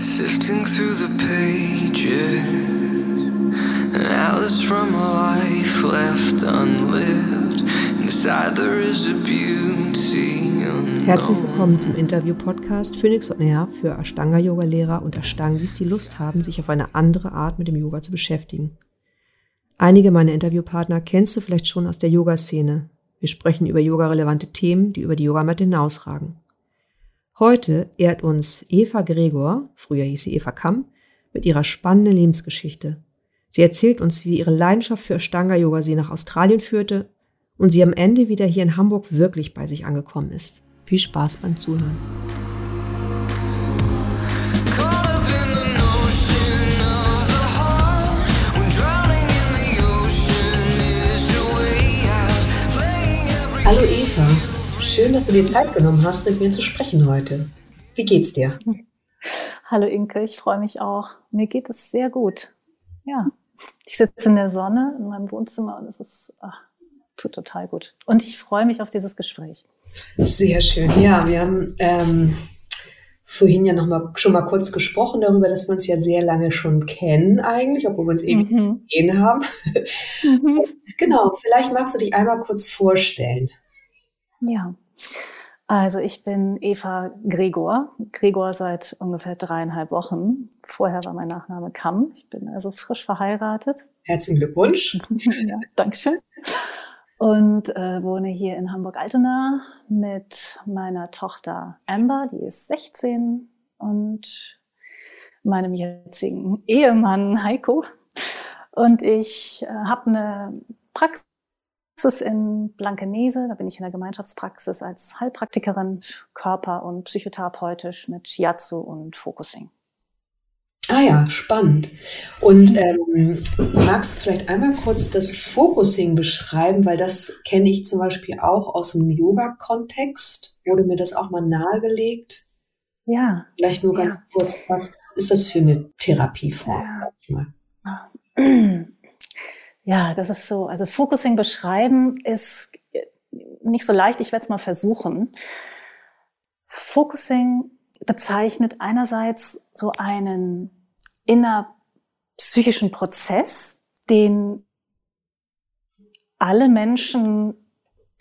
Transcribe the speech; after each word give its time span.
Sifting 0.00 0.64
through 0.64 0.94
the 0.94 1.08
pages, 1.18 2.44
an 3.94 4.06
atlas 4.06 4.62
from 4.62 4.94
a 4.94 5.12
life 5.12 5.82
left 5.82 6.42
unlived. 6.42 7.60
Inside 8.00 8.56
there 8.56 8.80
is 8.80 9.06
a 9.06 9.12
beauty. 9.12 9.60
Herzlich 11.04 11.42
willkommen 11.42 11.78
zum 11.78 11.96
Interview-Podcast 11.96 12.96
Phoenix 12.96 13.30
on 13.30 13.40
Air 13.40 13.68
für 13.68 13.98
Ashtanga-Yoga-Lehrer 13.98 15.02
und 15.02 15.18
Ashtangis, 15.18 15.74
die 15.74 15.84
Lust 15.84 16.18
haben, 16.18 16.42
sich 16.42 16.60
auf 16.60 16.70
eine 16.70 16.94
andere 16.94 17.32
Art 17.32 17.58
mit 17.58 17.68
dem 17.68 17.76
Yoga 17.76 18.00
zu 18.00 18.10
beschäftigen. 18.10 18.78
Einige 19.76 20.10
meiner 20.10 20.32
Interviewpartner 20.32 21.02
kennst 21.02 21.36
du 21.36 21.42
vielleicht 21.42 21.66
schon 21.66 21.86
aus 21.86 21.98
der 21.98 22.08
Yoga-Szene. 22.08 22.88
Wir 23.18 23.28
sprechen 23.28 23.66
über 23.66 23.80
yoga-relevante 23.80 24.52
Themen, 24.52 24.94
die 24.94 25.02
über 25.02 25.16
die 25.16 25.24
Yogamatte 25.24 25.64
hinausragen. 25.64 26.36
Heute 27.40 27.88
ehrt 27.96 28.22
uns 28.22 28.66
Eva 28.68 29.00
Gregor, 29.00 29.70
früher 29.74 30.04
hieß 30.04 30.24
sie 30.24 30.34
Eva 30.34 30.52
Kamm, 30.52 30.84
mit 31.32 31.46
ihrer 31.46 31.64
spannenden 31.64 32.14
Lebensgeschichte. 32.14 33.02
Sie 33.48 33.62
erzählt 33.62 34.02
uns, 34.02 34.26
wie 34.26 34.38
ihre 34.38 34.54
Leidenschaft 34.54 35.02
für 35.02 35.14
Ashtanga-Yoga 35.14 35.80
sie 35.80 35.94
nach 35.94 36.10
Australien 36.10 36.60
führte 36.60 37.08
und 37.56 37.70
sie 37.70 37.82
am 37.82 37.94
Ende 37.94 38.28
wieder 38.28 38.44
hier 38.44 38.62
in 38.62 38.76
Hamburg 38.76 39.06
wirklich 39.08 39.54
bei 39.54 39.66
sich 39.66 39.86
angekommen 39.86 40.32
ist. 40.32 40.64
Viel 40.84 40.98
Spaß 40.98 41.38
beim 41.38 41.56
Zuhören. 41.56 41.96
Hallo 53.64 53.80
Eva, 53.84 54.28
schön, 54.90 55.12
dass 55.12 55.28
du 55.28 55.32
dir 55.32 55.44
Zeit 55.44 55.72
genommen 55.72 56.04
hast, 56.04 56.26
mit 56.26 56.40
mir 56.40 56.50
zu 56.50 56.62
sprechen 56.62 57.06
heute. 57.08 57.48
Wie 57.94 58.04
geht's 58.04 58.32
dir? 58.32 58.58
Hallo 59.66 59.86
Inke, 59.86 60.20
ich 60.20 60.36
freue 60.36 60.58
mich 60.58 60.80
auch. 60.80 61.10
Mir 61.30 61.46
geht 61.46 61.70
es 61.70 61.92
sehr 61.92 62.10
gut. 62.10 62.54
Ja, 63.04 63.28
ich 63.86 63.96
sitze 63.96 64.28
in 64.28 64.34
der 64.34 64.50
Sonne 64.50 64.96
in 64.98 65.06
meinem 65.06 65.30
Wohnzimmer 65.30 65.78
und 65.78 65.88
es 65.88 66.00
ist 66.00 66.32
ach, 66.40 66.62
tut 67.16 67.32
total 67.32 67.68
gut. 67.68 67.94
Und 68.04 68.20
ich 68.24 68.36
freue 68.36 68.66
mich 68.66 68.82
auf 68.82 68.90
dieses 68.90 69.14
Gespräch. 69.14 69.64
Sehr 70.16 70.60
schön. 70.60 70.90
Ja, 71.00 71.28
wir 71.28 71.40
haben 71.40 71.72
ähm, 71.78 72.36
vorhin 73.24 73.64
ja 73.64 73.74
noch 73.74 73.86
mal, 73.86 74.10
schon 74.16 74.32
mal 74.32 74.42
kurz 74.42 74.72
gesprochen 74.72 75.20
darüber, 75.20 75.48
dass 75.48 75.68
wir 75.68 75.74
uns 75.74 75.86
ja 75.86 76.00
sehr 76.00 76.22
lange 76.22 76.50
schon 76.50 76.86
kennen 76.86 77.38
eigentlich, 77.38 77.86
obwohl 77.86 78.06
wir 78.06 78.12
uns 78.12 78.24
eben 78.24 78.40
mhm. 78.40 78.86
gesehen 78.88 79.20
haben. 79.20 79.40
Mhm. 80.24 80.64
genau, 80.98 81.30
vielleicht 81.40 81.72
magst 81.72 81.94
du 81.94 81.98
dich 82.00 82.12
einmal 82.12 82.40
kurz 82.40 82.68
vorstellen. 82.68 83.50
Ja, 84.40 84.74
also 85.70 86.00
ich 86.00 86.24
bin 86.24 86.58
Eva 86.60 87.12
Gregor. 87.28 87.92
Gregor 88.10 88.52
seit 88.54 88.96
ungefähr 88.98 89.36
dreieinhalb 89.36 89.92
Wochen. 89.92 90.50
Vorher 90.64 90.98
war 91.04 91.14
mein 91.14 91.28
Nachname 91.28 91.70
Kamm. 91.70 92.10
Ich 92.12 92.28
bin 92.28 92.48
also 92.48 92.72
frisch 92.72 93.04
verheiratet. 93.04 93.86
Herzlichen 94.02 94.40
Glückwunsch. 94.40 94.98
ja, 95.46 95.60
Dankeschön. 95.76 96.18
Und 97.18 97.68
äh, 97.76 98.02
wohne 98.02 98.30
hier 98.30 98.56
in 98.56 98.72
Hamburg-Altena 98.72 99.62
mit 99.88 100.58
meiner 100.66 101.12
Tochter 101.12 101.78
Amber, 101.86 102.28
die 102.32 102.44
ist 102.44 102.66
16, 102.66 103.48
und 103.78 104.58
meinem 105.44 105.74
jetzigen 105.74 106.64
Ehemann 106.66 107.44
Heiko. 107.44 107.84
Und 108.72 109.02
ich 109.02 109.62
äh, 109.62 109.66
habe 109.68 110.06
eine 110.06 110.60
Praxis 110.94 111.29
Praxis 112.00 112.22
in 112.22 112.72
Blankenese. 112.76 113.46
Da 113.48 113.54
bin 113.54 113.68
ich 113.68 113.78
in 113.78 113.82
der 113.82 113.90
Gemeinschaftspraxis 113.90 114.82
als 114.82 115.20
Heilpraktikerin 115.20 116.00
Körper- 116.32 116.82
und 116.82 117.04
psychotherapeutisch 117.04 118.08
mit 118.08 118.26
Shiatsu 118.26 118.78
und 118.78 119.16
Focusing. 119.16 119.70
Ah 120.88 121.02
ja, 121.02 121.28
spannend. 121.28 121.90
Und 122.40 122.74
ähm, 122.76 123.42
magst 123.74 124.16
du 124.16 124.20
vielleicht 124.22 124.48
einmal 124.48 124.72
kurz 124.74 125.10
das 125.10 125.36
Focusing 125.36 126.14
beschreiben, 126.14 126.86
weil 126.86 126.96
das 126.96 127.38
kenne 127.46 127.68
ich 127.68 127.84
zum 127.84 127.98
Beispiel 127.98 128.40
auch 128.40 128.74
aus 128.74 128.92
dem 128.92 129.10
Yoga-Kontext. 129.10 130.58
Wurde 130.64 130.84
mir 130.84 130.96
das 130.96 131.12
auch 131.12 131.30
mal 131.30 131.42
nahegelegt? 131.42 132.46
Ja. 133.04 133.44
Vielleicht 133.56 133.84
nur 133.84 133.92
ganz 133.92 134.16
ja. 134.16 134.22
kurz, 134.32 134.56
was 134.68 135.12
ist 135.16 135.30
das 135.30 135.48
für 135.48 135.58
eine 135.58 135.92
Therapieform? 135.98 137.12
Ja. 137.28 137.56
Ja, 139.84 140.14
das 140.14 140.30
ist 140.30 140.46
so. 140.46 140.66
Also 140.66 140.86
Focusing 140.86 141.36
beschreiben 141.36 142.14
ist 142.24 142.72
nicht 143.62 143.86
so 143.86 143.92
leicht. 143.92 144.20
Ich 144.20 144.32
werde 144.32 144.44
es 144.44 144.48
mal 144.48 144.58
versuchen. 144.58 145.32
Focusing 146.66 147.70
bezeichnet 148.06 148.76
einerseits 148.78 149.60
so 149.74 149.92
einen 149.92 150.88
innerpsychischen 151.24 152.90
Prozess, 152.90 153.82
den 154.08 154.66
alle 156.38 156.68
Menschen 156.68 157.54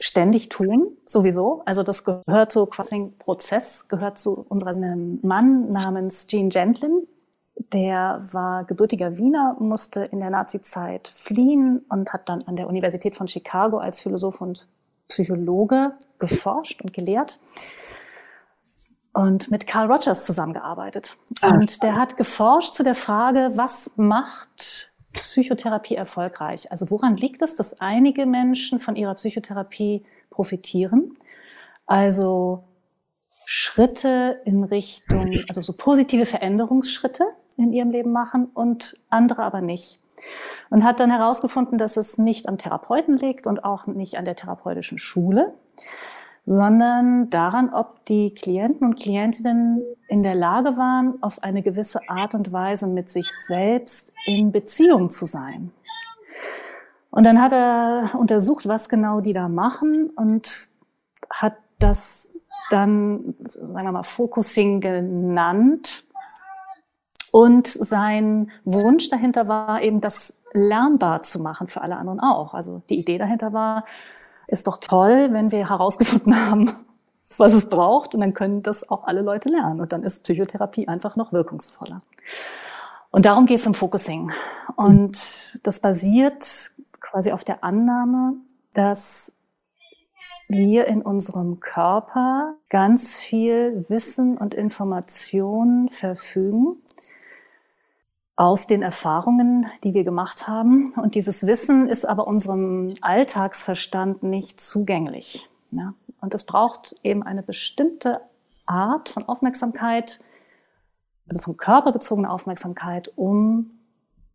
ständig 0.02 0.50
tun, 0.50 0.98
sowieso. 1.06 1.62
Also 1.66 1.84
das 1.84 2.04
gehört 2.04 2.52
zu 2.52 2.66
quasi 2.66 3.14
Prozess, 3.18 3.88
gehört 3.88 4.18
zu 4.18 4.46
unserem 4.48 5.20
Mann 5.24 5.70
namens 5.70 6.28
Gene 6.28 6.50
Gentlin, 6.50 7.08
der 7.74 8.28
war 8.32 8.64
gebürtiger 8.64 9.18
Wiener, 9.18 9.56
musste 9.60 10.04
in 10.04 10.20
der 10.20 10.30
Nazizeit 10.30 11.14
fliehen 11.16 11.86
und 11.90 12.14
hat 12.14 12.30
dann 12.30 12.42
an 12.44 12.56
der 12.56 12.68
Universität 12.68 13.16
von 13.16 13.28
Chicago 13.28 13.78
als 13.78 14.02
Philosoph 14.02 14.42
und 14.42 14.68
Psychologe 15.08 15.94
geforscht 16.18 16.82
und 16.84 16.94
gelehrt 16.94 17.40
und 19.14 19.52
mit 19.52 19.68
Carl 19.68 19.92
Rogers 19.92 20.26
zusammengearbeitet. 20.26 21.18
Ah. 21.42 21.52
Und 21.52 21.84
der 21.84 21.96
hat 21.96 22.18
geforscht 22.18 22.76
zu 22.76 22.84
der 22.84 22.96
Frage, 22.96 23.52
was 23.56 23.94
macht 23.98 24.94
Psychotherapie 25.14 25.96
erfolgreich? 25.96 26.72
Also 26.72 26.90
woran 26.92 27.18
liegt 27.18 27.42
es, 27.42 27.56
dass 27.56 27.80
einige 27.82 28.26
Menschen 28.26 28.80
von 28.80 28.96
ihrer 28.96 29.16
Psychotherapie 29.16 30.06
profitieren? 30.30 31.14
Also 31.86 32.64
Schritte 33.46 34.42
in 34.46 34.64
Richtung, 34.64 35.32
also 35.48 35.62
so 35.64 35.74
positive 35.74 36.28
Veränderungsschritte, 36.28 37.24
in 37.60 37.74
ihrem 37.74 37.90
Leben 37.90 38.12
machen 38.12 38.46
und 38.54 38.98
andere 39.10 39.44
aber 39.44 39.62
nicht. 39.62 40.00
Und 40.70 40.84
hat 40.84 41.00
dann 41.00 41.12
herausgefunden, 41.12 41.78
dass 41.78 41.98
es 41.98 42.18
nicht 42.18 42.48
am 42.48 42.58
Therapeuten 42.58 43.18
liegt 43.18 43.48
und 43.48 43.64
auch 43.64 43.88
nicht 43.88 44.18
an 44.18 44.26
der 44.26 44.36
therapeutischen 44.36 44.98
Schule, 44.98 45.54
sondern 46.46 47.30
daran, 47.30 47.74
ob 47.74 48.04
die 48.06 48.34
Klienten 48.34 48.88
und 48.88 49.00
Klientinnen 49.00 49.82
in 50.08 50.24
der 50.24 50.36
Lage 50.36 50.78
waren, 50.78 51.22
auf 51.22 51.44
eine 51.44 51.62
gewisse 51.62 52.02
Art 52.10 52.34
und 52.34 52.52
Weise 52.52 52.88
mit 52.88 53.10
sich 53.10 53.30
selbst 53.48 54.14
in 54.26 54.52
Beziehung 54.52 55.10
zu 55.10 55.26
sein. 55.26 55.72
Und 57.12 57.26
dann 57.26 57.42
hat 57.42 57.54
er 57.54 58.12
untersucht, 58.18 58.68
was 58.68 58.90
genau 58.90 59.22
die 59.22 59.34
da 59.34 59.48
machen 59.48 60.10
und 60.16 60.70
hat 61.30 61.56
das 61.80 62.30
dann, 62.70 63.36
sagen 63.44 63.74
wir 63.74 63.92
mal, 63.92 64.04
Focusing 64.04 64.80
genannt 64.80 66.09
und 67.32 67.68
sein 67.68 68.52
Wunsch 68.66 69.10
dahinter 69.10 69.48
war 69.48 69.82
eben, 69.82 70.02
das 70.02 70.38
lernbar 70.54 71.22
zu 71.22 71.40
machen 71.40 71.68
für 71.68 71.82
alle 71.82 71.98
anderen 71.98 72.20
auch. 72.20 72.54
Also 72.54 72.82
die 72.90 73.00
Idee 73.00 73.18
dahinter 73.18 73.54
war, 73.54 73.86
ist 74.48 74.68
doch 74.68 74.78
toll, 74.78 75.30
wenn 75.32 75.52
wir 75.52 75.70
herausgefunden 75.70 76.36
haben, 76.50 76.72
was 77.38 77.54
es 77.54 77.70
braucht 77.70 78.14
und 78.14 78.22
dann 78.22 78.34
können 78.34 78.64
das 78.64 78.90
auch 78.90 79.06
alle 79.06 79.22
Leute 79.22 79.50
lernen 79.50 79.80
und 79.80 79.94
dann 79.94 80.04
ist 80.04 80.24
Psychotherapie 80.24 80.88
einfach 80.88 81.16
noch 81.16 81.32
wirkungsvoller. 81.32 82.02
Und 83.12 83.26
darum 83.26 83.46
geht 83.46 83.60
es 83.60 83.66
im 83.66 83.74
Focusing. 83.74 84.32
Und 84.76 85.60
das 85.64 85.80
basiert 85.80 86.72
quasi 87.00 87.32
auf 87.32 87.44
der 87.44 87.64
Annahme, 87.64 88.34
dass 88.74 89.34
wir 90.48 90.86
in 90.88 91.02
unserem 91.02 91.60
Körper 91.60 92.56
ganz 92.70 93.16
viel 93.16 93.86
Wissen 93.88 94.38
und 94.38 94.54
Information 94.54 95.90
verfügen, 95.90 96.78
aus 98.40 98.68
den 98.68 98.82
Erfahrungen, 98.84 99.68
die 99.84 99.94
wir 99.94 100.06
gemacht 100.06 100.48
haben. 100.48 100.94
Und 100.94 101.16
dieses 101.16 101.46
Wissen 101.46 101.90
ist 101.90 102.06
aber 102.06 102.26
unserem 102.26 102.94
Alltagsverstand 103.02 104.24
nicht 104.24 104.62
zugänglich. 104.62 105.50
Ja? 105.72 105.94
Und 106.22 106.34
es 106.34 106.46
braucht 106.46 106.96
eben 107.04 107.22
eine 107.22 107.44
bestimmte 107.44 108.22
Art 108.66 109.10
von 109.10 109.28
Aufmerksamkeit, 109.28 110.24
also 111.28 111.42
von 111.42 111.58
körperbezogene 111.58 112.30
Aufmerksamkeit, 112.30 113.12
um 113.18 113.72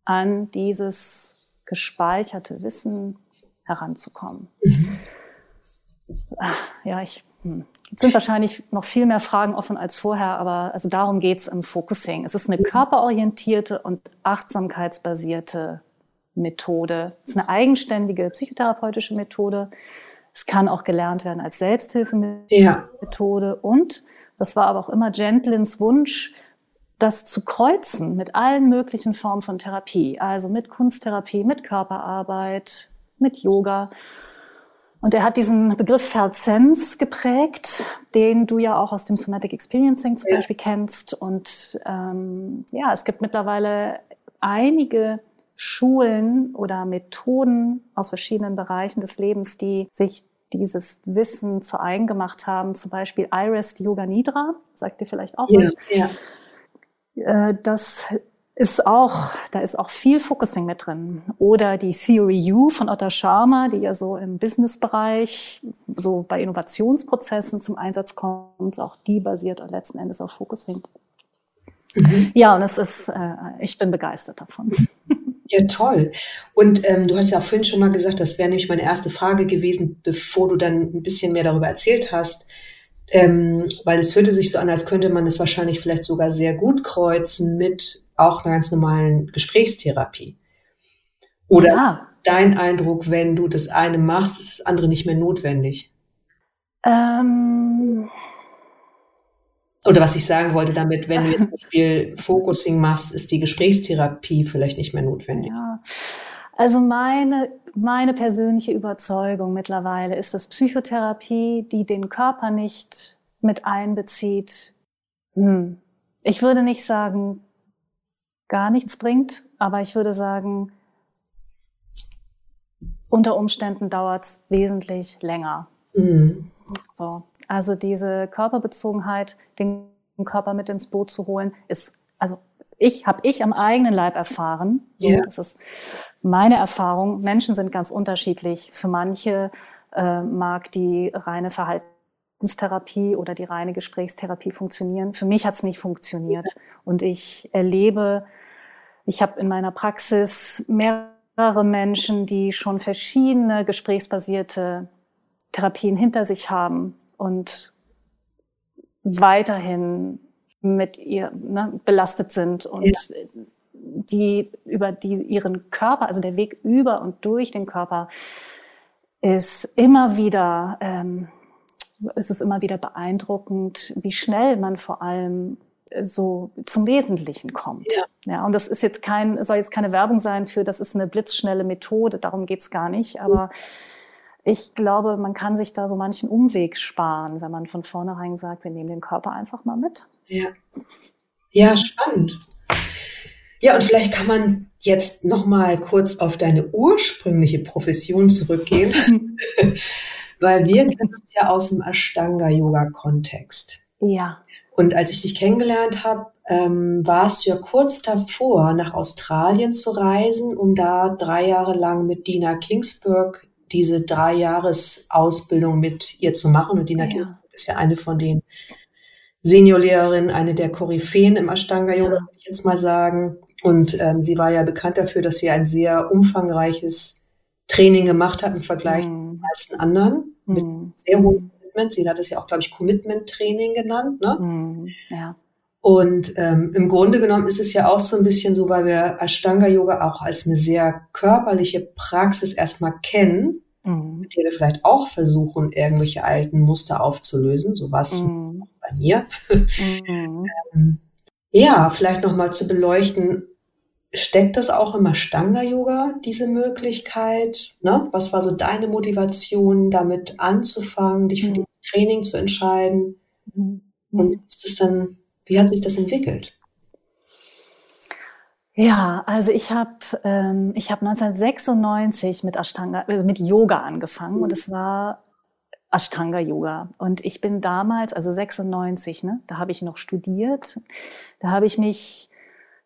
an 0.03 0.51
dieses 0.51 1.33
gespeicherte 1.65 2.61
Wissen 2.61 3.17
heranzukommen. 3.63 4.49
Mhm. 4.63 4.99
Ach, 6.37 6.71
ja, 6.83 7.01
ich 7.01 7.23
hm. 7.45 7.65
Es 7.95 8.01
sind 8.01 8.13
wahrscheinlich 8.15 8.63
noch 8.71 8.83
viel 8.83 9.05
mehr 9.05 9.19
Fragen 9.19 9.53
offen 9.53 9.77
als 9.77 9.97
vorher, 9.97 10.39
aber 10.39 10.71
also 10.73 10.89
darum 10.89 11.19
geht's 11.19 11.47
im 11.47 11.61
Focusing. 11.61 12.25
Es 12.25 12.33
ist 12.33 12.49
eine 12.49 12.61
körperorientierte 12.61 13.79
und 13.79 14.01
achtsamkeitsbasierte 14.23 15.81
Methode. 16.33 17.13
Es 17.23 17.31
ist 17.31 17.37
eine 17.37 17.47
eigenständige 17.47 18.31
psychotherapeutische 18.31 19.13
Methode. 19.13 19.69
Es 20.33 20.47
kann 20.47 20.67
auch 20.67 20.83
gelernt 20.83 21.23
werden 21.23 21.39
als 21.39 21.59
Selbsthilfemethode. 21.59 23.47
Ja. 23.47 23.53
Und, 23.61 24.03
das 24.39 24.55
war 24.55 24.65
aber 24.65 24.79
auch 24.79 24.89
immer 24.89 25.11
Gentlins 25.11 25.79
Wunsch, 25.79 26.33
das 26.97 27.25
zu 27.25 27.45
kreuzen 27.45 28.15
mit 28.15 28.33
allen 28.33 28.67
möglichen 28.67 29.13
Formen 29.13 29.41
von 29.43 29.59
Therapie, 29.59 30.19
also 30.19 30.49
mit 30.49 30.69
Kunsttherapie, 30.69 31.43
mit 31.43 31.63
Körperarbeit, 31.63 32.89
mit 33.19 33.37
Yoga. 33.37 33.91
Und 35.01 35.13
er 35.13 35.23
hat 35.23 35.37
diesen 35.37 35.77
Begriff 35.77 36.07
Verzenz 36.07 36.97
geprägt, 36.97 37.83
den 38.13 38.47
du 38.47 38.57
ja 38.57 38.77
auch 38.77 38.91
aus 38.91 39.05
dem 39.05 39.17
Somatic 39.17 39.53
Experiencing 39.53 40.17
zum 40.17 40.29
ja. 40.31 40.37
Beispiel 40.37 40.55
kennst. 40.55 41.13
Und 41.13 41.79
ähm, 41.85 42.65
ja, 42.71 42.91
es 42.91 43.05
gibt 43.05 43.21
mittlerweile 43.21 43.99
einige 44.39 45.19
Schulen 45.55 46.53
oder 46.55 46.85
Methoden 46.85 47.83
aus 47.95 48.09
verschiedenen 48.09 48.55
Bereichen 48.55 49.01
des 49.01 49.19
Lebens, 49.19 49.57
die 49.57 49.87
sich 49.93 50.25
dieses 50.53 51.01
Wissen 51.05 51.61
zu 51.61 51.79
eigen 51.79 52.07
gemacht 52.07 52.47
haben. 52.47 52.75
Zum 52.75 52.91
Beispiel 52.91 53.27
Iris 53.31 53.79
Yoga 53.79 54.05
Nidra, 54.05 54.55
sagt 54.73 55.01
dir 55.01 55.05
vielleicht 55.05 55.37
auch 55.37 55.49
ja, 55.49 55.59
was. 55.59 55.75
Ja. 55.89 57.49
Äh, 57.49 57.55
das 57.61 58.13
ist 58.55 58.87
auch, 58.87 59.33
da 59.51 59.59
ist 59.59 59.77
auch 59.77 59.89
viel 59.89 60.19
Focusing 60.19 60.65
mit 60.65 60.85
drin. 60.85 61.21
Oder 61.37 61.77
die 61.77 61.91
Theory 61.91 62.53
U 62.53 62.69
von 62.69 62.87
Otta 62.87 63.09
Sharma, 63.09 63.67
die 63.67 63.77
ja 63.77 63.93
so 63.93 64.15
im 64.15 64.37
Businessbereich, 64.37 65.61
so 65.87 66.25
bei 66.27 66.39
Innovationsprozessen 66.39 67.61
zum 67.61 67.77
Einsatz 67.77 68.15
kommt. 68.15 68.79
Auch 68.79 68.95
die 69.07 69.19
basiert 69.19 69.61
letzten 69.69 69.99
Endes 69.99 70.21
auf 70.21 70.31
Focusing. 70.31 70.81
Mhm. 71.95 72.31
Ja, 72.33 72.55
und 72.55 72.61
es 72.61 72.77
ist, 72.77 73.09
äh, 73.09 73.33
ich 73.59 73.77
bin 73.77 73.91
begeistert 73.91 74.41
davon. 74.41 74.71
Ja, 75.47 75.63
toll. 75.67 76.11
Und 76.55 76.89
ähm, 76.89 77.05
du 77.05 77.15
hast 77.15 77.29
ja 77.29 77.39
vorhin 77.39 77.63
schon 77.63 77.79
mal 77.79 77.91
gesagt, 77.91 78.19
das 78.19 78.39
wäre 78.39 78.49
nämlich 78.49 78.67
meine 78.67 78.81
erste 78.81 79.11
Frage 79.11 79.45
gewesen, 79.45 80.01
bevor 80.01 80.47
du 80.47 80.55
dann 80.55 80.81
ein 80.81 81.03
bisschen 81.03 81.33
mehr 81.33 81.43
darüber 81.43 81.67
erzählt 81.67 82.11
hast. 82.11 82.47
Ähm, 83.11 83.65
weil 83.83 83.99
es 83.99 84.15
hörte 84.15 84.31
sich 84.31 84.51
so 84.51 84.57
an, 84.57 84.69
als 84.69 84.85
könnte 84.85 85.09
man 85.09 85.27
es 85.27 85.39
wahrscheinlich 85.39 85.79
vielleicht 85.79 86.03
sogar 86.03 86.31
sehr 86.31 86.53
gut 86.53 86.83
kreuzen 86.83 87.57
mit 87.57 88.03
auch 88.15 88.43
einer 88.43 88.55
ganz 88.55 88.71
normalen 88.71 89.27
Gesprächstherapie. 89.27 90.37
Oder 91.47 91.75
ja. 91.75 92.05
ist 92.07 92.23
dein 92.23 92.57
Eindruck, 92.57 93.09
wenn 93.09 93.35
du 93.35 93.47
das 93.47 93.69
eine 93.69 93.97
machst, 93.97 94.39
ist 94.39 94.59
das 94.59 94.65
andere 94.65 94.87
nicht 94.87 95.05
mehr 95.05 95.15
notwendig? 95.15 95.91
Ähm 96.83 98.09
Oder 99.85 100.01
was 100.01 100.15
ich 100.15 100.25
sagen 100.25 100.53
wollte 100.53 100.73
damit, 100.73 101.07
wenn 101.07 101.25
du 101.25 101.29
jetzt 101.29 101.39
zum 101.39 101.51
Beispiel 101.51 102.15
Focusing 102.17 102.79
machst, 102.79 103.13
ist 103.13 103.31
die 103.31 103.39
Gesprächstherapie 103.39 104.45
vielleicht 104.45 104.77
nicht 104.79 104.93
mehr 104.93 105.03
notwendig. 105.03 105.51
Ja. 105.51 105.81
Also 106.57 106.79
meine, 106.79 107.51
meine 107.75 108.13
persönliche 108.13 108.71
Überzeugung 108.71 109.53
mittlerweile 109.53 110.15
ist, 110.15 110.33
dass 110.33 110.47
Psychotherapie, 110.47 111.67
die 111.71 111.85
den 111.85 112.09
Körper 112.09 112.51
nicht 112.51 113.17
mit 113.41 113.65
einbezieht, 113.65 114.73
hm, 115.33 115.77
ich 116.23 116.41
würde 116.41 116.63
nicht 116.63 116.83
sagen, 116.83 117.41
gar 118.47 118.71
nichts 118.71 118.97
bringt, 118.97 119.43
aber 119.59 119.81
ich 119.81 119.95
würde 119.95 120.13
sagen, 120.13 120.71
unter 123.09 123.37
Umständen 123.37 123.89
dauert 123.89 124.23
es 124.25 124.43
wesentlich 124.49 125.21
länger. 125.21 125.67
Mhm. 125.93 126.51
So. 126.91 127.23
Also 127.47 127.75
diese 127.75 128.27
Körperbezogenheit, 128.27 129.37
den 129.59 129.85
Körper 130.23 130.53
mit 130.53 130.69
ins 130.69 130.87
Boot 130.87 131.11
zu 131.11 131.27
holen, 131.27 131.53
ist, 131.67 131.97
also 132.17 132.39
ich 132.77 133.07
habe 133.07 133.19
ich 133.23 133.43
am 133.43 133.53
eigenen 133.53 133.93
Leib 133.93 134.15
erfahren. 134.15 134.81
So, 134.97 135.09
yeah. 135.09 135.21
Das 135.23 135.37
ist 135.37 135.57
meine 136.21 136.55
Erfahrung. 136.55 137.19
Menschen 137.19 137.55
sind 137.55 137.71
ganz 137.71 137.91
unterschiedlich. 137.91 138.71
Für 138.73 138.87
manche 138.87 139.51
äh, 139.93 140.21
mag 140.21 140.71
die 140.71 141.11
reine 141.13 141.51
Verhaltenstherapie 141.51 143.15
oder 143.15 143.33
die 143.35 143.45
reine 143.45 143.73
Gesprächstherapie 143.73 144.51
funktionieren. 144.51 145.13
Für 145.13 145.25
mich 145.25 145.45
hat 145.45 145.55
es 145.55 145.63
nicht 145.63 145.79
funktioniert. 145.79 146.47
Und 146.83 147.01
ich 147.01 147.49
erlebe, 147.53 148.25
ich 149.05 149.21
habe 149.21 149.39
in 149.39 149.47
meiner 149.47 149.71
Praxis 149.71 150.65
mehrere 150.67 151.63
Menschen, 151.63 152.25
die 152.25 152.51
schon 152.51 152.79
verschiedene 152.79 153.63
gesprächsbasierte 153.63 154.89
Therapien 155.51 155.95
hinter 155.95 156.25
sich 156.25 156.49
haben 156.49 156.95
und 157.17 157.73
weiterhin 159.03 160.19
mit 160.65 160.97
ihr 160.97 161.31
ne, 161.31 161.79
belastet 161.85 162.31
sind 162.31 162.65
und 162.65 162.85
ja. 162.85 163.15
die 163.73 164.51
über 164.65 164.91
die 164.91 165.21
ihren 165.23 165.69
Körper, 165.69 166.07
also 166.07 166.21
der 166.21 166.35
Weg 166.35 166.57
über 166.63 167.01
und 167.01 167.23
durch 167.23 167.51
den 167.51 167.65
Körper 167.65 168.09
ist 169.21 169.65
immer 169.75 170.17
wieder, 170.17 170.77
ähm, 170.81 171.29
ist 172.15 172.29
es 172.29 172.41
immer 172.41 172.61
wieder 172.61 172.77
beeindruckend, 172.77 173.93
wie 173.95 174.11
schnell 174.11 174.57
man 174.57 174.77
vor 174.77 175.01
allem 175.01 175.57
so 176.01 176.51
zum 176.65 176.87
Wesentlichen 176.87 177.53
kommt. 177.53 177.87
Ja. 178.25 178.33
ja, 178.33 178.45
und 178.45 178.53
das 178.53 178.67
ist 178.67 178.83
jetzt 178.83 179.01
kein, 179.01 179.43
soll 179.43 179.57
jetzt 179.57 179.71
keine 179.71 179.91
Werbung 179.91 180.19
sein 180.19 180.47
für, 180.47 180.63
das 180.63 180.79
ist 180.79 180.95
eine 180.95 181.07
blitzschnelle 181.07 181.63
Methode, 181.63 182.17
darum 182.17 182.45
geht's 182.45 182.69
gar 182.69 182.89
nicht, 182.89 183.21
aber 183.21 183.49
ich 184.47 184.75
glaube, 184.75 185.17
man 185.17 185.33
kann 185.33 185.57
sich 185.57 185.73
da 185.73 185.89
so 185.89 185.95
manchen 185.95 186.29
Umweg 186.29 186.77
sparen, 186.77 187.41
wenn 187.41 187.49
man 187.49 187.65
von 187.65 187.83
vornherein 187.83 188.37
sagt, 188.37 188.63
wir 188.63 188.69
nehmen 188.69 188.89
den 188.89 189.01
Körper 189.01 189.31
einfach 189.31 189.65
mal 189.65 189.75
mit. 189.75 190.05
Ja. 190.27 190.49
Ja, 191.49 191.75
spannend. 191.75 192.37
Ja, 193.59 193.73
und 193.73 193.83
vielleicht 193.83 194.13
kann 194.13 194.27
man 194.27 194.69
jetzt 194.79 195.25
noch 195.25 195.47
mal 195.47 195.79
kurz 195.79 196.19
auf 196.19 196.37
deine 196.37 196.67
ursprüngliche 196.67 197.57
Profession 197.59 198.29
zurückgehen, 198.29 199.39
weil 200.39 200.67
wir 200.67 200.87
kennen 200.89 201.15
uns 201.15 201.33
ja 201.33 201.49
aus 201.49 201.69
dem 201.69 201.81
Ashtanga-Yoga-Kontext. 201.81 203.79
Ja. 203.99 204.43
Und 204.75 204.93
als 204.93 205.09
ich 205.09 205.23
dich 205.23 205.33
kennengelernt 205.33 206.03
habe, 206.03 206.27
ähm, 206.47 207.01
warst 207.03 207.45
du 207.45 207.49
ja 207.49 207.55
kurz 207.55 208.03
davor, 208.03 208.73
nach 208.73 208.93
Australien 208.93 209.73
zu 209.73 209.89
reisen, 209.89 210.55
um 210.55 210.75
da 210.75 211.09
drei 211.09 211.47
Jahre 211.47 211.73
lang 211.75 212.05
mit 212.05 212.27
Dina 212.27 212.57
Kingsburg 212.57 213.44
diese 213.71 214.01
drei 214.01 214.33
Jahres-Ausbildung 214.33 215.79
mit 215.79 216.19
ihr 216.21 216.33
zu 216.33 216.49
machen. 216.49 216.79
Und 216.79 216.89
Dina 216.89 217.05
ja. 217.05 217.09
Kingsburg 217.09 217.53
ist 217.53 217.67
ja 217.67 217.75
eine 217.75 217.97
von 217.97 218.19
den 218.19 218.41
Seniorlehrerin, 219.41 220.31
eine 220.31 220.55
der 220.55 220.71
Koryphäen 220.71 221.35
im 221.35 221.49
Ashtanga-Yoga, 221.49 222.11
würde 222.11 222.37
ich 222.37 222.45
jetzt 222.45 222.65
mal 222.65 222.77
sagen. 222.77 223.37
Und 223.63 223.99
ähm, 223.99 224.21
sie 224.21 224.37
war 224.37 224.51
ja 224.51 224.63
bekannt 224.63 224.97
dafür, 224.97 225.21
dass 225.21 225.37
sie 225.37 225.49
ein 225.49 225.65
sehr 225.65 226.11
umfangreiches 226.11 227.27
Training 227.67 228.05
gemacht 228.05 228.43
hat 228.43 228.55
im 228.55 228.61
Vergleich 228.61 229.05
mhm. 229.07 229.13
zu 229.13 229.21
den 229.21 229.39
meisten 229.39 229.75
anderen, 229.75 230.35
mhm. 230.45 230.53
mit 230.53 230.97
sehr 230.97 231.19
hohem 231.19 231.51
Commitment. 231.51 231.93
Sie 231.93 232.07
hat 232.07 232.19
es 232.19 232.29
ja 232.29 232.39
auch, 232.39 232.47
glaube 232.47 232.61
ich, 232.61 232.71
Commitment-Training 232.71 233.73
genannt. 233.73 234.21
Ne? 234.21 234.37
Mhm. 234.39 234.87
Ja. 235.09 235.35
Und 235.85 236.33
ähm, 236.37 236.71
im 236.73 236.89
Grunde 236.89 237.19
genommen 237.19 237.45
ist 237.45 237.59
es 237.59 237.71
ja 237.73 237.87
auch 237.87 237.99
so 237.99 238.17
ein 238.17 238.23
bisschen 238.23 238.55
so, 238.55 238.69
weil 238.69 238.85
wir 238.85 239.17
Ashtanga-Yoga 239.19 240.09
auch 240.09 240.19
als 240.23 240.47
eine 240.47 240.55
sehr 240.55 241.01
körperliche 241.13 241.91
Praxis 241.93 242.53
erstmal 242.53 242.95
kennen, 243.03 243.61
mhm. 243.83 244.21
mit 244.21 244.35
der 244.35 244.45
wir 244.45 244.51
vielleicht 244.51 244.83
auch 244.83 245.07
versuchen, 245.07 245.71
irgendwelche 245.71 246.23
alten 246.23 246.59
Muster 246.59 247.03
aufzulösen. 247.03 247.75
So 247.75 247.91
was 247.91 248.23
mhm. 248.23 248.63
bei 248.81 248.95
mir. 248.97 249.27
Mhm. 250.07 250.45
ähm, 250.73 250.99
ja, 251.51 251.91
vielleicht 251.91 252.23
nochmal 252.23 252.51
zu 252.51 252.67
beleuchten, 252.67 253.43
steckt 254.11 254.57
das 254.57 254.71
auch 254.71 254.95
im 254.95 255.05
Ashtanga-Yoga, 255.05 256.15
diese 256.25 256.47
Möglichkeit? 256.47 257.75
Ne? 257.81 258.07
Was 258.11 258.33
war 258.33 258.41
so 258.41 258.55
deine 258.55 258.87
Motivation, 258.87 259.91
damit 259.91 260.39
anzufangen, 260.39 261.29
dich 261.29 261.43
für 261.43 261.51
mhm. 261.51 261.65
das 261.65 261.91
Training 261.91 262.23
zu 262.23 262.39
entscheiden? 262.39 263.21
Mhm. 263.53 263.81
Und 264.11 264.43
ist 264.47 264.65
es 264.65 264.77
dann, 264.77 265.19
wie 265.45 265.59
hat 265.59 265.69
sich 265.69 265.81
das 265.81 265.97
entwickelt? 265.97 266.57
Ja, 268.73 269.23
also 269.25 269.51
ich 269.51 269.71
habe 269.71 269.95
ähm, 270.25 270.73
ich 270.75 270.91
habe 270.91 271.05
1996 271.05 272.43
mit 272.43 272.57
Ashtanga 272.57 273.03
äh, 273.07 273.23
mit 273.23 273.39
Yoga 273.39 273.79
angefangen 273.79 274.41
und 274.41 274.51
es 274.51 274.69
war 274.69 275.23
Ashtanga 275.91 276.39
Yoga 276.39 276.89
und 276.97 277.23
ich 277.23 277.39
bin 277.39 277.61
damals 277.61 278.11
also 278.11 278.33
96, 278.33 279.23
ne, 279.23 279.39
da 279.47 279.57
habe 279.57 279.71
ich 279.71 279.81
noch 279.81 279.95
studiert. 279.95 280.77
Da 281.39 281.51
habe 281.51 281.65
ich 281.65 281.77
mich 281.77 282.29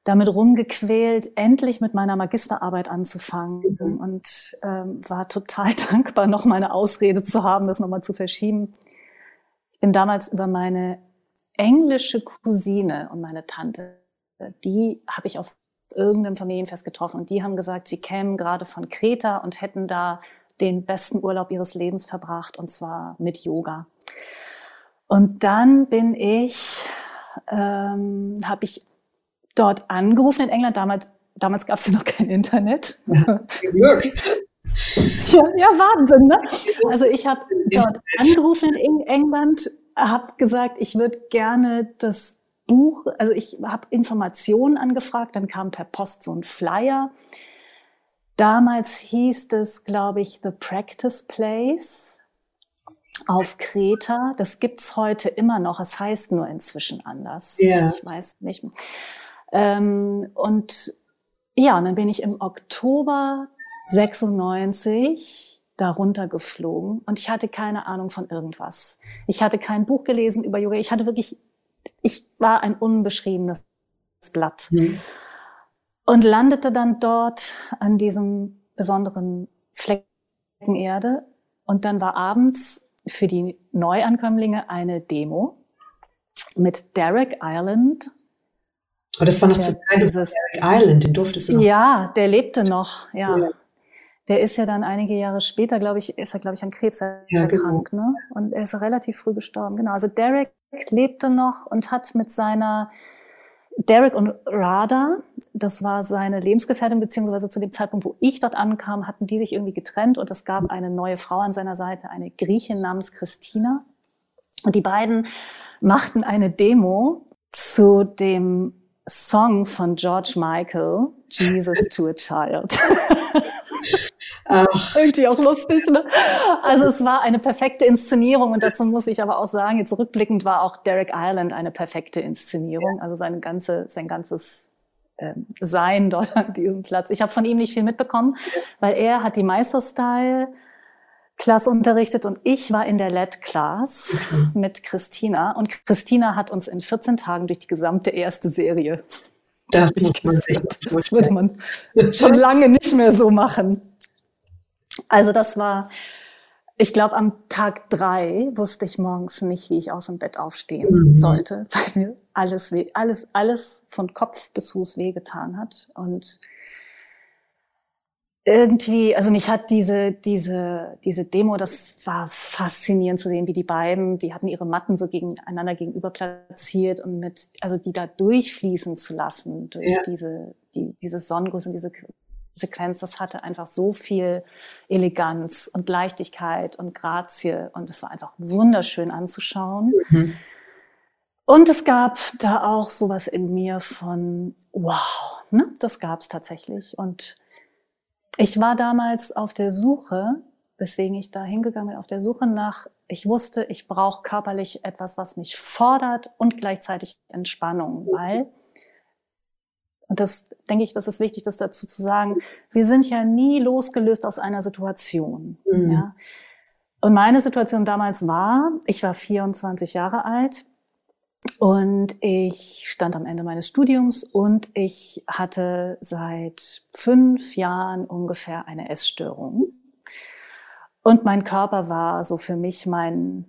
damit 0.03 0.27
rumgequält, 0.27 1.31
endlich 1.35 1.81
mit 1.81 1.95
meiner 1.95 2.15
Magisterarbeit 2.15 2.89
anzufangen 2.89 3.77
mhm. 3.79 3.97
und 3.97 4.57
ähm, 4.61 5.01
war 5.07 5.27
total 5.27 5.71
dankbar, 5.91 6.27
noch 6.27 6.45
meine 6.45 6.71
Ausrede 6.71 7.23
zu 7.23 7.43
haben, 7.43 7.67
das 7.67 7.79
nochmal 7.79 8.03
zu 8.03 8.13
verschieben. 8.13 8.73
Ich 9.73 9.79
bin 9.79 9.91
damals 9.91 10.31
über 10.31 10.45
meine 10.45 10.99
englische 11.59 12.21
Cousine 12.21 13.09
und 13.11 13.19
meine 13.19 13.45
Tante, 13.45 13.99
die 14.63 15.03
habe 15.07 15.27
ich 15.27 15.37
auf 15.37 15.55
irgendeinem 15.93 16.37
Familienfest 16.37 16.85
getroffen 16.85 17.19
und 17.19 17.29
die 17.29 17.43
haben 17.43 17.57
gesagt, 17.57 17.89
sie 17.89 17.99
kämen 17.99 18.37
gerade 18.37 18.63
von 18.63 18.87
Kreta 18.89 19.37
und 19.37 19.61
hätten 19.61 19.87
da 19.87 20.21
den 20.61 20.85
besten 20.85 21.23
Urlaub 21.23 21.51
ihres 21.51 21.73
Lebens 21.73 22.05
verbracht 22.05 22.57
und 22.57 22.71
zwar 22.71 23.15
mit 23.19 23.39
Yoga. 23.39 23.87
Und 25.07 25.43
dann 25.43 25.87
bin 25.87 26.13
ich, 26.13 26.79
ähm, 27.47 28.39
habe 28.45 28.63
ich 28.63 28.85
dort 29.55 29.89
angerufen 29.89 30.43
in 30.43 30.49
England. 30.49 30.77
Damals, 30.77 31.09
damals 31.35 31.65
gab 31.65 31.79
es 31.79 31.87
ja 31.87 31.93
noch 31.93 32.05
kein 32.05 32.29
Internet. 32.29 33.01
Ja, 33.07 33.41
ja, 33.73 35.43
ja, 35.57 35.67
Wahnsinn, 35.67 36.27
ne? 36.27 36.39
Also 36.89 37.05
ich 37.05 37.25
habe 37.25 37.41
dort 37.71 37.99
angerufen 38.19 38.73
in 38.75 39.01
England, 39.07 39.69
habe 39.99 40.33
gesagt, 40.37 40.77
ich 40.79 40.95
würde 40.95 41.19
gerne 41.29 41.93
das 41.97 42.39
Buch, 42.67 43.05
also 43.17 43.33
ich 43.33 43.57
habe 43.63 43.87
Informationen 43.89 44.77
angefragt, 44.77 45.35
dann 45.35 45.47
kam 45.47 45.71
per 45.71 45.85
Post 45.85 46.23
so 46.23 46.33
ein 46.33 46.43
Flyer. 46.43 47.11
Damals 48.37 48.97
hieß 48.99 49.51
es, 49.53 49.83
glaube 49.83 50.21
ich, 50.21 50.39
The 50.43 50.51
Practice 50.51 51.25
Place 51.27 52.19
auf 53.27 53.57
Kreta. 53.57 54.33
Das 54.37 54.59
gibt's 54.59 54.95
heute 54.95 55.29
immer 55.29 55.59
noch. 55.59 55.79
Es 55.79 55.99
heißt 55.99 56.31
nur 56.31 56.47
inzwischen 56.47 57.05
anders. 57.05 57.57
Ja. 57.59 57.89
Ich 57.89 58.05
weiß 58.05 58.37
nicht. 58.39 58.63
Ähm, 59.51 60.29
und 60.35 60.93
ja, 61.55 61.77
und 61.77 61.85
dann 61.85 61.95
bin 61.95 62.07
ich 62.07 62.23
im 62.23 62.39
Oktober 62.39 63.47
96 63.89 65.58
darunter 65.79 66.27
geflogen 66.27 66.99
und 67.05 67.19
ich 67.19 67.29
hatte 67.29 67.47
keine 67.47 67.87
Ahnung 67.87 68.09
von 68.09 68.27
irgendwas. 68.29 68.99
Ich 69.27 69.41
hatte 69.41 69.57
kein 69.57 69.85
Buch 69.85 70.03
gelesen 70.03 70.43
über 70.43 70.57
Yoga. 70.57 70.75
Ich 70.77 70.91
hatte 70.91 71.05
wirklich, 71.05 71.37
ich 72.01 72.25
war 72.37 72.61
ein 72.61 72.75
unbeschriebenes 72.75 73.63
Blatt. 74.33 74.67
Mhm. 74.71 74.99
Und 76.05 76.23
landete 76.23 76.71
dann 76.71 76.99
dort 76.99 77.53
an 77.79 77.97
diesem 77.97 78.61
besonderen 78.75 79.47
Flecken 79.71 80.75
Erde. 80.75 81.23
Und 81.65 81.85
dann 81.85 82.01
war 82.01 82.15
abends 82.15 82.89
für 83.07 83.27
die 83.27 83.57
Neuankömmlinge 83.71 84.69
eine 84.69 85.01
Demo 85.01 85.63
mit 86.55 86.97
Derek 86.97 87.37
Ireland. 87.41 88.11
Aber 89.17 89.25
das 89.25 89.41
war 89.41 89.49
noch 89.49 89.59
zu 89.59 89.73
Zeit 89.73 89.81
Derek 89.99 90.29
Island, 90.63 91.03
den 91.03 91.13
durftest 91.13 91.49
du 91.49 91.57
noch. 91.57 91.61
Ja, 91.61 92.11
der 92.15 92.27
lebte 92.27 92.63
noch, 92.63 93.13
ja. 93.13 93.37
ja. 93.37 93.49
Der 94.29 94.41
ist 94.41 94.57
ja 94.57 94.65
dann 94.65 94.83
einige 94.83 95.15
Jahre 95.15 95.41
später, 95.41 95.79
glaube 95.79 95.99
ich, 95.99 96.17
ist 96.17 96.33
er, 96.33 96.39
glaube 96.39 96.55
ich, 96.55 96.63
an 96.63 96.69
Krebs 96.69 96.99
ja, 96.99 97.41
erkrankt, 97.41 97.91
genau. 97.91 98.03
ne? 98.03 98.15
Und 98.29 98.53
er 98.53 98.63
ist 98.63 98.75
relativ 98.75 99.17
früh 99.17 99.33
gestorben. 99.33 99.75
Genau. 99.75 99.91
Also 99.91 100.07
Derek 100.07 100.51
lebte 100.91 101.29
noch 101.29 101.65
und 101.65 101.91
hat 101.91 102.13
mit 102.15 102.31
seiner 102.31 102.91
Derek 103.77 104.13
und 104.13 104.33
Rada, 104.45 105.19
das 105.53 105.83
war 105.83 106.03
seine 106.03 106.41
Lebensgefährtin, 106.41 106.99
beziehungsweise 106.99 107.47
zu 107.49 107.59
dem 107.59 107.71
Zeitpunkt, 107.71 108.05
wo 108.05 108.17
ich 108.19 108.39
dort 108.39 108.55
ankam, 108.55 109.07
hatten 109.07 109.25
die 109.25 109.39
sich 109.39 109.53
irgendwie 109.53 109.73
getrennt 109.73 110.17
und 110.17 110.29
es 110.29 110.43
gab 110.43 110.69
eine 110.69 110.89
neue 110.89 111.17
Frau 111.17 111.39
an 111.39 111.53
seiner 111.53 111.77
Seite, 111.77 112.09
eine 112.09 112.29
Griechin 112.29 112.81
namens 112.81 113.13
Christina. 113.13 113.85
Und 114.63 114.75
die 114.75 114.81
beiden 114.81 115.27
machten 115.79 116.23
eine 116.23 116.49
Demo 116.49 117.25
zu 117.51 118.03
dem 118.03 118.73
Song 119.07 119.65
von 119.65 119.95
George 119.95 120.33
Michael, 120.35 121.07
Jesus 121.29 121.87
to 121.89 122.07
a 122.07 122.13
Child. 122.13 122.77
Irgendwie 124.95 125.27
auch 125.27 125.37
lustig, 125.37 125.85
ne? 125.89 126.03
Also 126.63 126.85
es 126.85 127.03
war 127.03 127.21
eine 127.21 127.39
perfekte 127.39 127.85
Inszenierung 127.85 128.51
und 128.51 128.63
dazu 128.63 128.83
muss 128.83 129.07
ich 129.07 129.21
aber 129.21 129.37
auch 129.37 129.47
sagen, 129.47 129.77
jetzt 129.77 129.97
rückblickend 129.97 130.43
war 130.43 130.63
auch 130.63 130.77
Derek 130.77 131.11
Ireland 131.13 131.53
eine 131.53 131.71
perfekte 131.71 132.19
Inszenierung. 132.19 132.99
Also 133.01 133.15
seine 133.15 133.39
ganze, 133.39 133.85
sein 133.89 134.07
ganzes 134.07 134.69
ähm, 135.17 135.47
Sein 135.59 136.09
dort 136.09 136.35
an 136.35 136.53
diesem 136.53 136.81
Platz. 136.81 137.09
Ich 137.11 137.21
habe 137.21 137.31
von 137.31 137.45
ihm 137.45 137.57
nicht 137.57 137.73
viel 137.73 137.83
mitbekommen, 137.83 138.37
weil 138.79 138.95
er 138.95 139.23
hat 139.23 139.35
die 139.35 139.43
Meisterstyle 139.43 140.47
Class 141.37 141.67
unterrichtet 141.67 142.25
und 142.25 142.39
ich 142.43 142.71
war 142.73 142.85
in 142.85 142.97
der 142.97 143.09
LED-Class 143.09 144.13
mhm. 144.31 144.51
mit 144.55 144.83
Christina 144.83 145.53
und 145.53 145.85
Christina 145.85 146.35
hat 146.35 146.51
uns 146.51 146.67
in 146.67 146.81
14 146.81 147.15
Tagen 147.15 147.47
durch 147.47 147.59
die 147.59 147.67
gesamte 147.67 148.09
erste 148.09 148.49
Serie 148.49 149.03
das, 149.71 149.95
muss 149.95 150.23
man 150.23 150.41
das 150.91 151.11
würde 151.11 151.31
man 151.31 151.61
schon 152.13 152.33
lange 152.33 152.69
nicht 152.69 152.93
mehr 152.93 153.11
so 153.11 153.29
machen. 153.29 153.81
Also 155.09 155.31
das 155.33 155.57
war, 155.57 155.89
ich 156.77 156.93
glaube, 156.93 157.15
am 157.15 157.33
Tag 157.49 157.89
drei 157.89 158.51
wusste 158.53 158.85
ich 158.85 158.97
morgens 158.97 159.41
nicht, 159.41 159.69
wie 159.69 159.77
ich 159.77 159.91
aus 159.91 160.05
dem 160.05 160.17
Bett 160.17 160.39
aufstehen 160.39 160.89
mhm. 160.89 161.17
sollte, 161.17 161.65
weil 161.71 162.03
mir 162.03 162.15
alles 162.33 162.71
weh, 162.71 162.89
alles, 162.93 163.27
alles 163.33 163.83
von 163.89 164.13
Kopf 164.13 164.51
bis 164.53 164.71
Fuß 164.71 164.97
wehgetan 164.97 165.57
hat. 165.57 165.89
Und 165.95 166.39
irgendwie, 168.45 169.15
also 169.15 169.29
mich 169.29 169.49
hat 169.49 169.69
diese, 169.69 170.11
diese, 170.11 170.97
diese 171.03 171.25
Demo, 171.25 171.57
das 171.57 171.99
war 172.05 172.29
faszinierend 172.31 173.19
zu 173.19 173.29
sehen, 173.29 173.45
wie 173.47 173.53
die 173.53 173.63
beiden, 173.63 174.17
die 174.17 174.33
hatten 174.33 174.47
ihre 174.47 174.65
Matten 174.65 174.95
so 174.97 175.07
gegeneinander 175.07 175.75
gegenüber 175.75 176.09
platziert 176.09 176.99
und 176.99 177.19
mit, 177.19 177.49
also 177.61 177.77
die 177.77 177.93
da 177.93 178.07
durchfließen 178.07 178.95
zu 178.95 179.13
lassen 179.15 179.69
durch 179.69 179.89
ja. 179.89 180.01
diese, 180.05 180.55
die, 180.73 180.95
diese 181.01 181.19
Sonnenguss 181.19 181.67
und 181.67 181.73
diese 181.73 181.91
Sequenz, 182.59 182.99
das 182.99 183.19
hatte 183.19 183.43
einfach 183.43 183.67
so 183.67 183.93
viel 183.93 184.43
Eleganz 184.87 185.69
und 185.71 185.89
Leichtigkeit 185.89 186.75
und 186.75 186.93
Grazie 186.93 187.69
und 187.73 187.89
es 187.89 188.03
war 188.03 188.11
einfach 188.11 188.31
wunderschön 188.37 189.11
anzuschauen. 189.11 189.93
Mhm. 190.09 190.35
Und 191.45 191.67
es 191.67 191.83
gab 191.83 192.19
da 192.37 192.63
auch 192.63 192.89
sowas 192.89 193.27
in 193.27 193.53
mir 193.55 193.79
von, 193.79 194.55
wow, 194.71 195.41
ne? 195.49 195.65
das 195.79 195.99
gab 195.99 196.21
es 196.21 196.27
tatsächlich. 196.27 196.95
Und 196.95 197.37
ich 198.37 198.59
war 198.59 198.75
damals 198.75 199.31
auf 199.31 199.55
der 199.55 199.73
Suche, 199.73 200.35
weswegen 200.77 201.15
ich 201.15 201.31
da 201.31 201.43
hingegangen 201.43 201.89
bin, 201.89 201.97
auf 201.97 202.05
der 202.05 202.21
Suche 202.21 202.45
nach, 202.45 202.85
ich 203.07 203.25
wusste, 203.25 203.63
ich 203.63 203.87
brauche 203.87 204.21
körperlich 204.21 204.85
etwas, 204.85 205.17
was 205.17 205.37
mich 205.37 205.57
fordert 205.57 206.29
und 206.37 206.57
gleichzeitig 206.57 207.17
Entspannung, 207.29 208.07
weil 208.11 208.45
und 210.09 210.19
das 210.19 210.49
denke 210.67 210.83
ich, 210.83 210.93
das 210.93 211.07
ist 211.07 211.19
wichtig, 211.19 211.43
das 211.43 211.55
dazu 211.55 211.85
zu 211.87 212.01
sagen. 212.01 212.39
Wir 212.71 212.85
sind 212.85 213.07
ja 213.07 213.23
nie 213.23 213.59
losgelöst 213.59 214.25
aus 214.25 214.39
einer 214.39 214.63
Situation. 214.63 215.59
Mhm. 215.71 215.91
Ja. 215.91 216.15
Und 216.99 217.13
meine 217.13 217.39
Situation 217.39 217.85
damals 217.85 218.27
war, 218.27 218.71
ich 218.85 219.03
war 219.03 219.13
24 219.13 219.93
Jahre 219.93 220.25
alt 220.25 220.65
und 221.59 222.15
ich 222.21 222.83
stand 222.85 223.15
am 223.15 223.25
Ende 223.25 223.43
meines 223.43 223.67
Studiums 223.67 224.23
und 224.23 224.67
ich 224.73 225.23
hatte 225.27 225.99
seit 226.01 226.81
fünf 226.93 227.55
Jahren 227.55 228.05
ungefähr 228.05 228.67
eine 228.67 228.89
Essstörung. 228.89 229.71
Und 231.03 231.23
mein 231.23 231.43
Körper 231.43 231.87
war 231.87 232.25
so 232.25 232.37
für 232.37 232.57
mich 232.57 232.87
mein 232.87 233.45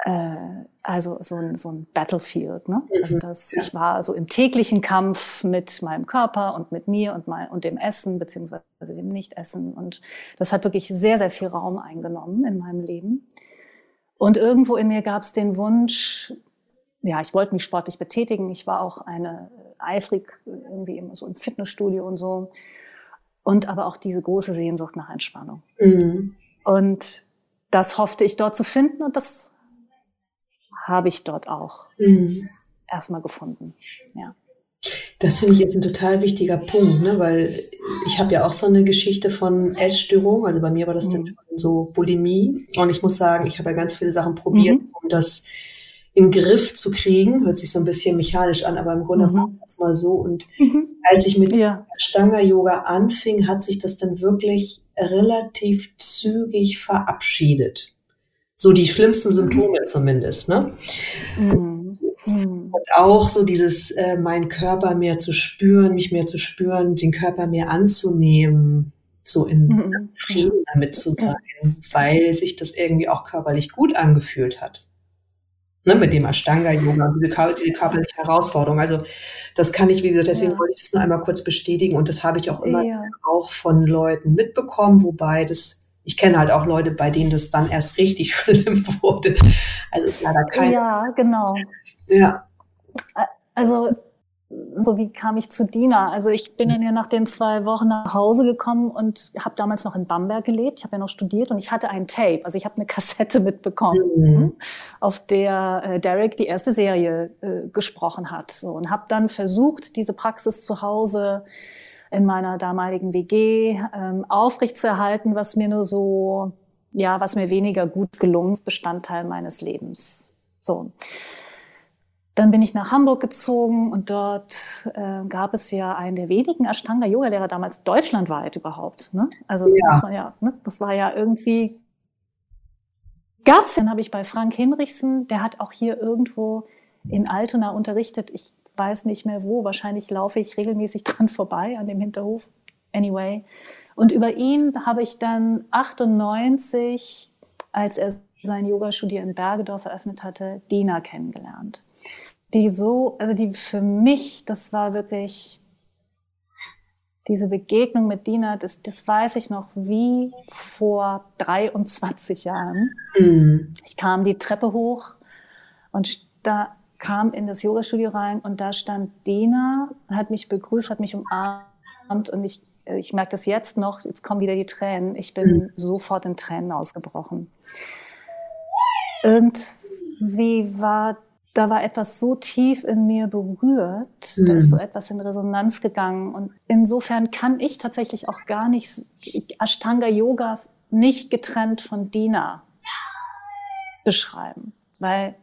äh, 0.00 0.36
also 0.82 1.18
so 1.20 1.36
ein, 1.36 1.56
so 1.56 1.70
ein 1.70 1.86
Battlefield. 1.94 2.68
Ne? 2.68 2.82
Mhm. 2.86 3.02
Also 3.02 3.18
das, 3.18 3.52
ja. 3.52 3.62
ich 3.62 3.74
war 3.74 4.02
so 4.02 4.14
im 4.14 4.28
täglichen 4.28 4.80
Kampf 4.80 5.44
mit 5.44 5.82
meinem 5.82 6.06
Körper 6.06 6.54
und 6.54 6.72
mit 6.72 6.88
mir 6.88 7.14
und, 7.14 7.28
mein, 7.28 7.48
und 7.48 7.64
dem 7.64 7.78
Essen, 7.78 8.18
beziehungsweise 8.18 8.64
dem 8.80 9.08
Nichtessen. 9.08 9.72
Und 9.72 10.00
das 10.38 10.52
hat 10.52 10.64
wirklich 10.64 10.88
sehr, 10.88 11.18
sehr 11.18 11.30
viel 11.30 11.48
Raum 11.48 11.78
eingenommen 11.78 12.44
in 12.44 12.58
meinem 12.58 12.80
Leben. 12.80 13.26
Und 14.18 14.36
irgendwo 14.36 14.76
in 14.76 14.88
mir 14.88 15.02
gab 15.02 15.22
es 15.22 15.32
den 15.32 15.56
Wunsch, 15.56 16.32
ja, 17.02 17.20
ich 17.20 17.34
wollte 17.34 17.54
mich 17.54 17.64
sportlich 17.64 17.98
betätigen. 17.98 18.50
Ich 18.50 18.66
war 18.66 18.80
auch 18.80 18.98
eine 19.02 19.50
eifrig 19.78 20.40
irgendwie 20.46 20.96
immer 20.96 21.14
so 21.14 21.26
im 21.26 21.34
Fitnessstudio 21.34 22.06
und 22.06 22.16
so. 22.16 22.50
Und 23.42 23.68
aber 23.68 23.84
auch 23.84 23.98
diese 23.98 24.22
große 24.22 24.54
Sehnsucht 24.54 24.96
nach 24.96 25.10
Entspannung. 25.10 25.62
Mhm. 25.78 26.34
Und 26.64 27.26
das 27.70 27.98
hoffte 27.98 28.24
ich 28.24 28.36
dort 28.36 28.56
zu 28.56 28.64
finden 28.64 29.02
und 29.02 29.16
das 29.16 29.50
habe 30.84 31.08
ich 31.08 31.24
dort 31.24 31.48
auch 31.48 31.86
mhm. 31.98 32.48
erstmal 32.90 33.22
gefunden. 33.22 33.74
Ja. 34.14 34.34
Das 35.18 35.38
finde 35.38 35.54
ich 35.54 35.60
jetzt 35.60 35.74
ein 35.74 35.82
total 35.82 36.20
wichtiger 36.20 36.58
Punkt, 36.58 37.02
ne? 37.02 37.18
weil 37.18 37.58
ich 38.06 38.18
habe 38.18 38.34
ja 38.34 38.46
auch 38.46 38.52
so 38.52 38.66
eine 38.66 38.84
Geschichte 38.84 39.30
von 39.30 39.74
Essstörung. 39.76 40.46
Also 40.46 40.60
bei 40.60 40.70
mir 40.70 40.86
war 40.86 40.92
das 40.92 41.06
mhm. 41.06 41.10
dann 41.10 41.26
schon 41.28 41.58
so 41.58 41.90
Bulimie. 41.94 42.66
Und 42.76 42.90
ich 42.90 43.02
muss 43.02 43.16
sagen, 43.16 43.46
ich 43.46 43.58
habe 43.58 43.70
ja 43.70 43.76
ganz 43.76 43.96
viele 43.96 44.12
Sachen 44.12 44.34
probiert, 44.34 44.80
mhm. 44.80 44.90
um 45.02 45.08
das 45.08 45.44
in 46.12 46.30
Griff 46.30 46.74
zu 46.74 46.90
kriegen. 46.90 47.46
Hört 47.46 47.56
sich 47.56 47.72
so 47.72 47.78
ein 47.78 47.86
bisschen 47.86 48.18
mechanisch 48.18 48.64
an, 48.64 48.76
aber 48.76 48.92
im 48.92 49.04
Grunde 49.04 49.28
mhm. 49.28 49.34
war 49.34 49.48
es 49.64 49.78
mal 49.78 49.94
so. 49.94 50.12
Und 50.12 50.46
mhm. 50.58 50.88
als 51.10 51.26
ich 51.26 51.38
mit 51.38 51.52
ja. 51.54 51.86
Stanga-Yoga 51.96 52.80
anfing, 52.80 53.48
hat 53.48 53.62
sich 53.62 53.78
das 53.78 53.96
dann 53.96 54.20
wirklich 54.20 54.82
relativ 54.98 55.96
zügig 55.96 56.78
verabschiedet. 56.78 57.93
So 58.64 58.72
die 58.72 58.88
schlimmsten 58.88 59.28
mhm. 59.28 59.34
Symptome 59.34 59.82
zumindest, 59.84 60.48
ne? 60.48 60.72
Mhm. 61.36 61.90
Und 62.24 62.88
auch 62.94 63.28
so 63.28 63.44
dieses, 63.44 63.90
äh, 63.90 64.16
meinen 64.16 64.48
Körper 64.48 64.94
mehr 64.94 65.18
zu 65.18 65.32
spüren, 65.32 65.94
mich 65.94 66.12
mehr 66.12 66.24
zu 66.24 66.38
spüren, 66.38 66.96
den 66.96 67.12
Körper 67.12 67.46
mehr 67.46 67.68
anzunehmen, 67.68 68.94
so 69.22 69.44
in 69.44 69.66
mhm. 69.66 70.08
Frieden 70.16 70.64
damit 70.72 70.94
zu 70.94 71.10
sein, 71.10 71.76
weil 71.92 72.32
sich 72.32 72.56
das 72.56 72.70
irgendwie 72.70 73.06
auch 73.06 73.24
körperlich 73.24 73.70
gut 73.70 73.96
angefühlt 73.96 74.62
hat. 74.62 74.88
Ne, 75.84 75.94
mit 75.94 76.14
dem 76.14 76.24
Ashtanga-Yoga, 76.24 77.12
diese, 77.22 77.54
diese 77.58 77.72
körperliche 77.74 78.16
Herausforderung. 78.16 78.80
Also 78.80 78.96
das 79.56 79.74
kann 79.74 79.90
ich, 79.90 80.02
wie 80.02 80.08
gesagt, 80.08 80.28
deswegen 80.28 80.52
ja. 80.52 80.58
wollte 80.58 80.72
ich 80.74 80.80
das 80.80 80.92
nur 80.94 81.02
einmal 81.02 81.20
kurz 81.20 81.44
bestätigen 81.44 81.96
und 81.98 82.08
das 82.08 82.24
habe 82.24 82.38
ich 82.38 82.48
auch 82.48 82.62
immer 82.62 82.82
ja. 82.82 83.02
auch 83.30 83.50
von 83.50 83.86
Leuten 83.86 84.32
mitbekommen, 84.32 85.02
wobei 85.02 85.44
das 85.44 85.83
ich 86.04 86.16
kenne 86.16 86.38
halt 86.38 86.50
auch 86.50 86.66
Leute, 86.66 86.90
bei 86.90 87.10
denen 87.10 87.30
das 87.30 87.50
dann 87.50 87.68
erst 87.68 87.98
richtig 87.98 88.34
schlimm 88.34 88.86
wurde. 89.02 89.36
Also 89.90 90.06
ist 90.06 90.22
leider 90.22 90.44
kein. 90.44 90.72
Ja, 90.72 91.06
genau. 91.16 91.54
Ja. 92.08 92.46
Also 93.54 93.94
so 94.76 94.96
wie 94.96 95.10
kam 95.10 95.36
ich 95.36 95.50
zu 95.50 95.66
Dina? 95.66 96.10
Also 96.10 96.30
ich 96.30 96.56
bin 96.56 96.68
dann 96.68 96.82
ja 96.82 96.92
nach 96.92 97.06
den 97.06 97.26
zwei 97.26 97.64
Wochen 97.64 97.88
nach 97.88 98.14
Hause 98.14 98.44
gekommen 98.44 98.90
und 98.90 99.32
habe 99.38 99.54
damals 99.56 99.84
noch 99.84 99.96
in 99.96 100.06
Bamberg 100.06 100.44
gelebt. 100.44 100.80
Ich 100.80 100.84
habe 100.84 100.96
ja 100.96 100.98
noch 100.98 101.08
studiert 101.08 101.50
und 101.50 101.58
ich 101.58 101.72
hatte 101.72 101.88
ein 101.90 102.06
Tape, 102.06 102.40
also 102.44 102.56
ich 102.56 102.64
habe 102.64 102.76
eine 102.76 102.86
Kassette 102.86 103.40
mitbekommen, 103.40 104.00
mhm. 104.16 104.52
auf 105.00 105.26
der 105.26 105.82
äh, 105.84 106.00
Derek 106.00 106.36
die 106.36 106.46
erste 106.46 106.72
Serie 106.72 107.30
äh, 107.40 107.68
gesprochen 107.72 108.30
hat. 108.30 108.50
So 108.50 108.72
und 108.72 108.90
habe 108.90 109.04
dann 109.08 109.28
versucht, 109.28 109.96
diese 109.96 110.12
Praxis 110.12 110.62
zu 110.62 110.82
Hause 110.82 111.44
in 112.14 112.24
meiner 112.24 112.58
damaligen 112.58 113.12
WG 113.12 113.78
ähm, 113.94 114.24
aufrechtzuerhalten, 114.28 115.34
was 115.34 115.56
mir 115.56 115.68
nur 115.68 115.84
so, 115.84 116.52
ja, 116.92 117.20
was 117.20 117.36
mir 117.36 117.50
weniger 117.50 117.86
gut 117.86 118.18
gelungen 118.18 118.54
ist, 118.54 118.64
Bestandteil 118.64 119.24
meines 119.24 119.60
Lebens. 119.60 120.32
So. 120.60 120.92
Dann 122.34 122.50
bin 122.50 122.62
ich 122.62 122.74
nach 122.74 122.90
Hamburg 122.90 123.20
gezogen 123.20 123.92
und 123.92 124.10
dort 124.10 124.88
äh, 124.94 125.24
gab 125.28 125.54
es 125.54 125.70
ja 125.70 125.94
einen 125.94 126.16
der 126.16 126.28
wenigen 126.28 126.64
Ashtanga-Yoga-Lehrer 126.64 127.46
damals 127.46 127.84
deutschlandweit 127.84 128.56
überhaupt. 128.56 129.14
Ne? 129.14 129.30
Also 129.46 129.68
ja. 129.68 129.74
Das, 129.90 130.02
war 130.02 130.12
ja, 130.12 130.34
ne? 130.40 130.54
das 130.64 130.80
war 130.80 130.92
ja 130.94 131.14
irgendwie, 131.14 131.78
gab's. 133.44 133.76
Dann 133.76 133.88
habe 133.88 134.00
ich 134.00 134.10
bei 134.10 134.24
Frank 134.24 134.54
Hinrichsen, 134.54 135.28
der 135.28 135.42
hat 135.42 135.60
auch 135.60 135.70
hier 135.70 136.00
irgendwo 136.00 136.66
in 137.08 137.28
Altona 137.28 137.70
unterrichtet. 137.70 138.30
Ich 138.30 138.52
weiß 138.76 139.04
nicht 139.04 139.26
mehr 139.26 139.42
wo, 139.42 139.64
wahrscheinlich 139.64 140.10
laufe 140.10 140.40
ich 140.40 140.56
regelmäßig 140.56 141.04
dran 141.04 141.28
vorbei 141.28 141.76
an 141.78 141.86
dem 141.86 142.00
Hinterhof. 142.00 142.46
Anyway. 142.92 143.44
Und 143.96 144.12
über 144.12 144.34
ihn 144.34 144.86
habe 144.86 145.02
ich 145.02 145.18
dann 145.18 145.64
98, 145.70 147.28
als 147.72 147.98
er 147.98 148.16
sein 148.42 148.66
Yogastudio 148.66 149.22
in 149.22 149.34
Bergedorf 149.34 149.84
eröffnet 149.84 150.22
hatte, 150.22 150.60
Dina 150.70 151.00
kennengelernt 151.00 151.84
die 152.54 152.70
so, 152.70 153.16
also 153.18 153.34
die 153.34 153.52
für 153.52 153.82
mich, 153.82 154.44
das 154.46 154.72
war 154.72 154.94
wirklich 154.94 155.58
diese 157.26 157.48
Begegnung 157.48 158.06
mit 158.06 158.26
Dina, 158.26 158.56
das, 158.56 158.80
das 158.82 159.06
weiß 159.06 159.36
ich 159.36 159.50
noch 159.50 159.68
wie 159.74 160.32
vor 160.52 161.24
23 161.38 162.44
Jahren. 162.44 162.90
Mhm. 163.18 163.74
Ich 163.84 163.96
kam 163.96 164.24
die 164.24 164.38
Treppe 164.38 164.72
hoch 164.72 165.14
und 165.90 166.26
da 166.42 166.76
kam 167.04 167.32
in 167.32 167.46
das 167.46 167.62
Yogastudio 167.62 168.10
rein 168.10 168.40
und 168.40 168.60
da 168.60 168.72
stand 168.72 169.10
Dina, 169.26 169.90
hat 170.08 170.30
mich 170.30 170.48
begrüßt, 170.48 170.88
hat 170.88 171.00
mich 171.00 171.14
umarmt 171.14 172.30
und 172.30 172.44
ich, 172.44 172.62
ich 172.86 173.12
merke 173.12 173.32
das 173.32 173.44
jetzt 173.44 173.76
noch, 173.76 174.00
jetzt 174.00 174.24
kommen 174.24 174.40
wieder 174.40 174.54
die 174.54 174.64
Tränen. 174.64 175.14
Ich 175.14 175.34
bin 175.34 175.48
mhm. 175.48 175.72
sofort 175.76 176.24
in 176.24 176.36
Tränen 176.36 176.72
ausgebrochen. 176.72 177.50
Irgendwie 179.22 180.80
war 180.80 181.18
da 181.52 181.70
war 181.70 181.84
etwas 181.84 182.18
so 182.18 182.34
tief 182.34 182.82
in 182.82 183.06
mir 183.06 183.28
berührt, 183.28 184.34
mhm. 184.36 184.46
da 184.46 184.54
ist 184.54 184.70
so 184.70 184.76
etwas 184.76 185.10
in 185.10 185.20
Resonanz 185.20 185.82
gegangen. 185.82 186.34
Und 186.34 186.52
insofern 186.66 187.30
kann 187.30 187.60
ich 187.60 187.78
tatsächlich 187.78 188.28
auch 188.28 188.40
gar 188.46 188.68
nicht 188.68 189.02
Ashtanga 189.60 190.08
Yoga 190.08 190.58
nicht 190.90 191.30
getrennt 191.30 191.82
von 191.82 192.10
Dina 192.10 192.62
beschreiben, 194.04 194.72
weil 194.98 195.36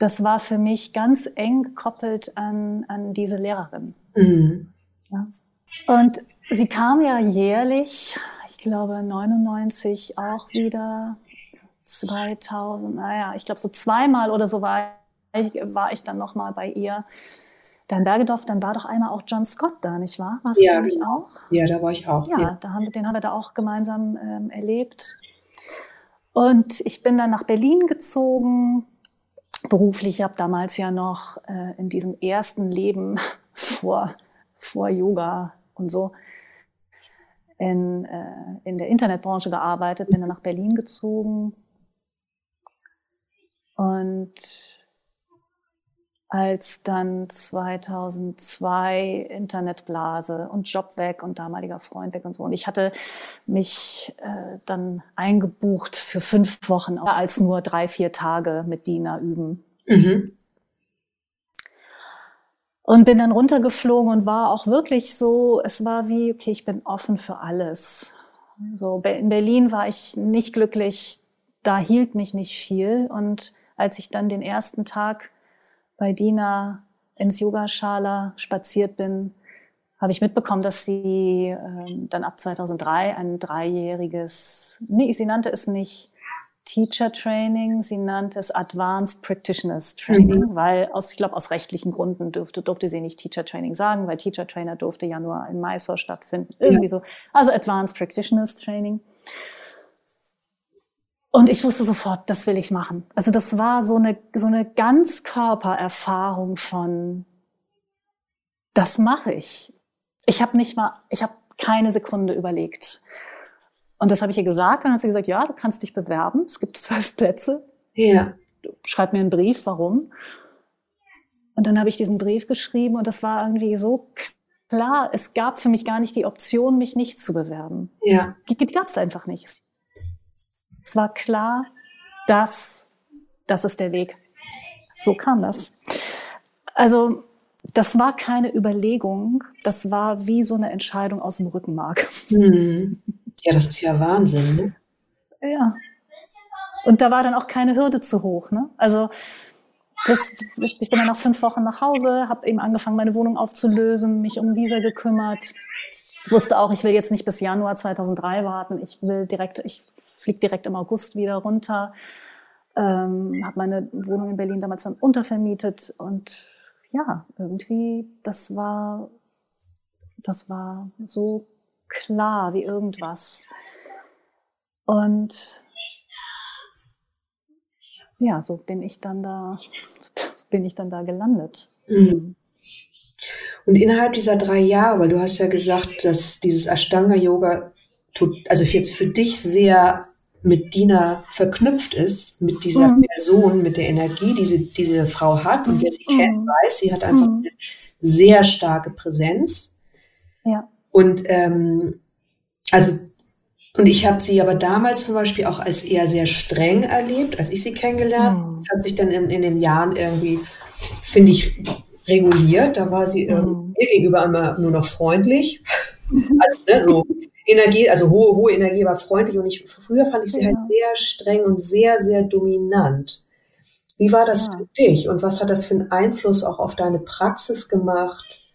das 0.00 0.24
war 0.24 0.40
für 0.40 0.58
mich 0.58 0.94
ganz 0.94 1.30
eng 1.36 1.62
gekoppelt 1.62 2.36
an, 2.36 2.86
an 2.88 3.12
diese 3.12 3.36
Lehrerin. 3.36 3.94
Mhm. 4.16 4.72
Ja. 5.10 5.26
Und 5.86 6.22
sie 6.48 6.66
kam 6.68 7.02
ja 7.02 7.18
jährlich, 7.18 8.18
ich 8.48 8.56
glaube 8.58 9.02
99 9.02 10.16
auch 10.16 10.48
wieder 10.48 11.16
2000, 11.80 12.94
naja, 12.94 13.34
ich 13.36 13.44
glaube 13.44 13.60
so 13.60 13.68
zweimal 13.68 14.30
oder 14.30 14.48
so 14.48 14.62
war 14.62 14.92
ich, 15.34 15.52
war 15.62 15.92
ich 15.92 16.02
dann 16.02 16.16
nochmal 16.16 16.52
bei 16.54 16.68
ihr. 16.68 17.04
Dann 17.86 18.04
Bergedorf, 18.04 18.46
dann 18.46 18.62
war 18.62 18.72
doch 18.72 18.86
einmal 18.86 19.10
auch 19.10 19.22
John 19.26 19.44
Scott 19.44 19.74
da, 19.82 19.98
nicht 19.98 20.18
wahr? 20.18 20.40
Warst 20.44 20.62
ja, 20.62 20.76
du 20.76 20.82
nicht 20.82 21.02
auch? 21.02 21.28
Ja, 21.50 21.66
da 21.66 21.82
war 21.82 21.90
ich 21.90 22.08
auch. 22.08 22.26
Ja, 22.26 22.38
ja. 22.38 22.58
Da 22.60 22.72
haben, 22.72 22.90
den 22.90 23.06
haben 23.06 23.14
wir 23.14 23.20
da 23.20 23.32
auch 23.32 23.52
gemeinsam 23.52 24.16
ähm, 24.16 24.48
erlebt. 24.48 25.16
Und 26.32 26.80
ich 26.86 27.02
bin 27.02 27.18
dann 27.18 27.30
nach 27.30 27.42
Berlin 27.42 27.80
gezogen, 27.80 28.86
beruflich. 29.70 30.18
Ich 30.18 30.22
habe 30.22 30.34
damals 30.36 30.76
ja 30.76 30.90
noch 30.90 31.38
äh, 31.48 31.74
in 31.78 31.88
diesem 31.88 32.14
ersten 32.20 32.70
Leben 32.70 33.18
vor, 33.54 34.14
vor 34.58 34.90
Yoga 34.90 35.54
und 35.74 35.88
so 35.88 36.12
in, 37.60 38.06
äh, 38.06 38.58
in 38.64 38.78
der 38.78 38.88
Internetbranche 38.88 39.50
gearbeitet, 39.50 40.08
bin 40.08 40.20
dann 40.20 40.28
nach 40.28 40.40
Berlin 40.40 40.74
gezogen 40.74 41.54
und 43.76 44.79
als 46.30 46.84
dann 46.84 47.28
2002 47.28 49.26
Internetblase 49.30 50.48
und 50.48 50.72
Job 50.72 50.96
weg 50.96 51.24
und 51.24 51.40
damaliger 51.40 51.80
Freund 51.80 52.14
weg 52.14 52.24
und 52.24 52.34
so. 52.34 52.44
Und 52.44 52.52
ich 52.52 52.68
hatte 52.68 52.92
mich 53.46 54.14
äh, 54.18 54.58
dann 54.64 55.02
eingebucht 55.16 55.96
für 55.96 56.20
fünf 56.20 56.68
Wochen, 56.68 56.98
als 56.98 57.40
nur 57.40 57.62
drei, 57.62 57.88
vier 57.88 58.12
Tage 58.12 58.64
mit 58.66 58.86
Dina 58.86 59.18
üben. 59.18 59.64
Mhm. 59.86 60.36
Und 62.82 63.04
bin 63.04 63.18
dann 63.18 63.32
runtergeflogen 63.32 64.12
und 64.12 64.26
war 64.26 64.50
auch 64.50 64.68
wirklich 64.68 65.16
so, 65.16 65.60
es 65.64 65.84
war 65.84 66.08
wie, 66.08 66.32
okay, 66.32 66.52
ich 66.52 66.64
bin 66.64 66.82
offen 66.84 67.18
für 67.18 67.38
alles. 67.38 68.14
So, 68.76 69.02
in 69.04 69.28
Berlin 69.28 69.72
war 69.72 69.88
ich 69.88 70.16
nicht 70.16 70.52
glücklich, 70.52 71.20
da 71.64 71.78
hielt 71.78 72.14
mich 72.14 72.34
nicht 72.34 72.56
viel 72.56 73.08
und 73.10 73.52
als 73.76 73.98
ich 73.98 74.10
dann 74.10 74.28
den 74.28 74.42
ersten 74.42 74.84
Tag 74.84 75.30
bei 76.00 76.14
Dina 76.14 76.82
ins 77.14 77.38
Yogaschala 77.40 78.32
spaziert 78.36 78.96
bin, 78.96 79.34
habe 79.98 80.12
ich 80.12 80.22
mitbekommen, 80.22 80.62
dass 80.62 80.86
sie 80.86 81.54
ähm, 81.54 82.08
dann 82.08 82.24
ab 82.24 82.40
2003 82.40 83.16
ein 83.16 83.38
dreijähriges, 83.38 84.82
nee, 84.88 85.12
sie 85.12 85.26
nannte 85.26 85.52
es 85.52 85.66
nicht 85.66 86.10
Teacher 86.64 87.12
Training, 87.12 87.82
sie 87.82 87.98
nannte 87.98 88.38
es 88.38 88.50
Advanced 88.50 89.22
Practitioners 89.22 89.96
Training, 89.96 90.40
mhm. 90.40 90.54
weil 90.54 90.88
aus, 90.92 91.10
ich 91.10 91.18
glaube, 91.18 91.36
aus 91.36 91.50
rechtlichen 91.50 91.92
Gründen 91.92 92.32
durfte, 92.32 92.62
durfte 92.62 92.88
sie 92.88 93.02
nicht 93.02 93.18
Teacher 93.18 93.44
Training 93.44 93.74
sagen, 93.74 94.06
weil 94.06 94.16
Teacher 94.16 94.46
Trainer 94.46 94.76
durfte 94.76 95.04
ja 95.04 95.20
nur 95.20 95.46
in 95.50 95.60
Mysore 95.60 95.98
stattfinden, 95.98 96.48
irgendwie 96.60 96.84
ja. 96.84 96.88
so. 96.88 97.02
Also 97.34 97.52
Advanced 97.52 97.98
Practitioners 97.98 98.54
Training. 98.54 99.00
Und 101.30 101.48
ich 101.48 101.62
wusste 101.62 101.84
sofort, 101.84 102.28
das 102.28 102.46
will 102.46 102.58
ich 102.58 102.70
machen. 102.70 103.06
Also 103.14 103.30
das 103.30 103.56
war 103.56 103.84
so 103.84 103.96
eine, 103.96 104.18
so 104.34 104.48
eine 104.48 104.64
Ganzkörpererfahrung 104.64 106.56
von, 106.56 107.24
das 108.74 108.98
mache 108.98 109.32
ich. 109.32 109.72
Ich 110.26 110.42
habe 110.42 110.56
nicht 110.56 110.76
mal, 110.76 110.92
ich 111.08 111.22
habe 111.22 111.34
keine 111.56 111.92
Sekunde 111.92 112.34
überlegt. 112.34 113.00
Und 113.98 114.10
das 114.10 114.22
habe 114.22 114.32
ich 114.32 114.38
ihr 114.38 114.44
gesagt. 114.44 114.84
Dann 114.84 114.92
hat 114.92 115.00
sie 115.00 115.06
gesagt, 115.06 115.28
ja, 115.28 115.46
du 115.46 115.52
kannst 115.52 115.82
dich 115.82 115.92
bewerben. 115.92 116.44
Es 116.46 116.58
gibt 116.58 116.76
zwölf 116.78 117.14
Plätze. 117.16 117.64
Ja. 117.94 118.34
Schreib 118.84 119.12
mir 119.12 119.20
einen 119.20 119.30
Brief, 119.30 119.66
warum. 119.66 120.12
Und 121.54 121.66
dann 121.66 121.78
habe 121.78 121.88
ich 121.88 121.96
diesen 121.96 122.18
Brief 122.18 122.46
geschrieben 122.48 122.96
und 122.96 123.06
das 123.06 123.22
war 123.22 123.46
irgendwie 123.46 123.76
so 123.76 124.10
klar. 124.68 125.10
Es 125.12 125.34
gab 125.34 125.60
für 125.60 125.68
mich 125.68 125.84
gar 125.84 126.00
nicht 126.00 126.16
die 126.16 126.24
Option, 126.24 126.78
mich 126.78 126.96
nicht 126.96 127.20
zu 127.20 127.34
bewerben. 127.34 127.92
Ja. 128.02 128.36
Die, 128.48 128.56
die 128.56 128.66
gab 128.66 128.88
es 128.88 128.96
einfach 128.96 129.26
nicht. 129.26 129.60
Es 130.90 130.96
war 130.96 131.14
klar, 131.14 131.66
dass 132.26 132.88
das 133.46 133.64
ist 133.64 133.78
der 133.78 133.92
Weg. 133.92 134.16
So 134.98 135.14
kam 135.14 135.40
das. 135.40 135.76
Also 136.74 137.22
das 137.74 137.96
war 137.96 138.16
keine 138.16 138.52
Überlegung, 138.52 139.44
das 139.62 139.92
war 139.92 140.26
wie 140.26 140.42
so 140.42 140.56
eine 140.56 140.68
Entscheidung 140.72 141.22
aus 141.22 141.36
dem 141.36 141.46
Rückenmark. 141.46 142.08
Hm. 142.30 143.00
Ja, 143.42 143.52
das 143.52 143.66
ist 143.66 143.80
ja 143.82 144.00
Wahnsinn. 144.00 144.56
Ne? 144.56 144.76
Ja. 145.48 145.76
Und 146.86 147.00
da 147.00 147.12
war 147.12 147.22
dann 147.22 147.34
auch 147.34 147.46
keine 147.46 147.76
Hürde 147.76 148.00
zu 148.00 148.24
hoch. 148.24 148.50
Ne? 148.50 148.68
Also 148.76 149.10
das, 150.06 150.38
ich 150.58 150.90
bin 150.90 150.98
dann 150.98 151.06
nach 151.06 151.16
fünf 151.16 151.40
Wochen 151.42 151.62
nach 151.62 151.80
Hause, 151.80 152.28
habe 152.28 152.48
eben 152.48 152.58
angefangen, 152.58 152.96
meine 152.96 153.14
Wohnung 153.14 153.36
aufzulösen, 153.36 154.22
mich 154.22 154.40
um 154.40 154.56
Visa 154.56 154.80
gekümmert. 154.80 155.54
Wusste 156.30 156.58
auch, 156.58 156.72
ich 156.72 156.82
will 156.82 156.92
jetzt 156.92 157.12
nicht 157.12 157.24
bis 157.24 157.38
Januar 157.38 157.76
2003 157.76 158.44
warten. 158.44 158.82
Ich 158.82 158.98
will 159.02 159.26
direkt, 159.28 159.60
ich 159.64 159.84
fliege 160.20 160.38
direkt 160.38 160.66
im 160.66 160.76
August 160.76 161.16
wieder 161.16 161.36
runter. 161.36 161.94
Ähm, 162.76 163.42
habe 163.44 163.58
meine 163.58 163.88
Wohnung 163.92 164.30
in 164.30 164.36
Berlin 164.36 164.60
damals 164.60 164.84
dann 164.84 164.94
untervermietet 164.94 165.92
und 165.98 166.46
ja, 166.92 167.26
irgendwie, 167.38 168.08
das 168.22 168.54
war, 168.54 169.10
das 170.18 170.48
war 170.48 170.90
so 171.04 171.46
klar 171.88 172.52
wie 172.54 172.64
irgendwas. 172.64 173.46
Und 174.84 175.64
ja, 178.18 178.42
so 178.42 178.56
bin 178.56 178.82
ich 178.82 179.00
dann 179.00 179.22
da, 179.22 179.58
bin 180.50 180.64
ich 180.64 180.74
dann 180.74 180.90
da 180.90 181.02
gelandet. 181.02 181.70
Mhm. 181.88 182.34
Und 183.66 183.76
innerhalb 183.76 184.14
dieser 184.14 184.36
drei 184.36 184.58
Jahre, 184.58 185.00
weil 185.00 185.08
du 185.08 185.20
hast 185.20 185.38
ja 185.38 185.48
gesagt, 185.48 186.04
dass 186.04 186.40
dieses 186.40 186.66
Ashtanga-Yoga, 186.66 187.72
also 188.48 188.64
jetzt 188.64 188.94
für 188.94 189.06
dich 189.06 189.40
sehr 189.40 190.09
mit 190.42 190.74
Dina 190.74 191.24
verknüpft 191.28 191.94
ist, 191.94 192.40
mit 192.40 192.64
dieser 192.64 192.88
mhm. 192.88 193.02
Person, 193.02 193.62
mit 193.62 193.76
der 193.76 193.88
Energie, 193.88 194.34
die 194.34 194.42
diese, 194.42 194.58
diese 194.58 195.06
Frau 195.06 195.44
hat. 195.44 195.68
Und 195.68 195.82
wer 195.82 195.90
sie 195.90 196.04
mhm. 196.08 196.18
kennt, 196.18 196.46
weiß, 196.46 196.78
sie 196.78 196.92
hat 196.92 197.04
einfach 197.04 197.26
mhm. 197.26 197.44
eine 197.44 197.50
sehr 198.00 198.44
starke 198.44 198.90
Präsenz. 198.90 199.76
Ja. 200.44 200.68
Und 200.90 201.22
ähm, 201.26 202.00
also 202.70 202.98
und 203.76 203.88
ich 203.88 204.04
habe 204.06 204.20
sie 204.20 204.40
aber 204.42 204.54
damals 204.54 205.06
zum 205.06 205.14
Beispiel 205.14 205.44
auch 205.46 205.60
als 205.60 205.84
eher 205.84 206.08
sehr 206.08 206.26
streng 206.26 206.82
erlebt, 206.82 207.38
als 207.38 207.52
ich 207.52 207.62
sie 207.62 207.72
kennengelernt. 207.72 208.38
Mhm. 208.38 208.56
Das 208.56 208.64
hat 208.74 208.82
sich 208.82 208.94
dann 208.96 209.10
in, 209.10 209.30
in 209.30 209.42
den 209.42 209.60
Jahren 209.60 209.94
irgendwie, 209.94 210.40
finde 211.02 211.32
ich, 211.32 211.62
reguliert. 212.08 212.76
Da 212.76 212.90
war 212.90 213.06
sie 213.06 213.28
mhm. 213.28 213.74
mir 213.78 213.88
gegenüber 213.92 214.24
immer 214.24 214.58
nur 214.58 214.70
noch 214.70 214.84
freundlich. 214.84 215.62
Also 216.12 216.58
ne, 216.66 216.82
so 216.82 217.06
Energie, 217.46 217.88
also 217.88 218.10
hohe, 218.10 218.36
hohe 218.36 218.52
Energie, 218.52 218.86
aber 218.86 218.98
freundlich. 218.98 219.38
Und 219.38 219.46
ich, 219.46 219.64
früher 219.68 220.06
fand 220.06 220.24
ich 220.24 220.32
sie 220.32 220.44
halt 220.44 220.54
ja. 220.54 220.60
halt 220.60 220.70
sehr 220.70 220.96
streng 220.96 221.44
und 221.44 221.60
sehr, 221.60 221.98
sehr 221.98 222.22
dominant. 222.22 223.26
Wie 223.98 224.12
war 224.12 224.24
das 224.24 224.46
ja. 224.46 224.58
für 224.58 224.68
dich 224.78 225.08
und 225.08 225.22
was 225.22 225.42
hat 225.42 225.50
das 225.50 225.66
für 225.66 225.74
einen 225.74 225.92
Einfluss 225.92 226.42
auch 226.42 226.58
auf 226.58 226.74
deine 226.74 227.00
Praxis 227.00 227.68
gemacht? 227.68 228.54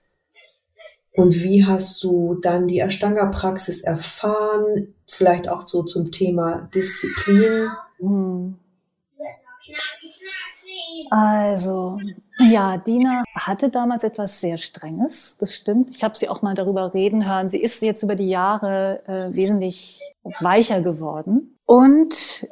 Und 1.13 1.43
wie 1.43 1.65
hast 1.65 2.03
du 2.03 2.35
dann 2.41 2.67
die 2.67 2.79
Ashtanga-Praxis 2.79 3.81
erfahren? 3.81 4.95
Vielleicht 5.07 5.47
auch 5.47 5.65
so 5.65 5.83
zum 5.83 6.11
Thema 6.11 6.69
Disziplin? 6.73 7.69
Hm. 7.99 8.57
Also, 11.09 11.99
ja, 12.39 12.77
Dina 12.77 13.23
hatte 13.33 13.69
damals 13.69 14.03
etwas 14.03 14.39
sehr 14.39 14.57
Strenges, 14.57 15.37
das 15.39 15.53
stimmt. 15.53 15.91
Ich 15.91 16.03
habe 16.03 16.15
sie 16.15 16.29
auch 16.29 16.41
mal 16.41 16.55
darüber 16.55 16.93
reden 16.93 17.27
hören. 17.27 17.49
Sie 17.49 17.61
ist 17.61 17.81
jetzt 17.81 18.03
über 18.03 18.15
die 18.15 18.29
Jahre 18.29 19.01
äh, 19.07 19.35
wesentlich 19.35 20.01
weicher 20.39 20.81
geworden. 20.81 21.55
Und 21.65 22.47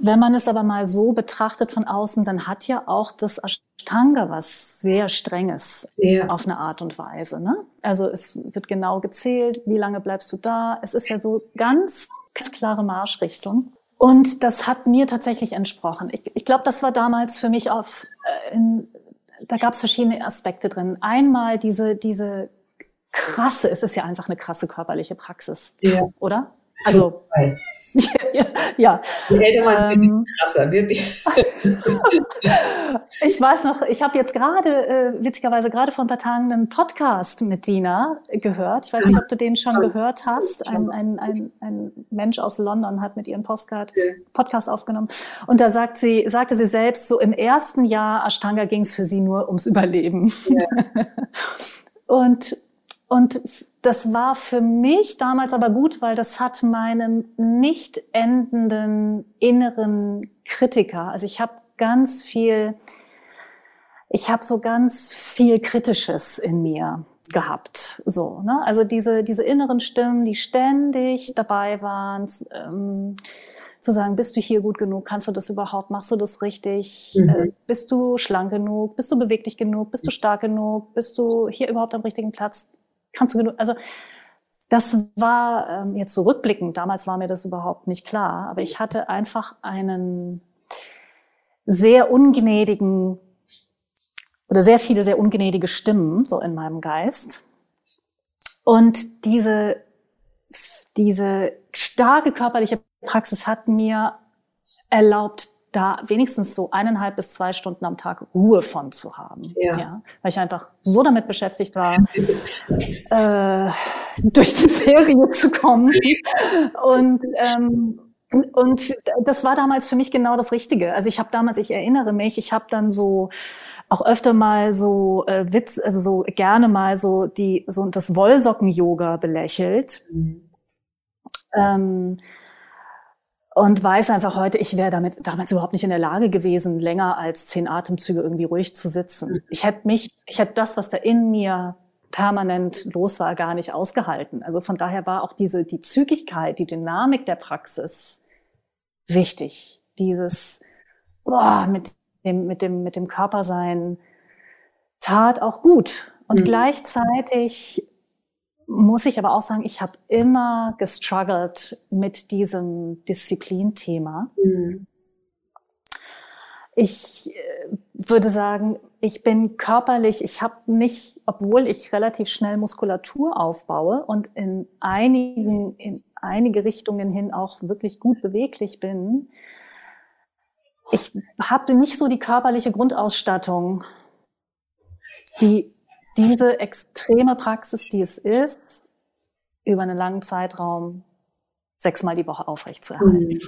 wenn 0.00 0.18
man 0.18 0.34
es 0.34 0.48
aber 0.48 0.62
mal 0.62 0.86
so 0.86 1.12
betrachtet 1.12 1.72
von 1.72 1.84
außen, 1.84 2.24
dann 2.24 2.46
hat 2.46 2.66
ja 2.66 2.82
auch 2.86 3.12
das 3.12 3.38
Ashtanga 3.38 4.30
was 4.30 4.80
sehr 4.80 5.08
Strenges 5.08 5.88
ja. 5.96 6.28
auf 6.28 6.46
eine 6.46 6.58
Art 6.58 6.82
und 6.82 6.98
Weise. 6.98 7.40
Ne? 7.40 7.56
Also 7.82 8.08
es 8.08 8.38
wird 8.54 8.68
genau 8.68 9.00
gezählt, 9.00 9.60
wie 9.66 9.78
lange 9.78 10.00
bleibst 10.00 10.32
du 10.32 10.36
da. 10.36 10.78
Es 10.82 10.94
ist 10.94 11.08
ja 11.08 11.18
so 11.18 11.42
ganz, 11.56 12.08
ganz 12.34 12.52
klare 12.52 12.84
Marschrichtung. 12.84 13.72
Und 13.98 14.44
das 14.44 14.66
hat 14.68 14.86
mir 14.86 15.06
tatsächlich 15.06 15.52
entsprochen. 15.52 16.08
Ich, 16.12 16.22
ich 16.34 16.44
glaube, 16.44 16.62
das 16.64 16.82
war 16.82 16.92
damals 16.92 17.38
für 17.38 17.48
mich 17.48 17.70
auf, 17.70 18.06
äh, 18.50 18.54
in, 18.54 18.88
da 19.42 19.56
gab 19.56 19.72
es 19.72 19.80
verschiedene 19.80 20.24
Aspekte 20.24 20.68
drin. 20.68 20.96
Einmal 21.00 21.58
diese, 21.58 21.96
diese 21.96 22.48
krasse, 23.10 23.68
es 23.70 23.82
ist 23.82 23.96
ja 23.96 24.04
einfach 24.04 24.28
eine 24.28 24.36
krasse 24.36 24.68
körperliche 24.68 25.16
Praxis, 25.16 25.74
ja. 25.80 26.08
oder? 26.20 26.52
Also 26.84 27.24
ja, 27.36 27.56
ja. 28.76 29.00
Je 29.28 29.38
älter 29.38 29.64
man 29.64 30.00
wird, 30.00 30.10
ähm, 30.10 30.24
krasser 30.38 30.70
wird 30.70 30.92
ich 33.20 33.40
weiß 33.40 33.64
noch, 33.64 33.82
ich 33.82 34.02
habe 34.02 34.16
jetzt 34.16 34.32
gerade, 34.32 34.86
äh, 34.86 35.24
witzigerweise 35.24 35.70
gerade 35.70 35.92
vor 35.92 36.04
ein 36.04 36.08
paar 36.08 36.18
Tagen 36.18 36.52
einen 36.52 36.68
Podcast 36.68 37.42
mit 37.42 37.66
Dina 37.66 38.18
gehört. 38.30 38.86
Ich 38.86 38.92
weiß 38.92 39.06
nicht, 39.06 39.18
ob 39.18 39.28
du 39.28 39.36
den 39.36 39.56
schon 39.56 39.80
gehört 39.80 40.26
hast. 40.26 40.66
Ein, 40.68 40.90
ein, 40.90 41.18
ein, 41.18 41.52
ein 41.60 41.92
Mensch 42.10 42.38
aus 42.38 42.58
London 42.58 43.00
hat 43.00 43.16
mit 43.16 43.28
ihrem 43.28 43.42
Postcard, 43.42 43.92
Podcast 44.32 44.68
aufgenommen. 44.68 45.08
Und 45.46 45.60
da 45.60 45.70
sagt 45.70 45.98
sie, 45.98 46.26
sagte 46.28 46.56
sie 46.56 46.66
selbst, 46.66 47.08
so 47.08 47.20
im 47.20 47.32
ersten 47.32 47.84
Jahr 47.84 48.26
Ashtanga 48.26 48.64
ging 48.64 48.82
es 48.82 48.94
für 48.94 49.04
sie 49.04 49.20
nur 49.20 49.48
ums 49.48 49.66
Überleben. 49.66 50.32
Ja. 50.48 50.66
und 52.06 52.56
und 53.08 53.40
das 53.82 54.12
war 54.12 54.34
für 54.34 54.60
mich 54.60 55.18
damals 55.18 55.52
aber 55.52 55.70
gut, 55.70 56.02
weil 56.02 56.16
das 56.16 56.40
hat 56.40 56.62
meinem 56.62 57.26
nicht 57.36 58.02
endenden 58.12 59.24
inneren 59.38 60.30
Kritiker, 60.44 61.08
also 61.08 61.26
ich 61.26 61.40
habe 61.40 61.52
ganz 61.76 62.22
viel, 62.22 62.74
ich 64.08 64.30
habe 64.30 64.44
so 64.44 64.58
ganz 64.58 65.14
viel 65.14 65.60
Kritisches 65.60 66.38
in 66.38 66.62
mir 66.62 67.04
gehabt. 67.32 68.02
So, 68.06 68.40
ne? 68.42 68.60
Also 68.64 68.84
diese, 68.84 69.22
diese 69.22 69.44
inneren 69.44 69.80
Stimmen, 69.80 70.24
die 70.24 70.34
ständig 70.34 71.34
dabei 71.34 71.80
waren, 71.82 72.26
ähm, 72.52 73.16
zu 73.80 73.92
sagen, 73.92 74.16
bist 74.16 74.36
du 74.36 74.40
hier 74.40 74.60
gut 74.60 74.76
genug, 74.78 75.04
kannst 75.04 75.28
du 75.28 75.32
das 75.32 75.48
überhaupt, 75.50 75.90
machst 75.90 76.10
du 76.10 76.16
das 76.16 76.42
richtig, 76.42 77.16
mhm. 77.18 77.28
äh, 77.28 77.52
bist 77.66 77.92
du 77.92 78.18
schlank 78.18 78.50
genug, 78.50 78.96
bist 78.96 79.12
du 79.12 79.18
beweglich 79.18 79.56
genug, 79.56 79.90
bist 79.90 80.06
du 80.06 80.10
stark 80.10 80.40
genug, 80.40 80.94
bist 80.94 81.16
du 81.16 81.48
hier 81.48 81.68
überhaupt 81.68 81.94
am 81.94 82.02
richtigen 82.02 82.32
Platz, 82.32 82.68
kannst 83.18 83.34
du 83.34 83.38
genug, 83.38 83.54
also 83.58 83.74
das 84.68 85.10
war 85.16 85.68
ähm, 85.68 85.96
jetzt 85.96 86.14
zurückblickend, 86.14 86.76
so 86.76 86.80
damals 86.80 87.06
war 87.06 87.18
mir 87.18 87.26
das 87.26 87.44
überhaupt 87.44 87.86
nicht 87.86 88.06
klar, 88.06 88.48
aber 88.50 88.62
ich 88.62 88.78
hatte 88.78 89.08
einfach 89.08 89.56
einen 89.62 90.42
sehr 91.66 92.10
ungnädigen 92.10 93.18
oder 94.48 94.62
sehr 94.62 94.78
viele 94.78 95.02
sehr 95.02 95.18
ungnädige 95.18 95.66
Stimmen 95.66 96.24
so 96.24 96.40
in 96.40 96.54
meinem 96.54 96.80
Geist. 96.80 97.44
Und 98.64 99.24
diese, 99.24 99.76
diese 100.96 101.52
starke 101.72 102.32
körperliche 102.32 102.80
Praxis 103.02 103.46
hat 103.46 103.68
mir 103.68 104.18
erlaubt, 104.90 105.48
da 105.72 106.00
wenigstens 106.06 106.54
so 106.54 106.70
eineinhalb 106.70 107.16
bis 107.16 107.30
zwei 107.30 107.52
Stunden 107.52 107.84
am 107.84 107.96
Tag 107.96 108.26
Ruhe 108.34 108.62
von 108.62 108.92
zu 108.92 109.16
haben. 109.18 109.54
Ja. 109.56 109.78
ja 109.78 110.02
weil 110.22 110.30
ich 110.30 110.38
einfach 110.38 110.68
so 110.80 111.02
damit 111.02 111.26
beschäftigt 111.26 111.76
war, 111.76 111.96
äh, 111.96 113.70
durch 114.22 114.54
die 114.54 114.68
Serie 114.68 115.30
zu 115.30 115.50
kommen. 115.50 115.92
Und 116.82 117.22
ähm, 117.36 118.00
und 118.52 118.94
das 119.24 119.42
war 119.42 119.56
damals 119.56 119.88
für 119.88 119.96
mich 119.96 120.10
genau 120.10 120.36
das 120.36 120.52
Richtige. 120.52 120.92
Also 120.92 121.08
ich 121.08 121.18
habe 121.18 121.30
damals, 121.32 121.56
ich 121.56 121.70
erinnere 121.70 122.12
mich, 122.12 122.36
ich 122.36 122.52
habe 122.52 122.66
dann 122.68 122.90
so 122.90 123.30
auch 123.88 124.04
öfter 124.04 124.34
mal 124.34 124.72
so 124.72 125.24
äh, 125.26 125.50
Witz, 125.50 125.80
also 125.82 126.00
so 126.00 126.24
gerne 126.26 126.68
mal 126.68 126.96
so 126.96 127.26
die 127.26 127.64
so 127.68 127.88
das 127.88 128.14
Wollsocken-Yoga 128.14 129.16
belächelt. 129.16 130.04
Mhm. 130.12 130.50
Ähm, 131.54 132.16
und 133.58 133.82
weiß 133.82 134.10
einfach 134.10 134.36
heute, 134.36 134.56
ich 134.58 134.76
wäre 134.76 134.90
damit 134.90 135.26
damals 135.26 135.50
überhaupt 135.50 135.72
nicht 135.72 135.82
in 135.82 135.90
der 135.90 135.98
Lage 135.98 136.30
gewesen, 136.30 136.78
länger 136.78 137.18
als 137.18 137.48
zehn 137.48 137.66
Atemzüge 137.66 138.20
irgendwie 138.20 138.44
ruhig 138.44 138.76
zu 138.76 138.88
sitzen. 138.88 139.32
Mhm. 139.32 139.42
Ich 139.50 139.64
hätte 139.64 139.80
mich, 139.84 140.10
ich 140.26 140.38
hätte 140.38 140.54
das, 140.54 140.76
was 140.76 140.90
da 140.90 140.96
in 140.96 141.32
mir 141.32 141.74
permanent 142.12 142.84
los 142.94 143.18
war, 143.18 143.34
gar 143.34 143.54
nicht 143.54 143.74
ausgehalten. 143.74 144.44
Also 144.44 144.60
von 144.60 144.76
daher 144.76 145.06
war 145.06 145.24
auch 145.24 145.32
diese, 145.32 145.64
die 145.64 145.80
Zügigkeit, 145.80 146.60
die 146.60 146.66
Dynamik 146.66 147.26
der 147.26 147.34
Praxis 147.34 148.22
wichtig. 149.08 149.82
Dieses, 149.98 150.62
boah, 151.24 151.66
mit 151.66 151.90
dem, 152.24 152.46
mit 152.46 152.62
dem, 152.62 152.84
mit 152.84 152.94
dem 152.94 153.08
Körpersein 153.08 153.98
tat 155.00 155.42
auch 155.42 155.62
gut. 155.62 156.12
Und 156.28 156.42
mhm. 156.42 156.44
gleichzeitig 156.44 157.87
muss 158.68 159.06
ich 159.06 159.18
aber 159.18 159.32
auch 159.32 159.42
sagen, 159.42 159.64
ich 159.64 159.80
habe 159.80 159.92
immer 160.08 160.74
gestruggelt 160.78 161.84
mit 161.90 162.30
diesem 162.30 163.02
Disziplinthema. 163.06 164.30
Mhm. 164.36 164.86
Ich 166.76 167.34
äh, 167.34 167.76
würde 167.94 168.28
sagen, 168.28 168.78
ich 169.00 169.22
bin 169.22 169.56
körperlich, 169.56 170.22
ich 170.22 170.42
habe 170.42 170.56
nicht, 170.66 171.20
obwohl 171.26 171.66
ich 171.66 171.92
relativ 171.92 172.28
schnell 172.28 172.56
Muskulatur 172.58 173.40
aufbaue 173.40 174.04
und 174.04 174.28
in 174.34 174.68
einigen, 174.80 175.74
in 175.76 176.04
einige 176.14 176.64
Richtungen 176.64 177.10
hin 177.10 177.32
auch 177.32 177.62
wirklich 177.62 177.98
gut 177.98 178.20
beweglich 178.20 178.80
bin, 178.80 179.30
ich 180.90 181.12
habe 181.40 181.74
nicht 181.74 181.98
so 181.98 182.06
die 182.06 182.18
körperliche 182.18 182.72
Grundausstattung, 182.72 183.84
die 185.40 185.74
diese 186.18 186.60
extreme 186.60 187.36
Praxis, 187.36 187.88
die 187.88 188.02
es 188.02 188.18
ist, 188.18 188.82
über 189.64 189.82
einen 189.82 189.96
langen 189.96 190.22
Zeitraum 190.22 191.04
sechsmal 191.78 192.16
die 192.16 192.26
Woche 192.26 192.48
aufrechtzuerhalten. 192.48 193.28
Mhm. 193.28 193.40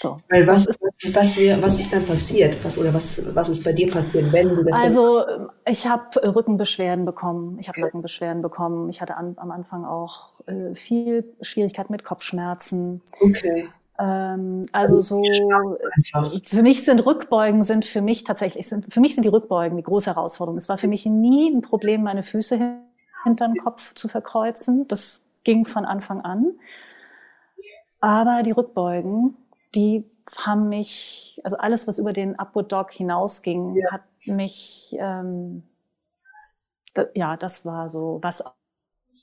So. 0.00 0.18
Weil 0.28 0.46
was, 0.46 0.66
was, 0.66 1.14
was, 1.14 1.36
wär, 1.38 1.62
was 1.62 1.78
ist 1.78 1.92
dann 1.92 2.04
passiert? 2.04 2.62
Was, 2.64 2.76
oder 2.76 2.92
was, 2.92 3.34
was 3.34 3.48
ist 3.48 3.64
bei 3.64 3.72
dir 3.72 3.90
passiert, 3.90 4.30
wenn 4.32 4.50
du 4.50 4.62
das 4.62 4.76
Also, 4.76 5.24
ich 5.64 5.86
habe 5.86 6.34
Rückenbeschwerden 6.34 7.04
bekommen, 7.04 7.58
ich 7.58 7.68
habe 7.68 7.80
Nackenbeschwerden 7.80 8.42
bekommen, 8.42 8.90
ich 8.90 9.00
hatte 9.00 9.16
an, 9.16 9.36
am 9.38 9.50
Anfang 9.50 9.84
auch 9.84 10.34
äh, 10.46 10.74
viel 10.74 11.34
Schwierigkeit 11.40 11.88
mit 11.88 12.04
Kopfschmerzen. 12.04 13.00
Okay. 13.20 13.68
Ähm, 13.98 14.66
also, 14.72 14.96
also 14.96 15.22
so, 15.22 15.78
für 16.44 16.62
mich 16.62 16.84
sind 16.84 17.04
Rückbeugen 17.06 17.62
sind 17.62 17.84
für 17.84 18.02
mich 18.02 18.24
tatsächlich, 18.24 18.68
sind, 18.68 18.92
für 18.92 19.00
mich 19.00 19.14
sind 19.14 19.24
die 19.24 19.30
Rückbeugen 19.30 19.76
die 19.76 19.82
große 19.82 20.14
Herausforderung. 20.14 20.58
Es 20.58 20.68
war 20.68 20.78
für 20.78 20.88
mich 20.88 21.06
nie 21.06 21.50
ein 21.50 21.62
Problem, 21.62 22.02
meine 22.02 22.22
Füße 22.22 22.56
hin, 22.56 22.80
hinter 23.24 23.48
den 23.48 23.56
Kopf 23.56 23.94
zu 23.94 24.08
verkreuzen. 24.08 24.86
Das 24.88 25.22
ging 25.44 25.64
von 25.64 25.84
Anfang 25.84 26.20
an. 26.20 26.52
Aber 28.00 28.42
die 28.42 28.50
Rückbeugen, 28.50 29.36
die 29.74 30.04
haben 30.36 30.68
mich, 30.68 31.40
also 31.44 31.56
alles, 31.56 31.88
was 31.88 31.98
über 31.98 32.12
den 32.12 32.38
Upward 32.38 32.72
Dog 32.72 32.92
hinausging, 32.92 33.76
ja. 33.76 33.92
hat 33.92 34.02
mich, 34.26 34.94
ähm, 34.98 35.62
da, 36.94 37.06
ja, 37.14 37.36
das 37.36 37.64
war 37.64 37.88
so 37.88 38.18
was 38.22 38.44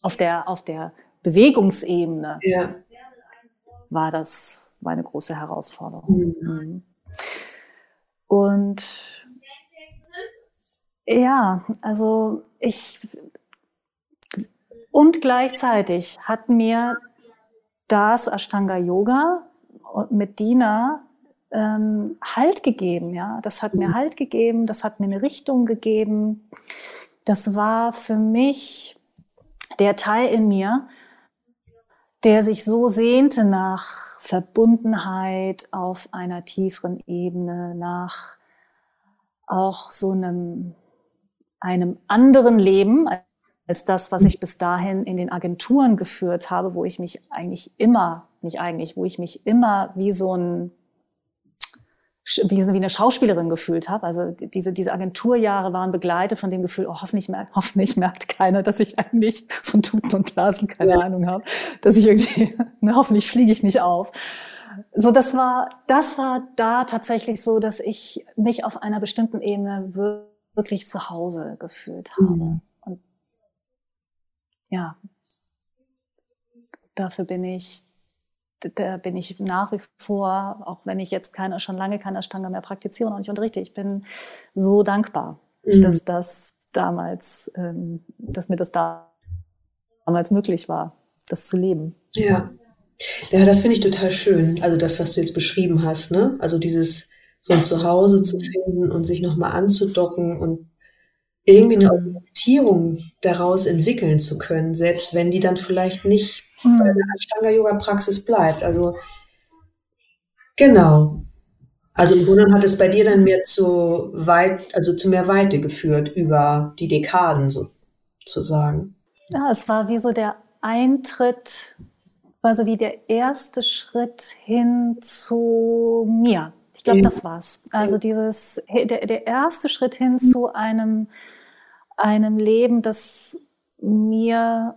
auf 0.01 0.17
der, 0.17 0.47
auf 0.47 0.63
der 0.63 0.93
Bewegungsebene. 1.21 2.39
Ja 2.41 2.75
war 3.93 4.12
das 4.12 4.69
meine 4.79 5.03
große 5.03 5.39
Herausforderung. 5.39 6.36
Mhm. 6.41 6.84
Und 8.27 9.23
ja, 11.06 11.63
also 11.82 12.43
ich 12.60 12.99
und 14.91 15.21
gleichzeitig 15.21 16.19
hat 16.21 16.49
mir 16.49 16.97
das 17.88 18.27
Ashtanga 18.27 18.77
Yoga 18.77 19.43
mit 20.10 20.39
Dina 20.39 21.03
ähm, 21.51 22.17
Halt 22.23 22.63
gegeben, 22.63 23.13
ja. 23.13 23.39
Das 23.43 23.62
hat 23.62 23.73
mir 23.75 23.89
mhm. 23.89 23.93
Halt 23.95 24.17
gegeben, 24.17 24.65
das 24.65 24.84
hat 24.84 24.99
mir 24.99 25.06
eine 25.06 25.21
Richtung 25.21 25.65
gegeben. 25.65 26.49
Das 27.25 27.56
war 27.56 27.93
für 27.93 28.15
mich 28.15 28.97
der 29.79 29.95
Teil 29.95 30.34
in 30.34 30.47
mir, 30.47 30.88
der 32.23 32.43
sich 32.43 32.63
so 32.63 32.89
sehnte 32.89 33.45
nach 33.45 34.19
Verbundenheit 34.19 35.67
auf 35.71 36.07
einer 36.12 36.45
tieferen 36.45 37.01
Ebene, 37.05 37.75
nach 37.75 38.38
auch 39.47 39.91
so 39.91 40.12
einem, 40.12 40.75
einem 41.59 41.97
anderen 42.07 42.59
Leben 42.59 43.07
als 43.67 43.86
das, 43.86 44.12
was 44.12 44.23
ich 44.23 44.39
bis 44.39 44.57
dahin 44.57 45.03
in 45.03 45.17
den 45.17 45.31
Agenturen 45.31 45.97
geführt 45.97 46.49
habe, 46.49 46.73
wo 46.75 46.86
ich 46.86 46.99
mich 46.99 47.21
eigentlich 47.29 47.71
immer, 47.77 48.27
nicht 48.41 48.59
eigentlich, 48.59 48.95
wo 48.97 49.05
ich 49.05 49.19
mich 49.19 49.45
immer 49.45 49.91
wie 49.95 50.12
so 50.12 50.36
ein 50.36 50.71
wie, 52.25 52.65
wie 52.65 52.77
eine 52.77 52.89
Schauspielerin 52.89 53.49
gefühlt 53.49 53.89
habe. 53.89 54.05
Also 54.05 54.31
diese, 54.31 54.71
diese 54.71 54.93
Agenturjahre 54.93 55.73
waren 55.73 55.91
begleitet 55.91 56.39
von 56.39 56.49
dem 56.49 56.62
Gefühl, 56.62 56.88
oh, 56.88 57.01
hoffentlich, 57.01 57.27
merkt, 57.27 57.53
hoffentlich 57.55 57.97
merkt 57.97 58.29
keiner, 58.29 58.63
dass 58.63 58.79
ich 58.79 58.97
eigentlich 58.97 59.45
von 59.49 59.81
Tuten 59.81 60.13
und 60.15 60.33
Blasen 60.33 60.67
keine 60.67 60.91
ja. 60.91 60.99
Ahnung 60.99 61.27
habe, 61.27 61.43
dass 61.81 61.97
ich 61.97 62.07
irgendwie, 62.07 62.57
ne, 62.81 62.95
hoffentlich 62.95 63.29
fliege 63.29 63.51
ich 63.51 63.63
nicht 63.63 63.81
auf. 63.81 64.12
So, 64.95 65.12
das 65.12 65.36
war, 65.36 65.69
das 65.88 66.17
war 66.17 66.47
da 66.55 66.86
tatsächlich 66.86 67.41
so, 67.41 67.59
dass 67.59 67.79
ich 67.79 68.25
mich 68.36 68.63
auf 68.63 68.81
einer 68.81 68.99
bestimmten 68.99 69.41
Ebene 69.41 69.93
wirklich 70.55 70.88
zu 70.88 71.09
Hause 71.09 71.57
gefühlt 71.59 72.12
habe. 72.15 72.36
Mhm. 72.36 72.62
Und 72.81 73.01
ja, 74.69 74.95
dafür 76.95 77.25
bin 77.25 77.43
ich 77.43 77.83
da 78.76 78.97
bin 78.97 79.15
ich 79.15 79.39
nach 79.39 79.71
wie 79.71 79.80
vor, 79.97 80.63
auch 80.65 80.86
wenn 80.86 80.99
ich 80.99 81.12
jetzt 81.12 81.34
keine, 81.34 81.60
schon 81.60 81.78
lange 81.78 81.99
keine 81.99 82.19
Ashtanga 82.19 82.49
mehr 82.49 82.62
praktiziere 82.62 83.10
und 83.10 83.19
nicht 83.19 83.30
unterrichte, 83.30 83.60
ich 83.60 83.73
bin 83.73 84.06
so 84.56 84.84
dankbar, 84.84 85.39
mhm. 85.65 85.82
dass 85.82 86.06
das 86.06 86.56
damals, 86.71 87.52
ähm, 87.56 88.04
dass 88.17 88.49
mir 88.49 88.56
das 88.56 88.71
da 88.71 89.12
damals 90.06 90.32
möglich 90.32 90.67
war, 90.69 90.97
das 91.28 91.45
zu 91.45 91.58
leben. 91.58 91.95
Ja. 92.13 92.52
Ja, 93.32 93.43
das 93.43 93.62
finde 93.62 93.76
ich 93.76 93.82
total 93.82 94.12
schön. 94.12 94.62
Also 94.62 94.78
das, 94.78 94.99
was 94.99 95.13
du 95.13 95.21
jetzt 95.21 95.34
beschrieben 95.34 95.84
hast, 95.84 96.12
ne? 96.12 96.38
Also 96.39 96.58
dieses 96.58 97.10
so 97.41 97.54
ein 97.54 97.62
Zuhause 97.62 98.23
zu 98.23 98.39
finden 98.39 98.91
und 98.91 99.04
sich 99.04 99.21
nochmal 99.21 99.52
anzudocken 99.52 100.39
und 100.39 100.69
irgendwie 101.43 101.76
eine 101.76 101.91
Orientierung 101.91 102.99
daraus 103.21 103.65
entwickeln 103.65 104.19
zu 104.19 104.38
können, 104.38 104.76
selbst 104.76 105.13
wenn 105.13 105.32
die 105.32 105.41
dann 105.41 105.58
vielleicht 105.58 106.06
nicht 106.06 106.43
mhm. 106.63 106.84
der 106.84 106.95
Ashtanga-Yoga-Praxis 107.15 108.26
bleibt. 108.26 108.63
Also 108.63 108.95
genau. 110.56 111.23
Also 111.95 112.15
im 112.15 112.26
Grunde 112.26 112.52
hat 112.52 112.63
es 112.63 112.78
bei 112.78 112.88
dir 112.88 113.06
dann 113.06 113.23
mehr 113.23 113.41
zu 113.41 114.10
weit, 114.13 114.76
also 114.76 114.95
zu 114.95 115.10
mehr 115.10 115.28
Weite 115.28 115.62
geführt 115.62 116.10
über 116.15 116.73
die 116.80 116.88
Dekaden 116.88 117.52
sozusagen. 117.52 118.95
Ja, 119.30 119.52
es 119.52 119.69
war 119.69 119.88
wie 119.89 119.99
so 119.99 120.12
der 120.12 120.36
Eintritt, 120.62 121.76
also 122.41 122.65
wie 122.65 122.78
der 122.78 123.10
erste 123.10 123.62
Schritt 123.62 124.23
hin 124.23 124.97
zu 125.02 126.08
mir. 126.10 126.54
Ich 126.76 126.84
glaube, 126.84 127.04
das 127.04 127.23
war's. 127.23 127.62
Also 127.71 127.97
dieses, 127.97 128.62
der, 128.73 129.06
der 129.06 129.28
erste 129.28 129.69
Schritt 129.69 129.93
hin 129.93 130.17
zu 130.17 130.52
einem, 130.54 131.08
einem 131.95 132.38
Leben, 132.38 132.82
das 132.82 133.39
mir 133.80 134.76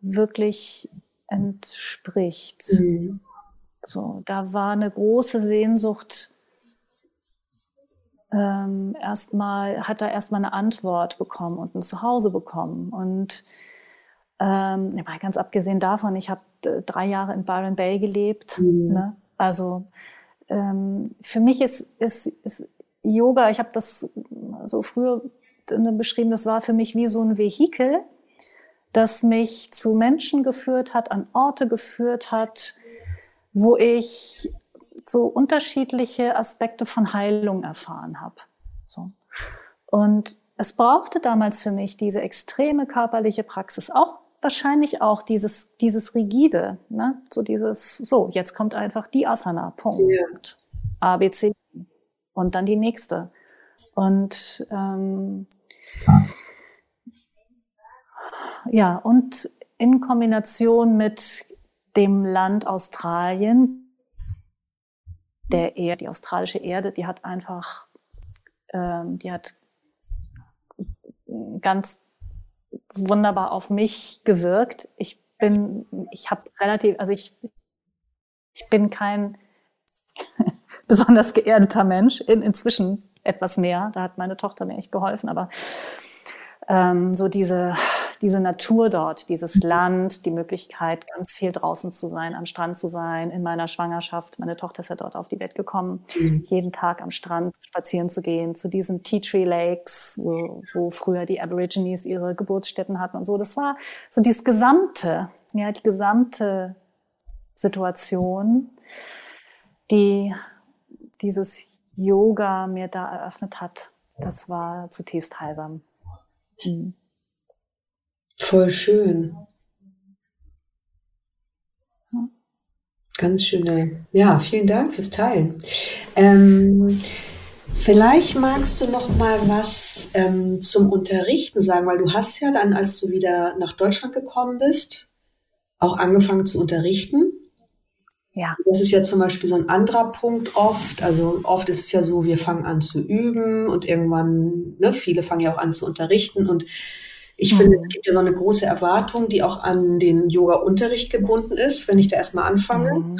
wirklich 0.00 0.88
entspricht. 1.28 2.64
Mhm. 2.72 3.20
So, 3.82 4.22
da 4.26 4.52
war 4.52 4.72
eine 4.72 4.90
große 4.90 5.40
Sehnsucht. 5.40 6.32
Ähm, 8.32 8.94
erstmal 9.00 9.88
hat 9.88 10.02
er 10.02 10.10
erstmal 10.10 10.44
eine 10.44 10.52
Antwort 10.52 11.18
bekommen 11.18 11.58
und 11.58 11.74
ein 11.74 11.82
Zuhause 11.82 12.30
bekommen. 12.30 12.90
Und 12.90 13.44
ähm, 14.40 15.02
ganz 15.20 15.36
abgesehen 15.36 15.80
davon, 15.80 16.16
ich 16.16 16.28
habe 16.28 16.40
äh, 16.64 16.82
drei 16.82 17.06
Jahre 17.06 17.32
in 17.34 17.44
Byron 17.44 17.76
Bay 17.76 17.98
gelebt. 17.98 18.60
Mhm. 18.60 18.92
Ne? 18.92 19.16
Also 19.36 19.84
ähm, 20.48 21.14
für 21.22 21.40
mich 21.40 21.60
ist, 21.60 21.88
ist, 21.98 22.26
ist 22.26 22.66
Yoga, 23.02 23.50
ich 23.50 23.58
habe 23.58 23.70
das 23.72 24.08
so 24.66 24.82
früher 24.82 25.22
beschrieben, 25.66 26.30
das 26.30 26.46
war 26.46 26.60
für 26.60 26.72
mich 26.72 26.94
wie 26.94 27.08
so 27.08 27.22
ein 27.22 27.38
Vehikel, 27.38 28.00
das 28.92 29.22
mich 29.22 29.72
zu 29.72 29.94
Menschen 29.94 30.42
geführt 30.42 30.94
hat, 30.94 31.10
an 31.10 31.28
Orte 31.32 31.68
geführt 31.68 32.32
hat, 32.32 32.74
wo 33.52 33.76
ich 33.76 34.50
so 35.06 35.24
unterschiedliche 35.24 36.36
Aspekte 36.36 36.86
von 36.86 37.12
Heilung 37.12 37.62
erfahren 37.62 38.20
habe. 38.20 38.36
So. 38.86 39.10
Und 39.86 40.36
es 40.56 40.72
brauchte 40.72 41.20
damals 41.20 41.62
für 41.62 41.70
mich 41.70 41.96
diese 41.96 42.20
extreme 42.20 42.86
körperliche 42.86 43.42
Praxis, 43.42 43.90
auch 43.90 44.18
wahrscheinlich 44.40 45.02
auch 45.02 45.22
dieses, 45.22 45.74
dieses 45.78 46.14
rigide, 46.14 46.78
ne? 46.88 47.20
so 47.30 47.42
dieses, 47.42 47.96
so, 47.96 48.30
jetzt 48.32 48.54
kommt 48.54 48.74
einfach 48.74 49.06
die 49.06 49.26
Asana, 49.26 49.72
Punkt. 49.76 50.00
Ja. 50.10 50.24
A, 51.00 51.16
B, 51.16 51.30
C 51.30 51.52
und 52.34 52.54
dann 52.54 52.66
die 52.66 52.76
nächste. 52.76 53.30
Und 53.94 54.66
ähm, 54.70 55.46
ja, 56.06 56.26
und 59.02 59.50
in 59.78 60.00
Kombination 60.00 60.96
mit 60.96 61.46
dem 61.96 62.24
Land 62.24 62.66
Australien, 62.66 63.94
der 65.50 65.76
Erde, 65.76 66.04
die 66.04 66.08
australische 66.08 66.58
Erde, 66.58 66.92
die 66.92 67.06
hat 67.06 67.24
einfach, 67.24 67.88
ähm, 68.72 69.18
die 69.18 69.32
hat 69.32 69.54
ganz 71.60 72.04
wunderbar 72.94 73.52
auf 73.52 73.70
mich 73.70 74.20
gewirkt. 74.24 74.88
Ich 74.96 75.18
bin, 75.38 75.86
ich 76.10 76.30
habe 76.30 76.42
relativ, 76.60 76.96
also 76.98 77.12
ich, 77.12 77.34
ich 78.54 78.68
bin 78.68 78.90
kein 78.90 79.38
besonders 80.86 81.32
geerdeter 81.32 81.84
Mensch, 81.84 82.20
in, 82.20 82.42
inzwischen 82.42 83.08
etwas 83.22 83.56
mehr. 83.56 83.90
Da 83.94 84.02
hat 84.02 84.18
meine 84.18 84.36
Tochter 84.36 84.64
mir 84.64 84.78
echt 84.78 84.92
geholfen, 84.92 85.28
aber 85.28 85.48
ähm, 86.68 87.14
so 87.14 87.28
diese, 87.28 87.74
diese 88.22 88.40
Natur 88.40 88.88
dort, 88.88 89.28
dieses 89.28 89.62
Land, 89.62 90.26
die 90.26 90.30
Möglichkeit, 90.30 91.06
ganz 91.06 91.32
viel 91.32 91.52
draußen 91.52 91.92
zu 91.92 92.08
sein, 92.08 92.34
am 92.34 92.46
Strand 92.46 92.76
zu 92.76 92.88
sein, 92.88 93.30
in 93.30 93.42
meiner 93.42 93.68
Schwangerschaft. 93.68 94.38
Meine 94.38 94.56
Tochter 94.56 94.80
ist 94.80 94.88
ja 94.88 94.96
dort 94.96 95.16
auf 95.16 95.28
die 95.28 95.38
Welt 95.38 95.54
gekommen, 95.54 96.04
mhm. 96.18 96.44
jeden 96.48 96.72
Tag 96.72 97.02
am 97.02 97.10
Strand 97.10 97.54
spazieren 97.60 98.08
zu 98.08 98.22
gehen, 98.22 98.54
zu 98.54 98.68
diesen 98.68 99.02
Tea 99.02 99.20
Tree 99.20 99.44
Lakes, 99.44 100.18
wo, 100.22 100.62
wo 100.72 100.90
früher 100.90 101.26
die 101.26 101.40
Aborigines 101.40 102.04
ihre 102.04 102.34
Geburtsstätten 102.34 103.00
hatten 103.00 103.16
und 103.16 103.24
so. 103.24 103.38
Das 103.38 103.56
war 103.56 103.76
so 104.10 104.20
dieses 104.20 104.44
gesamte, 104.44 105.30
ja, 105.52 105.70
die 105.72 105.82
gesamte 105.82 106.74
Situation, 107.54 108.70
die 109.90 110.34
dieses 111.22 111.66
Yoga 111.96 112.66
mir 112.66 112.88
da 112.88 113.10
eröffnet 113.10 113.60
hat. 113.60 113.90
Das 114.18 114.48
war 114.48 114.90
zutiefst 114.90 115.40
heilsam. 115.40 115.82
Mhm. 116.64 116.94
Voll 118.40 118.70
schön. 118.70 119.36
Ganz 123.18 123.42
schöne, 123.42 124.06
ja, 124.12 124.38
vielen 124.38 124.68
Dank 124.68 124.94
fürs 124.94 125.10
Teilen. 125.10 125.56
Ähm, 126.14 127.00
vielleicht 127.74 128.36
magst 128.36 128.80
du 128.80 128.86
noch 128.86 129.08
mal 129.16 129.40
was 129.48 130.10
ähm, 130.14 130.62
zum 130.62 130.92
Unterrichten 130.92 131.60
sagen, 131.60 131.86
weil 131.86 131.98
du 131.98 132.12
hast 132.12 132.38
ja 132.38 132.52
dann, 132.52 132.74
als 132.74 133.00
du 133.00 133.10
wieder 133.10 133.56
nach 133.58 133.72
Deutschland 133.72 134.14
gekommen 134.14 134.58
bist, 134.58 135.10
auch 135.80 135.98
angefangen 135.98 136.46
zu 136.46 136.60
unterrichten. 136.60 137.32
Ja. 138.34 138.56
Das 138.64 138.80
ist 138.80 138.92
ja 138.92 139.02
zum 139.02 139.18
Beispiel 139.18 139.48
so 139.48 139.56
ein 139.56 139.68
anderer 139.68 140.12
Punkt 140.12 140.54
oft. 140.54 141.02
Also 141.02 141.40
oft 141.42 141.68
ist 141.68 141.80
es 141.80 141.90
ja 141.90 142.04
so, 142.04 142.24
wir 142.24 142.38
fangen 142.38 142.64
an 142.64 142.80
zu 142.80 143.00
üben 143.00 143.66
und 143.66 143.84
irgendwann, 143.84 144.76
ne, 144.78 144.92
viele 144.92 145.24
fangen 145.24 145.40
ja 145.40 145.52
auch 145.52 145.58
an 145.58 145.72
zu 145.72 145.86
unterrichten 145.86 146.48
und 146.48 146.64
ich 147.40 147.54
mhm. 147.54 147.56
finde, 147.58 147.78
es 147.78 147.88
gibt 147.88 148.06
ja 148.06 148.12
so 148.12 148.18
eine 148.18 148.32
große 148.32 148.66
Erwartung, 148.66 149.28
die 149.28 149.44
auch 149.44 149.62
an 149.62 150.00
den 150.00 150.28
Yoga-Unterricht 150.28 151.12
gebunden 151.12 151.56
ist, 151.56 151.86
wenn 151.86 151.98
ich 151.98 152.08
da 152.08 152.16
erstmal 152.16 152.50
anfange. 152.50 152.92
Mhm. 152.92 153.16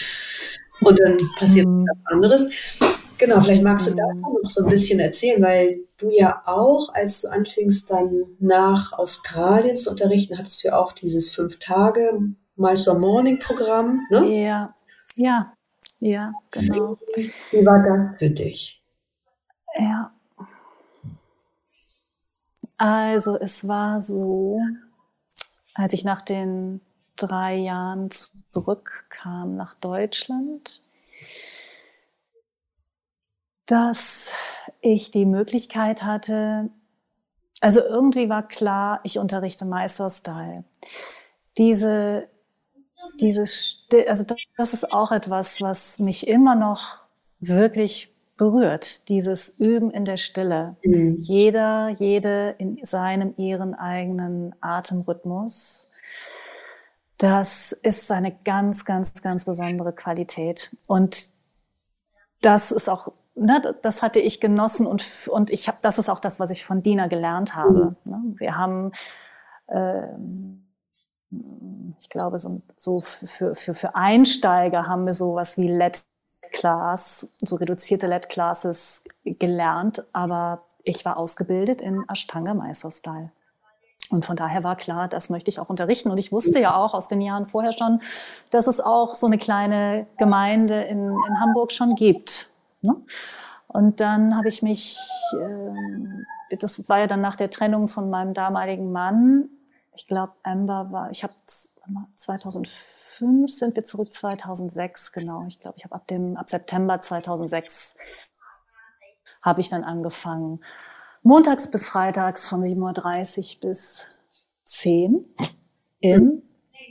und 0.80 1.00
dann 1.00 1.18
passiert 1.36 1.66
mhm. 1.66 1.84
was 1.86 2.12
anderes. 2.12 2.78
Genau, 3.18 3.40
vielleicht 3.40 3.64
magst 3.64 3.88
du 3.88 3.94
davon 3.94 4.20
noch 4.42 4.50
so 4.50 4.64
ein 4.64 4.70
bisschen 4.70 5.00
erzählen, 5.00 5.42
weil 5.42 5.80
du 5.98 6.10
ja 6.10 6.42
auch, 6.46 6.94
als 6.94 7.22
du 7.22 7.28
anfingst 7.28 7.90
dann 7.90 8.22
nach 8.38 8.92
Australien 8.92 9.76
zu 9.76 9.90
unterrichten, 9.90 10.38
hattest 10.38 10.62
du 10.62 10.68
ja 10.68 10.78
auch 10.78 10.92
dieses 10.92 11.34
fünf 11.34 11.58
Tage 11.58 12.20
Mysore 12.54 12.98
Morning 12.98 13.40
Programm, 13.40 14.06
ne? 14.10 14.42
Ja. 14.42 14.74
Ja, 15.14 15.52
ja, 15.98 16.32
genau. 16.50 16.96
Wie 17.14 17.66
war 17.66 17.82
das 17.82 18.16
für 18.18 18.30
dich? 18.30 18.82
Ja. 19.78 20.12
Also 22.82 23.38
es 23.38 23.68
war 23.68 24.02
so, 24.02 24.60
als 25.72 25.92
ich 25.92 26.02
nach 26.02 26.20
den 26.20 26.80
drei 27.14 27.54
Jahren 27.54 28.10
zurückkam 28.50 29.54
nach 29.54 29.76
Deutschland, 29.76 30.82
dass 33.66 34.32
ich 34.80 35.12
die 35.12 35.26
Möglichkeit 35.26 36.02
hatte, 36.02 36.70
also 37.60 37.78
irgendwie 37.86 38.28
war 38.28 38.48
klar, 38.48 38.98
ich 39.04 39.16
unterrichte 39.16 39.64
Meisterstyle. 39.64 40.64
Diese, 41.58 42.26
diese, 43.20 43.44
also 44.08 44.24
das 44.56 44.74
ist 44.74 44.92
auch 44.92 45.12
etwas, 45.12 45.60
was 45.60 46.00
mich 46.00 46.26
immer 46.26 46.56
noch 46.56 46.98
wirklich 47.38 48.11
berührt, 48.42 49.08
dieses 49.08 49.50
Üben 49.60 49.92
in 49.92 50.04
der 50.04 50.16
Stille. 50.16 50.74
Mhm. 50.82 51.18
Jeder, 51.20 51.90
jede 51.90 52.56
in 52.58 52.80
seinem, 52.82 53.34
ihren 53.36 53.76
eigenen 53.76 54.52
Atemrhythmus. 54.60 55.88
Das 57.18 57.70
ist 57.70 58.10
eine 58.10 58.34
ganz, 58.44 58.84
ganz, 58.84 59.22
ganz 59.22 59.44
besondere 59.44 59.92
Qualität. 59.92 60.76
Und 60.88 61.28
das 62.40 62.72
ist 62.72 62.88
auch, 62.88 63.12
ne, 63.36 63.76
das 63.80 64.02
hatte 64.02 64.18
ich 64.18 64.40
genossen 64.40 64.88
und, 64.88 65.06
und 65.28 65.50
ich 65.50 65.68
habe, 65.68 65.78
das 65.82 66.00
ist 66.00 66.08
auch 66.08 66.18
das, 66.18 66.40
was 66.40 66.50
ich 66.50 66.64
von 66.64 66.82
Dina 66.82 67.06
gelernt 67.06 67.54
habe. 67.54 67.94
Mhm. 68.04 68.10
Ne? 68.10 68.34
Wir 68.38 68.56
haben, 68.56 68.90
äh, 69.68 70.08
ich 72.00 72.08
glaube, 72.08 72.40
so, 72.40 72.60
so 72.76 73.02
für, 73.02 73.54
für, 73.54 73.74
für 73.76 73.94
Einsteiger 73.94 74.88
haben 74.88 75.06
wir 75.06 75.14
sowas 75.14 75.56
wie 75.58 75.68
Let 75.68 76.02
Class, 76.52 77.32
so 77.40 77.56
reduzierte 77.56 78.06
LED 78.06 78.28
Classes 78.28 79.02
gelernt, 79.24 80.04
aber 80.12 80.62
ich 80.84 81.04
war 81.04 81.16
ausgebildet 81.16 81.80
in 81.80 82.04
Ashtanga 82.08 82.54
Mysore 82.54 82.92
Style. 82.92 83.30
Und 84.10 84.26
von 84.26 84.36
daher 84.36 84.62
war 84.62 84.76
klar, 84.76 85.08
das 85.08 85.30
möchte 85.30 85.50
ich 85.50 85.58
auch 85.58 85.70
unterrichten. 85.70 86.10
Und 86.10 86.18
ich 86.18 86.32
wusste 86.32 86.60
ja 86.60 86.76
auch 86.76 86.92
aus 86.92 87.08
den 87.08 87.22
Jahren 87.22 87.46
vorher 87.46 87.72
schon, 87.72 88.00
dass 88.50 88.66
es 88.66 88.78
auch 88.78 89.14
so 89.14 89.26
eine 89.26 89.38
kleine 89.38 90.06
Gemeinde 90.18 90.82
in, 90.82 90.98
in 90.98 91.40
Hamburg 91.40 91.72
schon 91.72 91.94
gibt. 91.94 92.50
Ne? 92.82 92.94
Und 93.68 94.00
dann 94.00 94.36
habe 94.36 94.48
ich 94.48 94.60
mich, 94.60 94.98
äh, 95.40 96.56
das 96.56 96.86
war 96.90 96.98
ja 96.98 97.06
dann 97.06 97.22
nach 97.22 97.36
der 97.36 97.48
Trennung 97.48 97.88
von 97.88 98.10
meinem 98.10 98.34
damaligen 98.34 98.92
Mann, 98.92 99.48
ich 99.94 100.06
glaube, 100.06 100.32
Amber 100.42 100.88
war, 100.90 101.10
ich 101.10 101.22
habe 101.22 101.34
2005 102.16 102.70
2005 103.18 103.50
sind 103.52 103.76
wir 103.76 103.84
zurück 103.84 104.12
2006, 104.12 105.12
genau. 105.12 105.44
Ich 105.46 105.60
glaube, 105.60 105.78
ich 105.78 105.84
habe 105.84 105.94
ab 105.94 106.06
dem, 106.06 106.36
ab 106.36 106.48
September 106.48 107.00
2006 107.00 107.96
habe 109.42 109.60
ich 109.60 109.68
dann 109.68 109.84
angefangen. 109.84 110.60
Montags 111.22 111.70
bis 111.70 111.88
freitags 111.88 112.48
von 112.48 112.62
7.30 112.62 113.54
Uhr 113.56 113.60
bis 113.60 114.06
10 114.64 115.24
im 116.00 116.42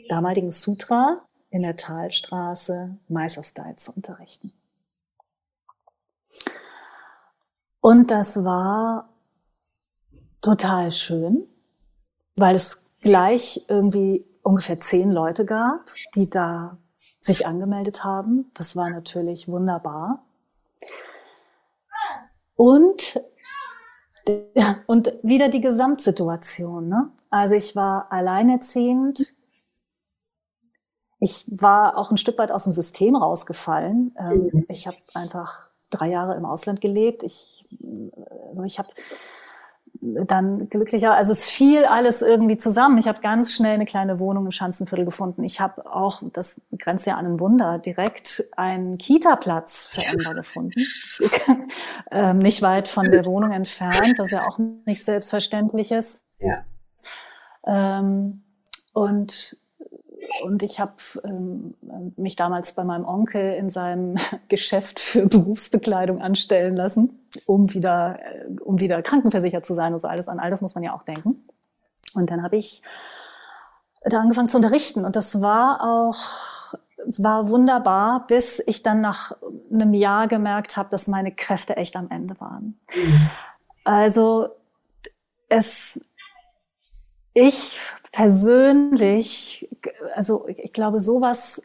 damaligen 0.09 0.51
Sutra 0.51 1.21
in 1.49 1.63
der 1.63 1.75
Talstraße 1.75 2.97
Meisterstyle 3.07 3.75
zu 3.75 3.93
unterrichten. 3.93 4.53
Und 7.81 8.11
das 8.11 8.43
war 8.43 9.09
total 10.41 10.91
schön, 10.91 11.47
weil 12.35 12.55
es 12.55 12.83
gleich 13.01 13.65
irgendwie 13.67 14.25
ungefähr 14.43 14.79
zehn 14.79 15.11
Leute 15.11 15.45
gab, 15.45 15.89
die 16.15 16.29
da 16.29 16.77
sich 17.19 17.45
angemeldet 17.45 18.03
haben. 18.03 18.51
Das 18.53 18.75
war 18.75 18.89
natürlich 18.89 19.47
wunderbar. 19.47 20.25
Und, 22.55 23.21
und 24.87 25.13
wieder 25.23 25.49
die 25.49 25.61
Gesamtsituation. 25.61 26.89
Ne? 26.89 27.11
Also 27.29 27.55
ich 27.55 27.75
war 27.75 28.11
alleinerziehend. 28.11 29.35
Ich 31.19 31.45
war 31.49 31.97
auch 31.97 32.11
ein 32.11 32.17
Stück 32.17 32.37
weit 32.39 32.51
aus 32.51 32.63
dem 32.63 32.71
System 32.71 33.15
rausgefallen. 33.15 34.15
Ähm, 34.17 34.49
mhm. 34.51 34.65
Ich 34.69 34.87
habe 34.87 34.97
einfach 35.13 35.69
drei 35.91 36.09
Jahre 36.09 36.35
im 36.35 36.45
Ausland 36.45 36.81
gelebt. 36.81 37.23
Ich, 37.23 37.67
also 38.47 38.63
ich 38.63 38.79
habe 38.79 38.89
dann 40.01 40.67
glücklicher, 40.69 41.13
also 41.13 41.31
es 41.31 41.49
fiel 41.49 41.85
alles 41.85 42.23
irgendwie 42.23 42.57
zusammen. 42.57 42.97
Ich 42.97 43.07
habe 43.07 43.21
ganz 43.21 43.53
schnell 43.53 43.75
eine 43.75 43.85
kleine 43.85 44.19
Wohnung 44.19 44.45
im 44.45 44.51
Schanzenviertel 44.51 45.05
gefunden. 45.05 45.43
Ich 45.43 45.59
habe 45.59 45.85
auch, 45.85 46.23
das 46.33 46.59
grenzt 46.77 47.05
ja 47.05 47.15
an 47.17 47.25
ein 47.25 47.39
Wunder, 47.39 47.77
direkt 47.77 48.43
einen 48.57 48.97
Kita-Platz 48.97 49.87
für 49.87 50.03
Ember 50.03 50.33
gefunden. 50.33 50.81
ähm, 52.11 52.39
nicht 52.39 52.63
weit 52.63 52.87
von 52.87 53.11
der 53.11 53.25
Wohnung 53.25 53.51
entfernt, 53.51 54.13
das 54.17 54.27
ist 54.27 54.31
ja 54.31 54.47
auch 54.47 54.57
nicht 54.85 55.05
selbstverständlich 55.05 55.91
ist. 55.91 56.23
Ja. 56.39 56.65
Ähm, 57.67 58.43
und 58.93 59.57
und 60.41 60.63
ich 60.63 60.79
habe 60.79 60.93
ähm, 61.23 61.75
mich 62.17 62.35
damals 62.35 62.73
bei 62.73 62.83
meinem 62.83 63.05
Onkel 63.05 63.53
in 63.53 63.69
seinem 63.69 64.15
Geschäft 64.47 64.99
für 64.99 65.27
Berufsbekleidung 65.27 66.21
anstellen 66.21 66.75
lassen, 66.75 67.19
um 67.45 67.73
wieder, 67.73 68.19
äh, 68.19 68.47
um 68.61 68.79
wieder 68.79 69.01
krankenversichert 69.01 69.65
zu 69.65 69.73
sein 69.73 69.93
und 69.93 70.01
so 70.01 70.07
alles. 70.07 70.27
An 70.27 70.39
all 70.39 70.49
das 70.49 70.61
muss 70.61 70.75
man 70.75 70.83
ja 70.83 70.93
auch 70.93 71.03
denken. 71.03 71.43
Und 72.13 72.29
dann 72.29 72.43
habe 72.43 72.57
ich 72.57 72.81
da 74.03 74.19
angefangen 74.19 74.49
zu 74.49 74.57
unterrichten. 74.57 75.05
Und 75.05 75.15
das 75.15 75.41
war 75.41 75.81
auch, 75.81 76.75
war 77.05 77.49
wunderbar, 77.49 78.25
bis 78.27 78.61
ich 78.65 78.83
dann 78.83 79.01
nach 79.01 79.33
einem 79.71 79.93
Jahr 79.93 80.27
gemerkt 80.27 80.77
habe, 80.77 80.89
dass 80.89 81.07
meine 81.07 81.33
Kräfte 81.33 81.77
echt 81.77 81.95
am 81.95 82.09
Ende 82.09 82.39
waren. 82.39 82.79
Mhm. 82.93 83.29
Also 83.83 84.49
es, 85.49 86.03
ich 87.33 87.79
persönlich, 88.11 89.69
also 90.15 90.47
ich 90.47 90.73
glaube, 90.73 90.99
sowas, 90.99 91.63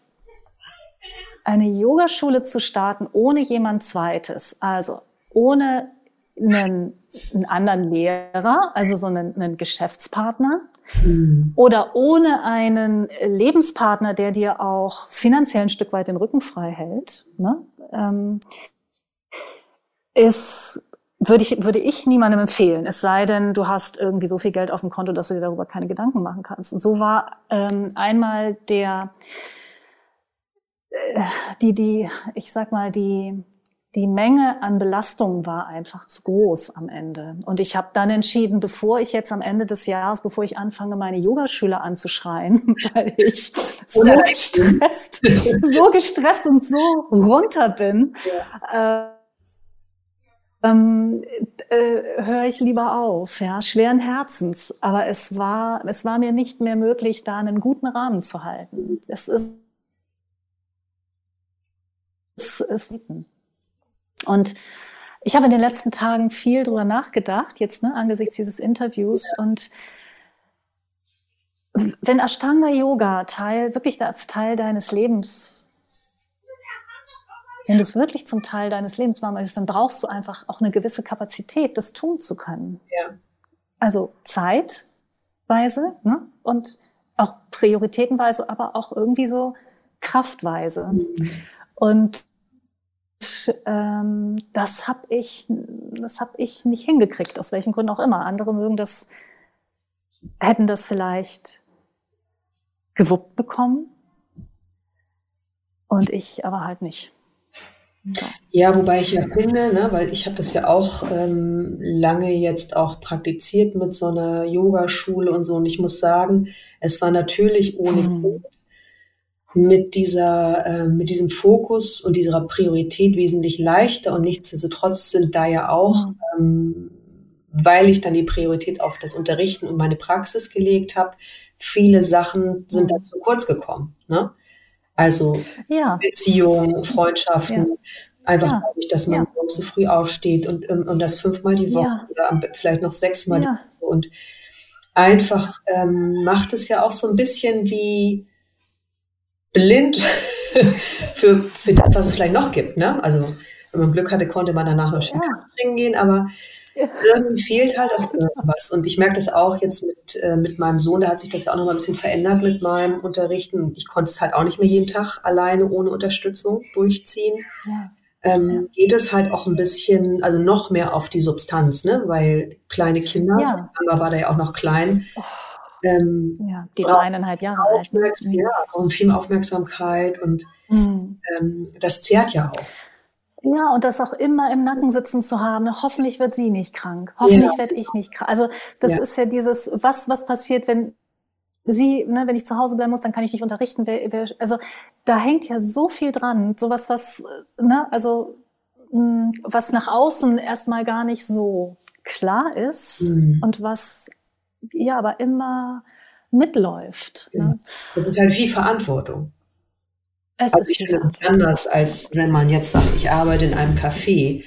eine 1.44 1.68
Yogaschule 1.68 2.42
zu 2.42 2.60
starten 2.60 3.08
ohne 3.12 3.40
jemand 3.40 3.84
Zweites, 3.84 4.56
also 4.60 5.00
ohne 5.30 5.90
einen, 6.38 6.98
einen 7.34 7.44
anderen 7.46 7.92
Lehrer, 7.92 8.72
also 8.74 8.96
so 8.96 9.06
einen, 9.06 9.34
einen 9.36 9.56
Geschäftspartner, 9.56 10.62
mhm. 11.02 11.52
oder 11.56 11.94
ohne 11.94 12.42
einen 12.42 13.08
Lebenspartner, 13.24 14.14
der 14.14 14.32
dir 14.32 14.60
auch 14.60 15.08
finanziell 15.10 15.62
ein 15.62 15.68
Stück 15.68 15.92
weit 15.92 16.08
den 16.08 16.16
Rücken 16.16 16.40
frei 16.40 16.70
hält, 16.70 17.26
ne, 17.38 17.58
ähm, 17.92 18.40
ist 20.14 20.82
würde 21.18 21.42
ich, 21.42 21.62
würde 21.62 21.78
ich 21.78 22.06
niemandem 22.06 22.40
empfehlen, 22.40 22.86
es 22.86 23.00
sei 23.00 23.24
denn, 23.26 23.54
du 23.54 23.66
hast 23.66 23.98
irgendwie 23.98 24.26
so 24.26 24.38
viel 24.38 24.52
Geld 24.52 24.70
auf 24.70 24.82
dem 24.82 24.90
Konto, 24.90 25.12
dass 25.12 25.28
du 25.28 25.34
dir 25.34 25.40
darüber 25.40 25.64
keine 25.64 25.86
Gedanken 25.86 26.22
machen 26.22 26.42
kannst. 26.42 26.72
Und 26.72 26.78
so 26.78 26.98
war 26.98 27.38
ähm, 27.48 27.92
einmal 27.94 28.54
der, 28.68 29.12
äh, 30.90 31.22
die, 31.62 31.72
die, 31.72 32.10
ich 32.34 32.52
sag 32.52 32.70
mal, 32.70 32.90
die, 32.90 33.44
die 33.94 34.06
Menge 34.06 34.62
an 34.62 34.76
Belastung 34.76 35.46
war 35.46 35.66
einfach 35.68 36.06
zu 36.06 36.22
groß 36.22 36.76
am 36.76 36.90
Ende. 36.90 37.36
Und 37.46 37.60
ich 37.60 37.76
habe 37.76 37.88
dann 37.94 38.10
entschieden, 38.10 38.60
bevor 38.60 39.00
ich 39.00 39.14
jetzt 39.14 39.32
am 39.32 39.40
Ende 39.40 39.64
des 39.64 39.86
Jahres, 39.86 40.20
bevor 40.20 40.44
ich 40.44 40.58
anfange, 40.58 40.96
meine 40.96 41.16
Yogaschüler 41.16 41.80
anzuschreien, 41.80 42.74
weil 42.94 43.14
ich 43.16 43.54
so 43.54 44.02
gestresst, 44.02 45.22
so 45.26 45.90
gestresst 45.90 46.44
und 46.44 46.62
so 46.62 47.06
runter 47.10 47.70
bin, 47.70 48.14
ja. 48.70 49.06
äh, 49.08 49.15
ähm, 50.62 51.22
äh, 51.68 52.22
höre 52.24 52.44
ich 52.44 52.60
lieber 52.60 52.98
auf, 52.98 53.40
ja, 53.40 53.62
schweren 53.62 53.98
Herzens. 53.98 54.74
Aber 54.82 55.06
es 55.06 55.36
war, 55.36 55.84
es 55.86 56.04
war 56.04 56.18
mir 56.18 56.32
nicht 56.32 56.60
mehr 56.60 56.76
möglich, 56.76 57.24
da 57.24 57.36
einen 57.36 57.60
guten 57.60 57.86
Rahmen 57.86 58.22
zu 58.22 58.44
halten. 58.44 59.00
Es 59.08 59.28
ist, 59.28 59.50
es 62.36 62.60
ist 62.60 62.94
und 64.26 64.54
ich 65.22 65.34
habe 65.34 65.46
in 65.46 65.50
den 65.50 65.60
letzten 65.60 65.90
Tagen 65.90 66.30
viel 66.30 66.62
drüber 66.62 66.84
nachgedacht, 66.84 67.60
jetzt 67.60 67.82
ne, 67.82 67.92
angesichts 67.94 68.36
dieses 68.36 68.58
Interviews 68.60 69.32
und 69.38 69.70
wenn 72.00 72.20
Ashtanga 72.20 72.68
Yoga 72.68 73.24
Teil, 73.24 73.74
wirklich 73.74 73.98
Teil 73.98 74.56
deines 74.56 74.92
Lebens 74.92 75.65
wenn 77.66 77.76
du 77.76 77.82
es 77.82 77.96
wirklich 77.96 78.26
zum 78.26 78.42
Teil 78.42 78.70
deines 78.70 78.96
Lebens 78.96 79.20
machen 79.20 79.34
möchtest, 79.34 79.56
dann 79.56 79.66
brauchst 79.66 80.02
du 80.02 80.06
einfach 80.06 80.44
auch 80.48 80.60
eine 80.60 80.70
gewisse 80.70 81.02
Kapazität, 81.02 81.76
das 81.76 81.92
tun 81.92 82.20
zu 82.20 82.36
können. 82.36 82.80
Ja. 82.90 83.14
Also 83.78 84.14
zeitweise 84.24 85.96
ne? 86.02 86.26
und 86.42 86.78
auch 87.16 87.34
prioritätenweise, 87.50 88.48
aber 88.48 88.76
auch 88.76 88.92
irgendwie 88.92 89.26
so 89.26 89.54
kraftweise. 90.00 90.86
Mhm. 90.92 91.30
Und 91.74 92.24
ähm, 93.64 94.38
das 94.52 94.88
habe 94.88 95.06
ich, 95.08 95.46
das 95.48 96.20
habe 96.20 96.32
ich 96.36 96.64
nicht 96.64 96.84
hingekriegt, 96.84 97.38
aus 97.38 97.52
welchen 97.52 97.72
Gründen 97.72 97.90
auch 97.90 98.00
immer. 98.00 98.24
Andere 98.24 98.54
mögen 98.54 98.76
das, 98.76 99.08
hätten 100.40 100.66
das 100.66 100.86
vielleicht 100.86 101.60
gewuppt 102.94 103.36
bekommen. 103.36 103.88
Und 105.88 106.10
ich 106.10 106.44
aber 106.44 106.64
halt 106.64 106.82
nicht. 106.82 107.12
Ja, 108.50 108.76
wobei 108.76 109.00
ich 109.00 109.12
ja 109.12 109.22
finde, 109.22 109.74
ne, 109.74 109.88
weil 109.90 110.10
ich 110.10 110.26
habe 110.26 110.36
das 110.36 110.54
ja 110.54 110.68
auch 110.68 111.10
ähm, 111.10 111.76
lange 111.80 112.32
jetzt 112.32 112.76
auch 112.76 113.00
praktiziert 113.00 113.74
mit 113.74 113.94
so 113.94 114.06
einer 114.06 114.44
Yogaschule 114.44 115.32
und 115.32 115.44
so. 115.44 115.56
Und 115.56 115.66
ich 115.66 115.78
muss 115.78 115.98
sagen, 115.98 116.48
es 116.80 117.00
war 117.02 117.10
natürlich 117.10 117.78
ohne 117.78 118.02
mhm. 118.02 118.44
mit 119.54 119.94
dieser, 119.94 120.64
äh, 120.66 120.88
mit 120.88 121.10
diesem 121.10 121.30
Fokus 121.30 122.00
und 122.00 122.14
dieser 122.14 122.40
Priorität 122.42 123.16
wesentlich 123.16 123.58
leichter. 123.58 124.14
Und 124.14 124.22
nichtsdestotrotz 124.22 125.10
sind 125.10 125.34
da 125.34 125.46
ja 125.46 125.68
auch, 125.68 126.06
mhm. 126.06 126.14
ähm, 126.38 126.90
weil 127.52 127.88
ich 127.88 128.00
dann 128.00 128.14
die 128.14 128.22
Priorität 128.22 128.80
auf 128.80 128.98
das 128.98 129.14
Unterrichten 129.14 129.66
und 129.66 129.76
meine 129.76 129.96
Praxis 129.96 130.50
gelegt 130.50 130.96
habe, 130.96 131.16
viele 131.58 132.04
Sachen 132.04 132.66
sind 132.68 132.84
mhm. 132.84 132.88
da 132.88 133.02
zu 133.02 133.18
kurz 133.18 133.46
gekommen. 133.46 133.96
Ne? 134.08 134.30
Also 134.96 135.40
ja. 135.68 135.98
Beziehungen, 136.00 136.84
Freundschaften, 136.84 137.68
ja. 137.68 137.74
einfach 138.24 138.50
ja. 138.50 138.62
dadurch, 138.66 138.88
dass 138.88 139.06
man 139.06 139.20
ja. 139.20 139.26
so 139.46 139.62
früh 139.62 139.86
aufsteht 139.86 140.46
und, 140.46 140.66
und 140.68 140.98
das 140.98 141.20
fünfmal 141.20 141.54
die 141.54 141.72
Woche 141.72 142.08
oder 142.08 142.40
vielleicht 142.54 142.82
noch 142.82 142.92
sechsmal 142.92 143.40
die 143.40 143.46
Woche. 143.46 143.58
Und 143.80 144.10
einfach 144.94 145.60
ähm, 145.66 146.24
macht 146.24 146.54
es 146.54 146.68
ja 146.68 146.82
auch 146.82 146.92
so 146.92 147.08
ein 147.08 147.16
bisschen 147.16 147.68
wie 147.68 148.26
blind 149.52 149.98
für, 151.14 151.42
für 151.42 151.74
das, 151.74 151.94
was 151.94 152.06
es 152.06 152.14
vielleicht 152.14 152.34
noch 152.34 152.50
gibt. 152.50 152.78
Ne? 152.78 153.02
Also 153.04 153.34
wenn 153.72 153.80
man 153.80 153.92
Glück 153.92 154.10
hatte, 154.10 154.26
konnte 154.26 154.54
man 154.54 154.66
danach 154.66 154.92
noch 154.92 155.02
schön 155.02 155.20
ja. 155.22 155.46
trinken 155.54 155.76
gehen, 155.76 155.94
aber 155.94 156.28
irgendwie 156.76 157.42
fehlt 157.42 157.78
halt 157.78 157.92
auch 157.98 158.12
irgendwas. 158.12 158.70
Und 158.70 158.86
ich 158.86 158.98
merke 158.98 159.14
das 159.14 159.32
auch 159.32 159.60
jetzt 159.60 159.84
mit, 159.84 160.22
äh, 160.22 160.36
mit 160.36 160.58
meinem 160.58 160.78
Sohn, 160.78 161.00
da 161.00 161.08
hat 161.08 161.20
sich 161.20 161.30
das 161.30 161.44
ja 161.44 161.52
auch 161.52 161.56
noch 161.56 161.64
mal 161.64 161.72
ein 161.72 161.76
bisschen 161.76 161.94
verändert 161.94 162.42
mit 162.42 162.62
meinem 162.62 163.00
Unterrichten. 163.00 163.72
Ich 163.76 163.88
konnte 163.88 164.10
es 164.10 164.20
halt 164.20 164.34
auch 164.34 164.44
nicht 164.44 164.58
mehr 164.58 164.68
jeden 164.68 164.86
Tag 164.86 165.20
alleine 165.22 165.68
ohne 165.68 165.90
Unterstützung 165.90 166.62
durchziehen. 166.74 167.44
Ja. 167.66 167.90
Ähm, 168.22 168.70
geht 168.74 168.92
es 168.92 169.12
halt 169.12 169.30
auch 169.30 169.46
ein 169.46 169.54
bisschen, 169.54 170.22
also 170.24 170.38
noch 170.38 170.70
mehr 170.70 170.94
auf 170.94 171.08
die 171.08 171.20
Substanz, 171.20 171.84
ne? 171.84 172.02
Weil 172.06 172.56
kleine 172.68 173.00
Kinder, 173.00 173.36
ja. 173.40 173.70
aber 173.88 174.00
war 174.00 174.10
da 174.10 174.16
ja 174.16 174.30
auch 174.30 174.36
noch 174.36 174.52
klein. 174.52 175.06
Oh. 175.14 175.22
Ähm, 175.84 176.36
ja, 176.48 176.66
die 176.76 176.84
war 176.84 177.00
eineinhalb 177.00 177.42
Jahre 177.42 177.62
alt. 177.68 177.92
Ne? 177.92 178.10
Ja, 178.30 178.48
brauchen 178.72 178.90
viel 178.90 179.10
Aufmerksamkeit 179.10 180.20
und 180.20 180.44
mhm. 180.68 181.20
ähm, 181.38 181.68
das 181.80 182.02
zehrt 182.02 182.32
ja 182.32 182.50
auch. 182.50 182.66
Ja, 183.54 183.72
und 183.72 183.84
das 183.84 184.00
auch 184.00 184.12
immer 184.12 184.52
im 184.52 184.64
Nacken 184.64 184.90
sitzen 184.90 185.22
zu 185.22 185.40
haben. 185.40 185.82
Hoffentlich 185.82 186.18
wird 186.18 186.34
sie 186.34 186.50
nicht 186.50 186.74
krank. 186.74 187.14
Hoffentlich 187.18 187.52
ja. 187.52 187.58
werde 187.58 187.74
ich 187.74 187.92
nicht 187.92 188.12
krank. 188.12 188.28
Also 188.28 188.48
das 188.80 188.92
ja. 188.92 189.02
ist 189.02 189.16
ja 189.16 189.24
dieses, 189.24 189.70
was, 189.72 190.08
was 190.08 190.26
passiert, 190.26 190.66
wenn 190.66 190.94
sie, 191.64 192.04
ne, 192.06 192.26
wenn 192.26 192.34
ich 192.34 192.44
zu 192.44 192.56
Hause 192.56 192.76
bleiben 192.76 192.90
muss, 192.90 193.02
dann 193.02 193.12
kann 193.12 193.22
ich 193.22 193.32
nicht 193.32 193.42
unterrichten. 193.42 193.86
Wer, 193.86 194.12
wer, 194.12 194.28
also 194.40 194.58
da 195.04 195.18
hängt 195.18 195.48
ja 195.48 195.60
so 195.60 195.88
viel 195.88 196.10
dran. 196.10 196.56
Sowas, 196.58 196.88
was, 196.88 197.22
ne, 197.60 197.86
also 197.92 198.36
mh, 198.90 198.98
hm, 198.98 199.32
was 199.44 199.70
nach 199.70 199.88
außen 199.88 200.38
erstmal 200.38 200.84
gar 200.84 201.04
nicht 201.04 201.24
so 201.24 201.76
klar 202.02 202.56
ist 202.56 203.02
mhm. 203.02 203.40
und 203.42 203.62
was 203.62 204.08
ja 204.72 204.98
aber 204.98 205.20
immer 205.20 205.84
mitläuft. 206.30 207.30
Ja. 207.32 207.44
Ne? 207.44 207.58
Das 207.94 208.06
ist 208.06 208.18
halt 208.18 208.32
viel 208.32 208.48
Verantwortung. 208.48 209.32
Es 210.38 210.52
also 210.52 210.70
ich 210.70 210.76
finde 210.76 210.96
es 210.96 211.26
anders, 211.26 211.66
als 211.66 212.10
wenn 212.14 212.30
man 212.30 212.50
jetzt 212.50 212.72
sagt, 212.72 212.94
ich 212.94 213.10
arbeite 213.10 213.46
in 213.46 213.54
einem 213.54 213.76
Café. 213.76 214.44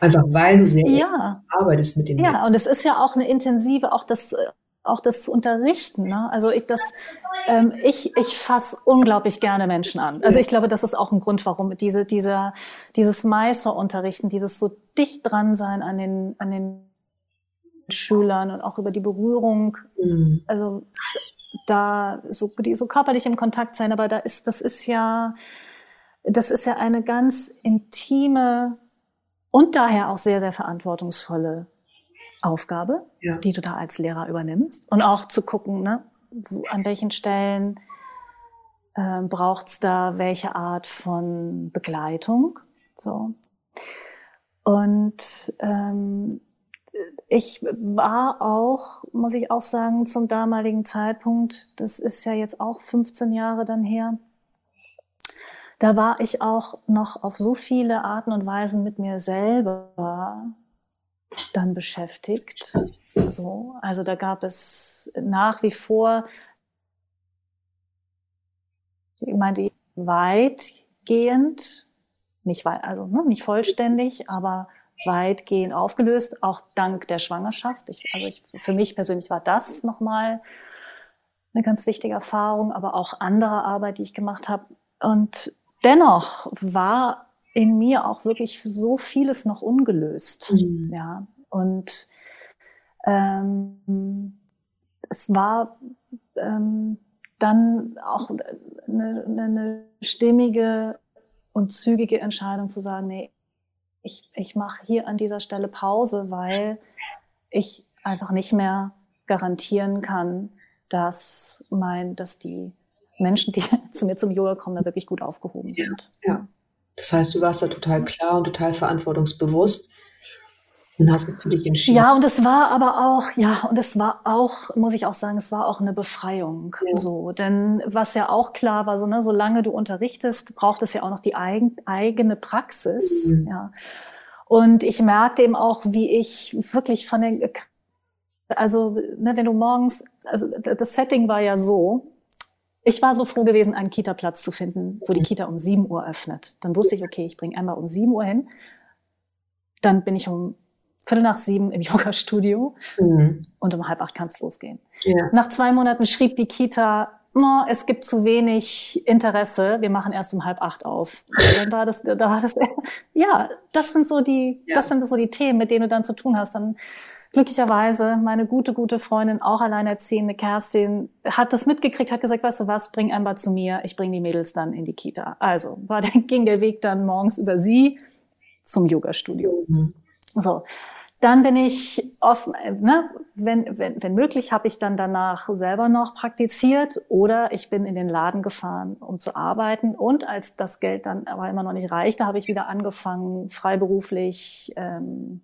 Einfach 0.00 0.24
weil 0.26 0.58
du 0.58 0.66
sehr 0.66 0.88
ja. 0.88 1.42
arbeitest 1.48 1.96
mit 1.96 2.08
den 2.08 2.18
Ja, 2.18 2.32
Menschen. 2.32 2.46
und 2.46 2.54
es 2.54 2.66
ist 2.66 2.84
ja 2.84 2.98
auch 2.98 3.14
eine 3.14 3.28
intensive, 3.28 3.92
auch 3.92 4.04
das, 4.04 4.34
auch 4.82 5.00
das 5.00 5.28
Unterrichten. 5.28 6.08
Ne? 6.08 6.28
Also 6.30 6.50
ich, 6.50 6.66
das, 6.66 6.92
ähm, 7.46 7.72
ich, 7.82 8.16
ich 8.16 8.36
fasse 8.36 8.76
unglaublich 8.84 9.40
gerne 9.40 9.66
Menschen 9.66 10.00
an. 10.00 10.22
Also 10.24 10.40
ich 10.40 10.48
glaube, 10.48 10.68
das 10.68 10.82
ist 10.82 10.94
auch 10.98 11.12
ein 11.12 11.20
Grund, 11.20 11.46
warum 11.46 11.76
diese, 11.76 12.04
dieser, 12.04 12.52
dieses 12.96 13.24
Meisterunterrichten, 13.24 14.28
dieses 14.28 14.58
so 14.58 14.76
dicht 14.98 15.20
dran 15.22 15.56
sein 15.56 15.82
an 15.82 15.96
den, 15.98 16.34
an 16.38 16.50
den 16.50 16.90
Schülern 17.88 18.50
und 18.50 18.60
auch 18.60 18.78
über 18.78 18.90
die 18.90 19.00
Berührung. 19.00 19.78
Mhm. 19.96 20.42
Also 20.46 20.86
da 21.66 22.22
so, 22.30 22.50
die, 22.58 22.74
so 22.74 22.86
körperlich 22.86 23.26
im 23.26 23.36
Kontakt 23.36 23.76
sein, 23.76 23.92
aber 23.92 24.08
da 24.08 24.18
ist, 24.18 24.46
das 24.46 24.60
ist 24.60 24.86
ja, 24.86 25.34
das 26.22 26.50
ist 26.50 26.66
ja 26.66 26.76
eine 26.76 27.02
ganz 27.02 27.48
intime 27.62 28.78
und 29.50 29.76
daher 29.76 30.08
auch 30.08 30.18
sehr, 30.18 30.40
sehr 30.40 30.52
verantwortungsvolle 30.52 31.66
Aufgabe, 32.42 33.06
ja. 33.20 33.38
die 33.38 33.52
du 33.52 33.60
da 33.60 33.74
als 33.74 33.98
Lehrer 33.98 34.28
übernimmst. 34.28 34.90
Und 34.90 35.02
auch 35.02 35.26
zu 35.26 35.42
gucken, 35.42 35.82
ne, 35.82 36.04
wo, 36.30 36.64
an 36.68 36.84
welchen 36.84 37.10
Stellen 37.10 37.80
äh, 38.94 39.22
braucht 39.22 39.68
es 39.68 39.80
da 39.80 40.18
welche 40.18 40.54
Art 40.54 40.86
von 40.86 41.70
Begleitung. 41.72 42.58
So. 42.96 43.34
Und 44.62 45.54
ähm, 45.60 46.40
ich 47.28 47.62
war 47.62 48.40
auch, 48.40 49.04
muss 49.12 49.34
ich 49.34 49.50
auch 49.50 49.60
sagen, 49.60 50.06
zum 50.06 50.28
damaligen 50.28 50.84
Zeitpunkt, 50.84 51.80
das 51.80 51.98
ist 51.98 52.24
ja 52.24 52.32
jetzt 52.32 52.60
auch 52.60 52.80
15 52.80 53.32
Jahre 53.32 53.64
dann 53.64 53.82
her, 53.82 54.18
da 55.78 55.96
war 55.96 56.20
ich 56.20 56.40
auch 56.40 56.78
noch 56.86 57.22
auf 57.22 57.36
so 57.36 57.54
viele 57.54 58.04
Arten 58.04 58.32
und 58.32 58.46
Weisen 58.46 58.84
mit 58.84 58.98
mir 58.98 59.20
selber 59.20 60.46
dann 61.52 61.74
beschäftigt. 61.74 62.76
So, 63.28 63.74
also 63.82 64.02
da 64.02 64.14
gab 64.14 64.44
es 64.44 65.10
nach 65.20 65.62
wie 65.62 65.72
vor, 65.72 66.24
ich 69.20 69.34
meinte, 69.34 69.72
weitgehend, 69.96 71.86
nicht 72.44 72.64
weit, 72.64 72.84
also 72.84 73.06
ne, 73.06 73.24
nicht 73.26 73.42
vollständig, 73.42 74.28
aber 74.28 74.68
weitgehend 75.04 75.72
aufgelöst, 75.72 76.42
auch 76.42 76.60
dank 76.74 77.08
der 77.08 77.18
Schwangerschaft. 77.18 77.88
Ich, 77.88 78.02
also 78.12 78.26
ich, 78.26 78.42
für 78.62 78.72
mich 78.72 78.94
persönlich 78.94 79.30
war 79.30 79.40
das 79.40 79.82
nochmal 79.82 80.40
eine 81.52 81.62
ganz 81.62 81.86
wichtige 81.86 82.14
Erfahrung, 82.14 82.72
aber 82.72 82.94
auch 82.94 83.20
andere 83.20 83.64
Arbeit, 83.64 83.98
die 83.98 84.02
ich 84.02 84.14
gemacht 84.14 84.48
habe. 84.48 84.64
Und 85.00 85.52
dennoch 85.84 86.52
war 86.60 87.26
in 87.54 87.78
mir 87.78 88.06
auch 88.06 88.24
wirklich 88.24 88.62
so 88.62 88.96
vieles 88.96 89.44
noch 89.44 89.62
ungelöst. 89.62 90.52
Mhm. 90.52 90.90
Ja, 90.92 91.26
und 91.48 92.08
ähm, 93.06 94.40
es 95.08 95.32
war 95.32 95.78
ähm, 96.36 96.98
dann 97.38 97.96
auch 98.04 98.30
eine, 98.88 99.24
eine 99.26 99.84
stimmige 100.00 100.98
und 101.52 101.70
zügige 101.70 102.20
Entscheidung 102.20 102.68
zu 102.68 102.80
sagen, 102.80 103.06
nee, 103.06 103.30
ich, 104.04 104.22
ich 104.34 104.54
mache 104.54 104.84
hier 104.86 105.08
an 105.08 105.16
dieser 105.16 105.40
Stelle 105.40 105.66
Pause, 105.66 106.30
weil 106.30 106.78
ich 107.50 107.84
einfach 108.04 108.30
nicht 108.30 108.52
mehr 108.52 108.92
garantieren 109.26 110.02
kann, 110.02 110.50
dass 110.90 111.64
mein, 111.70 112.14
dass 112.14 112.38
die 112.38 112.70
Menschen, 113.18 113.52
die 113.52 113.62
zu 113.92 114.06
mir 114.06 114.16
zum 114.16 114.30
Yoga 114.30 114.54
kommen, 114.54 114.76
da 114.76 114.84
wirklich 114.84 115.06
gut 115.06 115.22
aufgehoben 115.22 115.74
sind. 115.74 116.10
Ja, 116.22 116.32
ja. 116.34 116.48
Das 116.96 117.12
heißt, 117.12 117.34
du 117.34 117.40
warst 117.40 117.62
da 117.62 117.66
total 117.66 118.04
klar 118.04 118.36
und 118.36 118.44
total 118.44 118.72
verantwortungsbewusst 118.72 119.88
und 120.98 121.10
hast 121.10 121.28
es 121.28 121.42
für 121.42 121.48
dich 121.48 121.66
entschieden. 121.66 121.96
Ja, 121.96 122.14
und 122.14 122.22
es 122.22 122.44
war 122.44 122.70
aber 122.70 122.98
auch, 122.98 123.36
ja, 123.36 123.66
und 123.68 123.78
es 123.78 123.98
war 123.98 124.20
auch, 124.24 124.74
muss 124.76 124.94
ich 124.94 125.06
auch 125.06 125.14
sagen, 125.14 125.38
es 125.38 125.50
war 125.50 125.66
auch 125.66 125.80
eine 125.80 125.92
Befreiung. 125.92 126.76
Ja. 126.86 126.96
So, 126.96 127.32
denn 127.32 127.82
was 127.86 128.14
ja 128.14 128.28
auch 128.28 128.52
klar 128.52 128.86
war, 128.86 128.98
so, 128.98 129.06
ne, 129.06 129.22
solange 129.22 129.62
du 129.62 129.70
unterrichtest, 129.70 130.54
braucht 130.54 130.82
es 130.82 130.92
ja 130.92 131.02
auch 131.02 131.10
noch 131.10 131.20
die 131.20 131.34
eigen, 131.34 131.76
eigene 131.84 132.36
Praxis. 132.36 133.26
Mhm. 133.26 133.48
Ja. 133.48 133.72
Und 134.46 134.82
ich 134.84 135.02
merkte 135.02 135.42
eben 135.42 135.56
auch, 135.56 135.82
wie 135.84 136.16
ich 136.16 136.56
wirklich 136.72 137.08
von 137.08 137.22
den, 137.22 137.50
also, 138.48 138.90
ne, 138.90 139.32
wenn 139.34 139.46
du 139.46 139.52
morgens, 139.52 140.04
also 140.24 140.46
das 140.58 140.94
Setting 140.94 141.26
war 141.26 141.40
ja 141.40 141.56
so, 141.56 142.12
ich 142.84 143.02
war 143.02 143.16
so 143.16 143.24
froh 143.24 143.44
gewesen, 143.44 143.74
einen 143.74 143.90
Kita-Platz 143.90 144.42
zu 144.42 144.52
finden, 144.52 145.00
wo 145.06 145.12
die 145.12 145.20
mhm. 145.20 145.24
Kita 145.24 145.46
um 145.46 145.58
7 145.58 145.90
Uhr 145.90 146.06
öffnet. 146.06 146.62
Dann 146.62 146.76
wusste 146.76 146.94
ich, 146.94 147.02
okay, 147.02 147.24
ich 147.24 147.36
bringe 147.36 147.56
einmal 147.56 147.76
um 147.76 147.88
7 147.88 148.12
Uhr 148.12 148.24
hin. 148.24 148.48
Dann 149.80 150.04
bin 150.04 150.14
ich 150.14 150.28
um 150.28 150.54
Viertel 151.06 151.22
nach 151.22 151.36
sieben 151.36 151.72
im 151.72 151.80
Yoga-Studio 151.82 152.74
mhm. 152.98 153.42
und 153.58 153.74
um 153.74 153.88
halb 153.88 154.00
acht 154.00 154.14
kann 154.14 154.28
es 154.28 154.40
losgehen. 154.40 154.78
Ja. 155.02 155.30
Nach 155.32 155.48
zwei 155.48 155.72
Monaten 155.72 156.06
schrieb 156.06 156.36
die 156.36 156.46
Kita, 156.46 157.10
oh, 157.34 157.62
es 157.68 157.86
gibt 157.86 158.04
zu 158.04 158.24
wenig 158.24 159.06
Interesse, 159.06 159.78
wir 159.80 159.90
machen 159.90 160.12
erst 160.12 160.32
um 160.34 160.44
halb 160.44 160.62
acht 160.62 160.84
auf. 160.84 161.24
Dann 161.62 161.72
war 161.72 161.86
das, 161.86 162.02
da 162.02 162.18
war 162.18 162.40
das, 162.40 162.54
ja, 163.12 163.50
das 163.72 163.92
sind 163.92 164.06
so 164.06 164.20
die, 164.20 164.62
ja. 164.66 164.76
das 164.76 164.88
sind 164.88 165.06
so 165.06 165.16
die 165.16 165.30
Themen, 165.30 165.58
mit 165.58 165.70
denen 165.70 165.82
du 165.82 165.88
dann 165.88 166.04
zu 166.04 166.14
tun 166.14 166.38
hast. 166.38 166.54
Dann 166.54 166.76
glücklicherweise 167.32 168.16
meine 168.16 168.46
gute, 168.46 168.72
gute 168.72 168.98
Freundin, 168.98 169.42
auch 169.42 169.60
alleinerziehende 169.60 170.34
Kerstin, 170.34 171.10
hat 171.24 171.52
das 171.52 171.66
mitgekriegt, 171.66 172.12
hat 172.12 172.20
gesagt, 172.20 172.42
weißt 172.42 172.60
du 172.60 172.66
was, 172.68 172.92
bring 172.92 173.12
Amber 173.12 173.36
zu 173.36 173.50
mir, 173.50 173.80
ich 173.84 173.96
bring 173.96 174.12
die 174.12 174.20
Mädels 174.20 174.52
dann 174.52 174.72
in 174.72 174.84
die 174.84 174.94
Kita. 174.94 175.36
Also 175.40 175.78
war, 175.86 176.00
dann 176.00 176.26
ging 176.26 176.46
der 176.46 176.60
Weg 176.60 176.80
dann 176.80 177.04
morgens 177.04 177.36
über 177.38 177.58
sie 177.58 177.98
zum 178.62 178.86
Yoga-Studio. 178.86 179.64
Mhm. 179.66 179.94
So. 180.20 180.62
Dann 181.24 181.42
bin 181.42 181.56
ich 181.56 182.02
oft, 182.20 182.48
ne, 182.48 183.10
wenn, 183.34 183.78
wenn, 183.78 184.02
wenn 184.02 184.14
möglich, 184.14 184.52
habe 184.52 184.68
ich 184.68 184.78
dann 184.78 184.98
danach 184.98 185.48
selber 185.54 185.88
noch 185.88 186.14
praktiziert 186.14 187.00
oder 187.08 187.50
ich 187.50 187.70
bin 187.70 187.86
in 187.86 187.94
den 187.94 188.08
Laden 188.08 188.42
gefahren, 188.42 188.96
um 189.00 189.18
zu 189.18 189.34
arbeiten. 189.34 189.94
Und 189.94 190.28
als 190.28 190.56
das 190.56 190.80
Geld 190.80 191.06
dann 191.06 191.26
aber 191.26 191.48
immer 191.48 191.62
noch 191.62 191.72
nicht 191.72 191.90
reichte, 191.90 192.26
habe 192.26 192.36
ich 192.36 192.46
wieder 192.46 192.68
angefangen, 192.68 193.48
freiberuflich 193.48 194.74
ähm, 194.76 195.40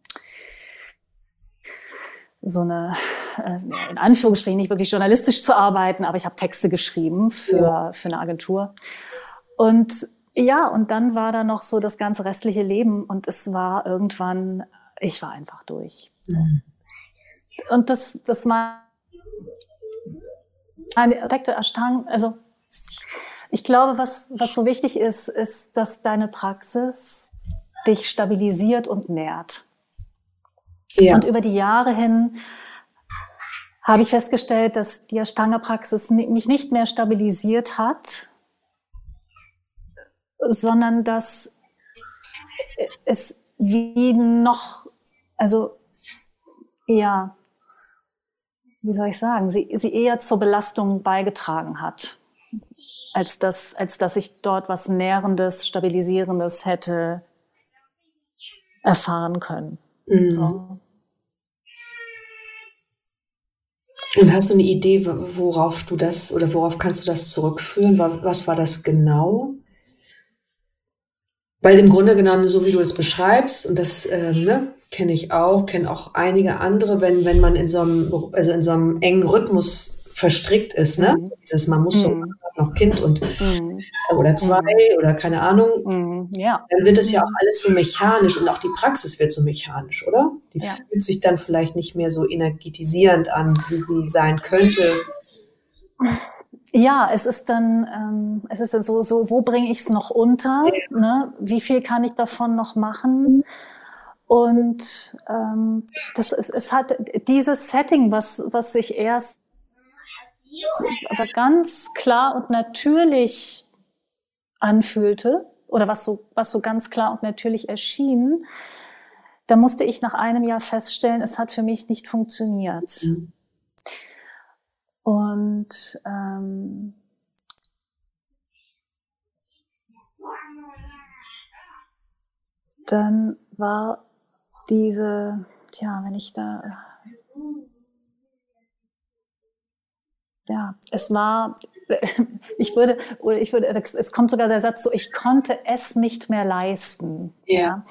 so 2.43 2.61
eine, 2.61 2.95
äh, 3.43 3.91
in 3.91 3.97
Anführungsstrichen, 3.97 4.59
nicht 4.59 4.71
wirklich 4.71 4.91
journalistisch 4.91 5.43
zu 5.43 5.57
arbeiten, 5.57 6.05
aber 6.05 6.19
ich 6.19 6.27
habe 6.27 6.37
Texte 6.37 6.69
geschrieben 6.69 7.31
für, 7.31 7.57
ja. 7.57 7.93
für 7.93 8.09
eine 8.09 8.19
Agentur. 8.19 8.75
Und 9.57 10.09
ja, 10.35 10.69
und 10.69 10.91
dann 10.91 11.15
war 11.15 11.33
da 11.33 11.43
noch 11.43 11.63
so 11.63 11.81
das 11.81 11.97
ganze 11.97 12.27
restliche 12.27 12.63
Leben 12.63 13.05
und 13.05 13.27
es 13.29 13.53
war 13.53 13.87
irgendwann, 13.87 14.65
ich 15.01 15.21
war 15.23 15.31
einfach 15.31 15.65
durch. 15.65 16.11
Mhm. 16.27 16.63
Und 17.71 17.91
das, 17.91 18.23
das 18.25 18.45
mal 18.45 18.83
eine 20.95 21.15
direkte 21.15 21.53
Erstang, 21.53 22.07
also 22.09 22.39
ich 23.51 23.65
glaube, 23.65 23.99
was, 23.99 24.29
was 24.31 24.55
so 24.55 24.65
wichtig 24.65 24.99
ist, 24.99 25.29
ist, 25.29 25.77
dass 25.77 26.03
deine 26.03 26.29
Praxis 26.29 27.31
dich 27.87 28.09
stabilisiert 28.09 28.87
und 28.87 29.09
nährt. 29.09 29.65
Ja. 30.93 31.15
Und 31.15 31.25
über 31.25 31.41
die 31.41 31.55
Jahre 31.55 31.95
hin 31.95 32.37
habe 33.83 34.03
ich 34.03 34.09
festgestellt, 34.11 34.77
dass 34.77 35.07
die 35.07 35.19
Ashtanga-Praxis 35.19 36.11
mich 36.11 36.47
nicht 36.47 36.71
mehr 36.71 36.87
stabilisiert 36.87 37.79
hat, 37.79 38.31
sondern 40.39 41.03
dass 41.03 41.57
es 43.05 43.43
wie 43.59 44.13
noch, 44.15 44.87
also 45.41 45.79
ja, 46.87 47.35
wie 48.83 48.93
soll 48.93 49.09
ich 49.09 49.19
sagen, 49.19 49.51
sie, 49.51 49.71
sie 49.75 49.93
eher 49.93 50.19
zur 50.19 50.39
Belastung 50.39 51.03
beigetragen 51.03 51.81
hat, 51.81 52.21
als 53.15 53.39
dass, 53.39 53.75
als 53.75 53.97
dass 53.97 54.17
ich 54.17 54.43
dort 54.43 54.69
was 54.69 54.89
Nährendes, 54.89 55.67
Stabilisierendes 55.67 56.67
hätte 56.67 57.23
erfahren 58.83 59.41
können. 59.41 59.79
Mhm. 60.07 60.31
So. 60.31 60.81
Und 64.21 64.33
hast 64.33 64.51
du 64.51 64.55
eine 64.55 64.63
Idee, 64.65 65.07
worauf 65.07 65.85
du 65.85 65.97
das 65.97 66.35
oder 66.35 66.53
worauf 66.53 66.77
kannst 66.79 67.07
du 67.07 67.11
das 67.11 67.31
zurückführen? 67.31 67.99
Was 67.99 68.47
war 68.47 68.57
das 68.57 68.83
genau? 68.83 69.55
Weil 71.61 71.79
im 71.79 71.89
Grunde 71.89 72.17
genommen, 72.17 72.47
so 72.47 72.65
wie 72.67 72.73
du 72.73 72.81
es 72.81 72.95
beschreibst, 72.95 73.67
und 73.67 73.79
das 73.79 74.07
ähm, 74.11 74.43
ne, 74.43 74.75
kenne 74.91 75.13
ich 75.13 75.33
auch, 75.33 75.67
kenne 75.67 75.91
auch 75.91 76.15
einige 76.15 76.59
andere, 76.59 77.01
wenn, 77.01 77.25
wenn 77.25 77.41
man 77.41 77.57
in 77.57 77.69
so 77.69 77.81
einem, 77.81 78.13
also 78.33 78.53
in 78.53 78.63
so 78.63 78.73
einem 78.73 78.99
engen 79.01 79.23
Rhythmus 79.23 80.01
verstrickt 80.13 80.75
ist, 80.75 80.99
ne? 80.99 81.17
Mhm. 81.17 81.31
Dieses, 81.43 81.67
man 81.67 81.83
muss 81.83 82.03
so 82.03 82.11
mhm. 82.11 82.35
noch 82.57 82.75
Kind 82.75 83.01
und 83.01 83.21
mhm. 83.23 83.81
oder 84.15 84.37
zwei 84.37 84.61
mhm. 84.61 84.99
oder 84.99 85.15
keine 85.15 85.41
Ahnung, 85.41 85.71
mhm. 85.85 86.29
ja. 86.35 86.67
dann 86.69 86.85
wird 86.85 86.99
es 86.99 87.11
ja 87.11 87.23
auch 87.23 87.31
alles 87.41 87.63
so 87.63 87.73
mechanisch 87.73 88.39
und 88.39 88.49
auch 88.49 88.59
die 88.59 88.69
Praxis 88.79 89.19
wird 89.19 89.33
so 89.33 89.43
mechanisch, 89.43 90.07
oder? 90.07 90.33
Die 90.53 90.59
ja. 90.59 90.73
fühlt 90.91 91.03
sich 91.03 91.21
dann 91.21 91.39
vielleicht 91.39 91.75
nicht 91.75 91.95
mehr 91.95 92.11
so 92.11 92.29
energetisierend 92.29 93.33
an, 93.33 93.55
wie 93.69 93.81
sie 93.81 94.09
sein 94.09 94.41
könnte. 94.41 94.93
Ja, 96.73 97.11
es 97.13 97.27
ist 97.27 97.49
dann, 97.49 97.89
ähm, 97.93 98.43
es 98.51 98.61
ist 98.61 98.75
dann 98.75 98.83
so, 98.83 99.03
so 99.03 99.31
wo 99.31 99.41
bringe 99.41 99.71
ich 99.71 99.81
es 99.81 99.89
noch 99.89 100.11
unter? 100.11 100.65
Ja. 100.67 100.99
Ne? 100.99 101.33
Wie 101.41 101.61
viel 101.61 101.81
kann 101.81 102.05
ich 102.05 102.13
davon 102.13 102.57
noch 102.57 102.77
machen? 102.77 103.45
Und 104.31 105.17
ähm, 105.29 105.89
das 106.15 106.31
ist, 106.31 106.51
es 106.51 106.71
hat 106.71 106.97
dieses 107.27 107.69
Setting, 107.69 108.13
was, 108.13 108.41
was 108.47 108.71
sich 108.71 108.97
erst 108.97 109.41
aber 111.09 111.27
ganz 111.27 111.89
klar 111.97 112.37
und 112.37 112.49
natürlich 112.49 113.67
anfühlte 114.61 115.51
oder 115.67 115.89
was 115.89 116.05
so, 116.05 116.29
was 116.35 116.53
so 116.53 116.61
ganz 116.61 116.91
klar 116.91 117.11
und 117.11 117.25
natürlich 117.25 117.69
erschien, 117.69 118.47
da 119.49 119.57
musste 119.57 119.83
ich 119.83 120.01
nach 120.01 120.15
einem 120.15 120.45
Jahr 120.45 120.61
feststellen, 120.61 121.23
es 121.23 121.37
hat 121.37 121.51
für 121.51 121.65
mich 121.65 121.89
nicht 121.89 122.07
funktioniert. 122.07 123.03
Mhm. 123.03 123.33
Und 125.03 126.01
ähm, 126.07 126.95
dann 132.87 133.37
war 133.57 134.05
diese, 134.71 135.45
tja, 135.73 136.03
wenn 136.05 136.15
ich 136.15 136.33
da 136.33 136.63
ja, 140.51 140.75
es 140.91 141.11
war, 141.13 141.57
ich 142.59 142.75
würde, 142.75 142.99
oder 143.21 143.41
ich 143.41 143.53
würde, 143.53 143.69
es 143.69 144.13
kommt 144.13 144.31
sogar 144.33 144.49
der 144.49 144.61
Satz 144.61 144.83
so, 144.83 144.93
ich 144.93 145.13
konnte 145.13 145.59
es 145.65 145.95
nicht 145.95 146.29
mehr 146.29 146.45
leisten. 146.45 147.33
Ja. 147.47 147.61
ja. 147.61 147.85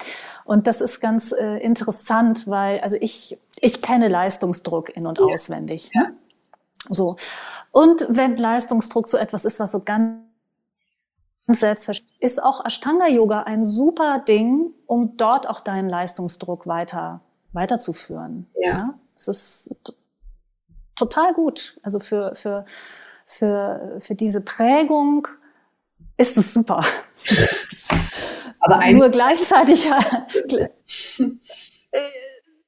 Und 0.43 0.67
das 0.67 0.81
ist 0.81 0.99
ganz 0.99 1.31
äh, 1.31 1.57
interessant, 1.59 2.47
weil, 2.47 2.81
also 2.81 2.97
ich, 2.99 3.37
ich 3.61 3.81
kenne 3.81 4.09
Leistungsdruck 4.09 4.95
in- 4.95 5.07
und 5.07 5.19
ja. 5.19 5.25
auswendig. 5.25 5.89
Ja? 5.93 6.09
So. 6.89 7.15
Und 7.71 8.05
wenn 8.09 8.35
Leistungsdruck 8.35 9.07
so 9.07 9.17
etwas 9.17 9.45
ist, 9.45 9.59
was 9.59 9.71
so 9.71 9.79
ganz 9.79 10.28
selbstverständlich 11.55 12.21
ist 12.21 12.43
auch 12.43 12.65
Ashtanga-Yoga 12.65 13.43
ein 13.43 13.65
super 13.65 14.19
Ding, 14.19 14.71
um 14.85 15.17
dort 15.17 15.47
auch 15.47 15.61
deinen 15.61 15.89
Leistungsdruck 15.89 16.67
weiter, 16.67 17.21
weiterzuführen. 17.53 18.47
Ja. 18.55 18.69
ja? 18.69 18.99
Es 19.15 19.27
ist 19.27 19.75
total 20.95 21.33
gut. 21.33 21.79
Also 21.83 21.99
für, 21.99 22.35
für, 22.35 22.65
für, 23.25 23.97
für 23.99 24.15
diese 24.15 24.41
Prägung 24.41 25.27
ist 26.17 26.37
es 26.37 26.53
super. 26.53 26.81
Aber 28.59 28.85
nur 28.91 29.09
gleichzeitig 29.09 29.85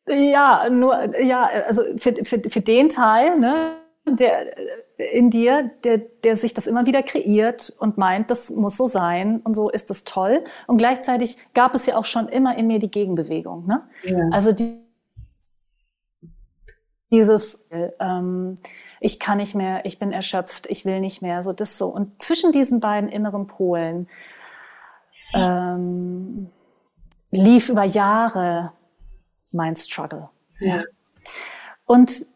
ja, 0.08 0.70
nur 0.70 1.20
ja, 1.20 1.50
also 1.68 1.84
für, 1.98 2.16
für, 2.24 2.42
für 2.50 2.62
den 2.62 2.88
Teil, 2.90 3.38
ne, 3.38 3.81
der 4.06 4.58
in 4.98 5.30
dir, 5.30 5.72
der, 5.84 5.98
der 5.98 6.36
sich 6.36 6.54
das 6.54 6.68
immer 6.68 6.86
wieder 6.86 7.04
kreiert 7.04 7.74
und 7.80 7.98
meint, 7.98 8.32
das 8.32 8.50
muss 8.50 8.78
so 8.78 8.88
sein 8.88 9.40
und 9.42 9.56
so 9.56 9.70
ist 9.70 9.90
das 9.90 10.04
toll. 10.04 10.44
Und 10.68 10.78
gleichzeitig 10.78 11.38
gab 11.54 11.76
es 11.76 11.86
ja 11.86 11.98
auch 11.98 12.06
schon 12.06 12.28
immer 12.28 12.58
in 12.58 12.68
mir 12.68 12.80
die 12.80 12.92
Gegenbewegung. 12.92 13.68
Ne? 13.68 13.82
Ja. 14.04 14.18
Also 14.32 14.52
die, 14.52 14.84
dieses, 17.12 17.68
ähm, 18.00 18.58
ich 19.00 19.20
kann 19.20 19.38
nicht 19.38 19.56
mehr, 19.56 19.86
ich 19.86 20.00
bin 20.00 20.12
erschöpft, 20.12 20.68
ich 20.68 20.86
will 20.86 21.00
nicht 21.00 21.22
mehr, 21.22 21.44
so 21.44 21.54
das 21.54 21.78
so. 21.78 21.88
Und 21.88 22.22
zwischen 22.22 22.52
diesen 22.52 22.80
beiden 22.80 23.10
inneren 23.10 23.48
Polen 23.48 24.08
ähm, 25.34 26.50
lief 27.32 27.70
über 27.70 27.84
Jahre 27.84 28.74
mein 29.52 29.76
Struggle. 29.76 30.30
Ja. 30.60 30.84
Und 31.86 32.28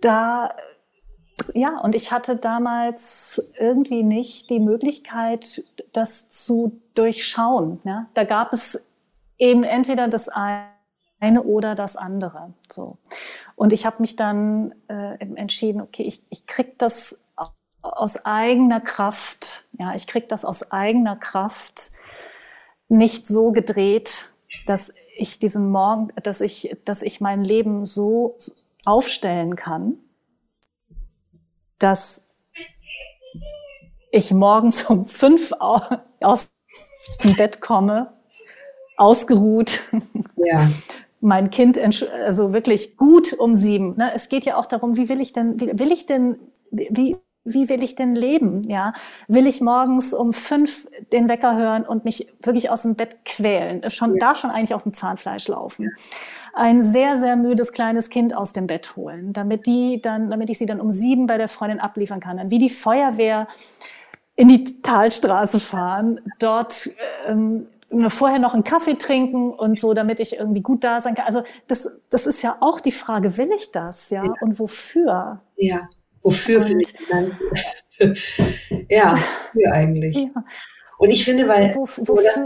da, 0.00 0.54
ja, 1.54 1.78
und 1.80 1.94
ich 1.94 2.12
hatte 2.12 2.36
damals 2.36 3.42
irgendwie 3.58 4.02
nicht 4.02 4.50
die 4.50 4.60
Möglichkeit, 4.60 5.62
das 5.92 6.30
zu 6.30 6.80
durchschauen. 6.94 7.80
Ja? 7.84 8.06
Da 8.14 8.24
gab 8.24 8.52
es 8.52 8.86
eben 9.38 9.62
entweder 9.62 10.08
das 10.08 10.28
eine 10.28 11.42
oder 11.42 11.74
das 11.74 11.96
andere. 11.96 12.52
So. 12.70 12.98
Und 13.56 13.72
ich 13.72 13.86
habe 13.86 13.96
mich 14.00 14.16
dann 14.16 14.74
äh, 14.88 15.16
entschieden, 15.18 15.80
okay, 15.80 16.02
ich, 16.02 16.22
ich 16.30 16.46
krieg 16.46 16.78
das 16.78 17.20
aus 17.80 18.24
eigener 18.24 18.80
Kraft, 18.80 19.68
ja, 19.78 19.94
ich 19.94 20.06
krieg 20.06 20.28
das 20.28 20.44
aus 20.44 20.72
eigener 20.72 21.16
Kraft 21.16 21.92
nicht 22.88 23.26
so 23.26 23.52
gedreht, 23.52 24.30
dass 24.66 24.92
ich 25.16 25.38
diesen 25.38 25.70
Morgen, 25.70 26.08
dass 26.22 26.40
ich, 26.40 26.76
dass 26.84 27.02
ich 27.02 27.20
mein 27.20 27.44
Leben 27.44 27.84
so 27.84 28.36
aufstellen 28.84 29.56
kann, 29.56 29.98
dass 31.78 32.24
ich 34.10 34.32
morgens 34.32 34.84
um 34.84 35.04
fünf 35.04 35.52
aus 36.20 36.50
dem 37.22 37.34
Bett 37.36 37.60
komme, 37.60 38.12
ausgeruht, 38.96 39.80
ja 40.36 40.68
mein 41.20 41.50
Kind 41.50 41.78
also 42.24 42.52
wirklich 42.52 42.96
gut 42.96 43.32
um 43.32 43.54
sieben. 43.54 43.96
Ne? 43.96 44.12
Es 44.14 44.28
geht 44.28 44.44
ja 44.44 44.56
auch 44.56 44.66
darum, 44.66 44.96
wie 44.96 45.08
will 45.08 45.20
ich 45.20 45.32
denn, 45.32 45.60
wie, 45.60 45.78
will 45.78 45.92
ich 45.92 46.06
denn, 46.06 46.36
wie, 46.70 47.16
wie 47.44 47.68
will 47.68 47.82
ich 47.82 47.94
denn 47.94 48.14
leben? 48.14 48.68
Ja, 48.68 48.92
will 49.26 49.46
ich 49.46 49.60
morgens 49.60 50.12
um 50.12 50.32
fünf 50.32 50.86
den 51.12 51.28
Wecker 51.28 51.56
hören 51.56 51.84
und 51.84 52.04
mich 52.04 52.28
wirklich 52.42 52.70
aus 52.70 52.82
dem 52.82 52.94
Bett 52.94 53.24
quälen, 53.24 53.88
schon 53.90 54.12
ja. 54.12 54.16
da 54.20 54.34
schon 54.34 54.50
eigentlich 54.50 54.74
auf 54.74 54.82
dem 54.82 54.94
Zahnfleisch 54.94 55.48
laufen? 55.48 55.90
Ein 56.58 56.82
sehr 56.82 57.16
sehr 57.16 57.36
müdes 57.36 57.72
kleines 57.72 58.10
Kind 58.10 58.34
aus 58.34 58.52
dem 58.52 58.66
Bett 58.66 58.96
holen, 58.96 59.32
damit 59.32 59.66
die 59.66 60.02
dann, 60.02 60.28
damit 60.28 60.50
ich 60.50 60.58
sie 60.58 60.66
dann 60.66 60.80
um 60.80 60.92
sieben 60.92 61.28
bei 61.28 61.38
der 61.38 61.48
Freundin 61.48 61.78
abliefern 61.78 62.18
kann, 62.18 62.36
dann 62.36 62.50
wie 62.50 62.58
die 62.58 62.68
Feuerwehr 62.68 63.46
in 64.34 64.48
die 64.48 64.64
Talstraße 64.82 65.60
fahren, 65.60 66.20
dort 66.40 66.90
ähm, 67.28 67.68
vorher 68.08 68.40
noch 68.40 68.54
einen 68.54 68.64
Kaffee 68.64 68.94
trinken 68.94 69.52
und 69.52 69.78
so, 69.78 69.94
damit 69.94 70.18
ich 70.18 70.36
irgendwie 70.36 70.60
gut 70.60 70.82
da 70.82 71.00
sein 71.00 71.14
kann. 71.14 71.26
Also 71.26 71.44
das, 71.68 71.88
das 72.10 72.26
ist 72.26 72.42
ja 72.42 72.56
auch 72.58 72.80
die 72.80 72.92
Frage, 72.92 73.36
will 73.36 73.50
ich 73.54 73.70
das, 73.70 74.10
ja? 74.10 74.24
ja. 74.24 74.34
Und 74.40 74.58
wofür? 74.58 75.40
Ja, 75.56 75.88
wofür 76.22 76.68
will 76.68 76.80
ich 76.80 76.92
das? 77.08 77.40
ja, 78.88 79.12
wofür 79.12 79.72
eigentlich? 79.72 80.16
Ja. 80.16 80.44
Und 80.98 81.10
ich 81.10 81.24
finde, 81.24 81.48
weil 81.48 81.74
so 81.96 82.16
das, 82.16 82.42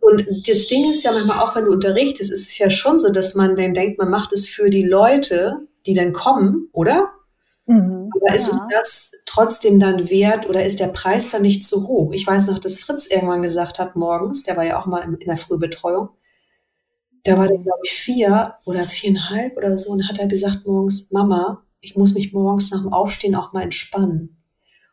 und 0.00 0.48
das 0.48 0.66
Ding 0.66 0.90
ist 0.90 1.02
ja 1.02 1.12
manchmal 1.12 1.40
auch, 1.40 1.54
wenn 1.54 1.66
du 1.66 1.72
unterrichtest, 1.72 2.32
ist 2.32 2.48
es 2.48 2.58
ja 2.58 2.70
schon 2.70 2.98
so, 2.98 3.12
dass 3.12 3.34
man 3.34 3.54
dann 3.54 3.74
denkt, 3.74 3.98
man 3.98 4.08
macht 4.08 4.32
es 4.32 4.48
für 4.48 4.70
die 4.70 4.84
Leute, 4.84 5.68
die 5.84 5.92
dann 5.92 6.14
kommen, 6.14 6.68
oder? 6.72 7.10
Mhm, 7.66 8.10
Aber 8.14 8.34
ist 8.34 8.52
ja. 8.52 8.66
es 8.70 9.10
das 9.10 9.12
trotzdem 9.26 9.78
dann 9.78 10.08
wert 10.08 10.48
oder 10.48 10.64
ist 10.64 10.80
der 10.80 10.88
Preis 10.88 11.30
dann 11.30 11.42
nicht 11.42 11.64
zu 11.64 11.86
hoch? 11.86 12.12
Ich 12.12 12.26
weiß 12.26 12.48
noch, 12.48 12.58
dass 12.58 12.78
Fritz 12.78 13.06
irgendwann 13.06 13.42
gesagt 13.42 13.78
hat 13.78 13.94
morgens, 13.94 14.42
der 14.42 14.56
war 14.56 14.64
ja 14.64 14.80
auch 14.80 14.86
mal 14.86 15.00
in 15.02 15.18
der 15.18 15.36
Frühbetreuung, 15.36 16.08
da 17.24 17.38
war 17.38 17.46
der, 17.46 17.58
glaube 17.58 17.78
ich, 17.84 17.92
vier 17.92 18.54
oder 18.64 18.84
viereinhalb 18.84 19.56
oder 19.56 19.76
so 19.78 19.92
und 19.92 20.08
hat 20.08 20.18
er 20.18 20.26
gesagt 20.26 20.66
morgens, 20.66 21.10
Mama, 21.10 21.62
ich 21.80 21.94
muss 21.94 22.14
mich 22.14 22.32
morgens 22.32 22.70
nach 22.70 22.80
dem 22.80 22.92
Aufstehen 22.92 23.36
auch 23.36 23.52
mal 23.52 23.62
entspannen. 23.62 24.42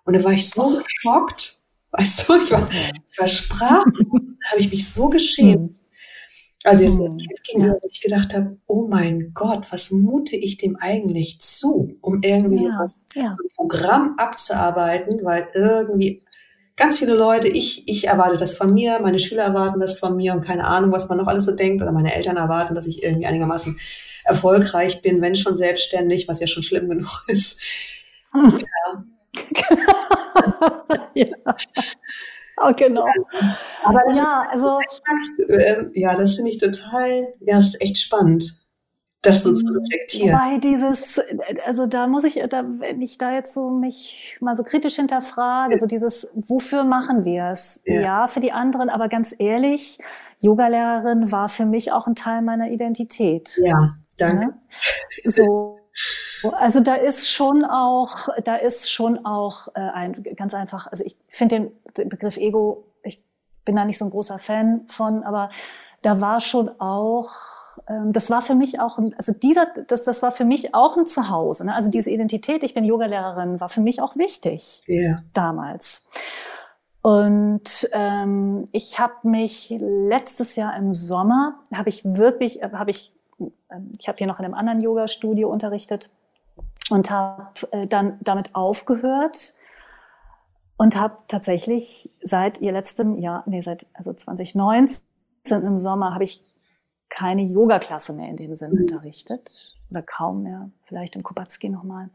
Und 0.03 0.15
da 0.15 0.23
war 0.23 0.31
ich 0.31 0.49
so 0.49 0.77
oh. 0.77 0.81
geschockt, 0.83 1.58
weißt 1.91 2.27
du, 2.27 2.35
ich 2.43 2.51
war, 2.51 2.69
ich 2.71 3.19
war 3.19 3.27
sprachlos, 3.27 4.27
habe 4.51 4.59
ich 4.59 4.71
mich 4.71 4.87
so 4.89 5.09
geschämt. 5.09 5.71
Mhm. 5.71 5.79
Also 6.65 6.83
jetzt 6.83 6.99
mit 6.99 7.17
Kind 7.19 7.39
gegenüber, 7.47 7.79
ja. 7.81 7.89
ich 7.89 8.01
gedacht 8.01 8.33
habe, 8.35 8.57
oh 8.67 8.87
mein 8.89 9.31
Gott, 9.33 9.71
was 9.71 9.91
mute 9.91 10.35
ich 10.35 10.57
dem 10.57 10.75
eigentlich 10.75 11.39
zu, 11.39 11.97
um 12.01 12.21
irgendwie 12.21 12.65
ja. 12.65 12.71
sowas, 12.73 13.07
ja. 13.15 13.31
so 13.31 13.37
ein 13.43 13.49
Programm 13.55 14.15
abzuarbeiten, 14.17 15.23
weil 15.23 15.47
irgendwie 15.53 16.21
ganz 16.75 16.97
viele 16.97 17.13
Leute, 17.13 17.47
ich, 17.47 17.87
ich 17.87 18.07
erwarte 18.07 18.35
das 18.35 18.57
von 18.57 18.73
mir, 18.73 18.99
meine 19.01 19.19
Schüler 19.19 19.43
erwarten 19.43 19.79
das 19.79 19.99
von 19.99 20.17
mir 20.17 20.33
und 20.33 20.41
keine 20.41 20.65
Ahnung, 20.65 20.91
was 20.91 21.07
man 21.07 21.17
noch 21.17 21.27
alles 21.27 21.45
so 21.45 21.55
denkt 21.55 21.81
oder 21.81 21.93
meine 21.93 22.13
Eltern 22.13 22.35
erwarten, 22.35 22.75
dass 22.75 22.87
ich 22.87 23.03
irgendwie 23.03 23.25
einigermaßen 23.25 23.79
erfolgreich 24.25 25.01
bin, 25.01 25.21
wenn 25.21 25.35
schon 25.35 25.55
selbstständig, 25.55 26.27
was 26.27 26.39
ja 26.39 26.47
schon 26.47 26.63
schlimm 26.63 26.89
genug 26.89 27.23
ist. 27.27 27.61
Ja. 28.33 29.03
ja. 31.13 31.27
Oh, 32.61 32.73
genau. 32.75 33.07
Aber 33.83 33.99
das 34.05 34.19
ja, 34.19 34.43
ist, 34.43 34.51
also, 34.51 34.79
äh, 35.47 35.85
ja, 35.93 36.15
das 36.15 36.35
finde 36.35 36.51
ich 36.51 36.57
total, 36.57 37.33
ja, 37.39 37.57
ist 37.57 37.81
echt 37.81 37.97
spannend 37.99 38.59
das 39.21 39.43
so 39.43 39.53
zu 39.53 39.65
mhm. 39.65 39.79
reflektieren. 39.79 40.33
Wobei 40.33 40.57
dieses, 40.59 41.19
also 41.65 41.85
da 41.87 42.07
muss 42.07 42.23
ich, 42.23 42.41
da, 42.49 42.63
wenn 42.79 43.01
ich 43.01 43.17
da 43.17 43.33
jetzt 43.33 43.53
so 43.53 43.69
mich 43.69 44.37
mal 44.39 44.55
so 44.55 44.63
kritisch 44.63 44.95
hinterfrage, 44.95 45.77
so 45.77 45.85
dieses, 45.85 46.29
wofür 46.33 46.83
machen 46.83 47.25
wir 47.25 47.49
es? 47.51 47.81
Ja. 47.85 48.01
ja. 48.01 48.27
für 48.27 48.39
die 48.39 48.51
anderen, 48.51 48.89
aber 48.89 49.09
ganz 49.09 49.35
ehrlich, 49.37 49.97
Yogalehrerin 50.39 51.31
war 51.31 51.49
für 51.49 51.65
mich 51.65 51.91
auch 51.91 52.07
ein 52.07 52.15
Teil 52.15 52.41
meiner 52.41 52.71
Identität. 52.71 53.59
Ja, 53.61 53.95
danke. 54.17 54.53
Ja? 55.23 55.31
So. 55.31 55.78
Also 56.59 56.79
da 56.79 56.95
ist 56.95 57.29
schon 57.29 57.65
auch, 57.65 58.29
da 58.43 58.55
ist 58.55 58.91
schon 58.91 59.25
auch 59.25 59.67
äh, 59.75 59.79
ein 59.79 60.23
ganz 60.35 60.53
einfach, 60.53 60.87
also 60.87 61.03
ich 61.03 61.17
finde 61.27 61.71
den 61.97 62.09
Begriff 62.09 62.37
Ego, 62.37 62.85
ich 63.03 63.21
bin 63.65 63.75
da 63.75 63.85
nicht 63.85 63.97
so 63.97 64.05
ein 64.05 64.11
großer 64.11 64.39
Fan 64.39 64.85
von, 64.87 65.23
aber 65.23 65.49
da 66.01 66.21
war 66.21 66.39
schon 66.39 66.69
auch 66.79 67.31
ähm, 67.87 68.13
das 68.13 68.29
war 68.29 68.41
für 68.41 68.55
mich 68.55 68.79
auch, 68.79 68.97
ein, 68.97 69.13
also 69.17 69.33
dieser, 69.33 69.67
das, 69.87 70.03
das 70.03 70.21
war 70.23 70.31
für 70.31 70.45
mich 70.45 70.73
auch 70.73 70.97
ein 70.97 71.05
Zuhause. 71.05 71.65
Ne? 71.65 71.75
Also 71.75 71.89
diese 71.89 72.11
Identität, 72.11 72.63
ich 72.63 72.73
bin 72.73 72.83
Yogalehrerin, 72.83 73.59
war 73.59 73.69
für 73.69 73.81
mich 73.81 74.01
auch 74.01 74.15
wichtig 74.15 74.81
yeah. 74.87 75.23
damals. 75.33 76.05
Und 77.01 77.89
ähm, 77.93 78.67
ich 78.71 78.99
habe 78.99 79.13
mich 79.23 79.73
letztes 79.79 80.55
Jahr 80.55 80.75
im 80.75 80.93
Sommer, 80.93 81.55
habe 81.73 81.89
ich 81.89 82.03
wirklich, 82.03 82.61
äh, 82.61 82.71
habe 82.73 82.91
ich, 82.91 83.13
äh, 83.39 83.45
ich 83.97 84.07
habe 84.07 84.17
hier 84.17 84.27
noch 84.27 84.39
in 84.39 84.45
einem 84.45 84.53
anderen 84.53 84.81
Yoga-Studio 84.81 85.49
unterrichtet 85.49 86.09
und 86.89 87.09
habe 87.09 87.51
äh, 87.71 87.87
dann 87.87 88.17
damit 88.21 88.55
aufgehört 88.55 89.53
und 90.77 90.95
habe 90.97 91.17
tatsächlich 91.27 92.09
seit 92.23 92.61
ihr 92.61 92.71
letztem 92.71 93.17
Jahr, 93.17 93.43
nee, 93.45 93.61
seit 93.61 93.87
also 93.93 94.13
2019 94.13 95.01
im 95.49 95.79
Sommer 95.79 96.13
habe 96.13 96.23
ich 96.23 96.43
keine 97.09 97.43
Yoga-Klasse 97.43 98.13
mehr 98.13 98.29
in 98.29 98.37
dem 98.37 98.55
Sinn 98.55 98.71
mhm. 98.71 98.81
unterrichtet 98.81 99.75
oder 99.89 100.01
kaum 100.01 100.43
mehr, 100.43 100.69
vielleicht 100.83 101.15
im 101.15 101.23
Kubacki 101.23 101.69
nochmal. 101.69 102.09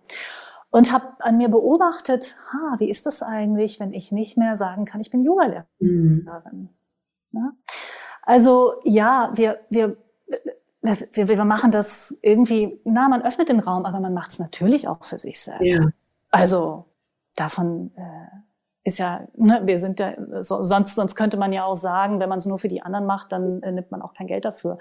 Und 0.71 0.93
habe 0.93 1.15
an 1.21 1.37
mir 1.37 1.49
beobachtet, 1.49 2.37
ha, 2.53 2.77
wie 2.79 2.91
ist 2.91 3.07
das 3.07 3.23
eigentlich, 3.23 3.79
wenn 3.79 3.93
ich 3.93 4.13
nicht 4.13 4.37
mehr 4.37 4.57
sagen 4.57 4.87
kann, 4.87 5.01
ich 5.01 5.11
bin 5.11 5.23
Yogalehrerin. 5.23 5.67
Mhm. 5.79 6.69
Ja? 7.33 7.53
Also 8.23 8.75
ja, 8.85 9.31
wir, 9.35 9.61
wir, 9.69 9.97
wir, 10.85 11.29
wir 11.29 11.45
machen 11.45 11.71
das 11.71 12.17
irgendwie, 12.21 12.79
na, 12.85 13.09
man 13.09 13.23
öffnet 13.23 13.49
den 13.49 13.61
Raum, 13.61 13.87
aber 13.87 14.01
man 14.01 14.13
macht 14.13 14.33
es 14.33 14.39
natürlich 14.39 14.87
auch 14.87 15.05
für 15.05 15.19
sich 15.19 15.41
selber. 15.41 15.65
Ja. 15.65 15.89
Also 16.31 16.85
davon 17.37 17.91
äh, 17.97 18.89
ist 18.89 18.99
ja, 18.99 19.27
ne, 19.35 19.63
wir 19.65 19.81
sind 19.81 19.99
ja, 19.99 20.15
so, 20.43 20.63
sonst, 20.63 20.95
sonst 20.95 21.15
könnte 21.15 21.39
man 21.39 21.53
ja 21.53 21.65
auch 21.65 21.75
sagen, 21.75 22.21
wenn 22.21 22.29
man 22.29 22.39
es 22.39 22.47
nur 22.47 22.59
für 22.59 22.69
die 22.69 22.83
anderen 22.83 23.07
macht, 23.07 23.33
dann 23.33 23.63
äh, 23.63 23.73
nimmt 23.73 23.91
man 23.91 24.03
auch 24.03 24.13
kein 24.13 24.27
Geld 24.27 24.45
dafür. 24.45 24.79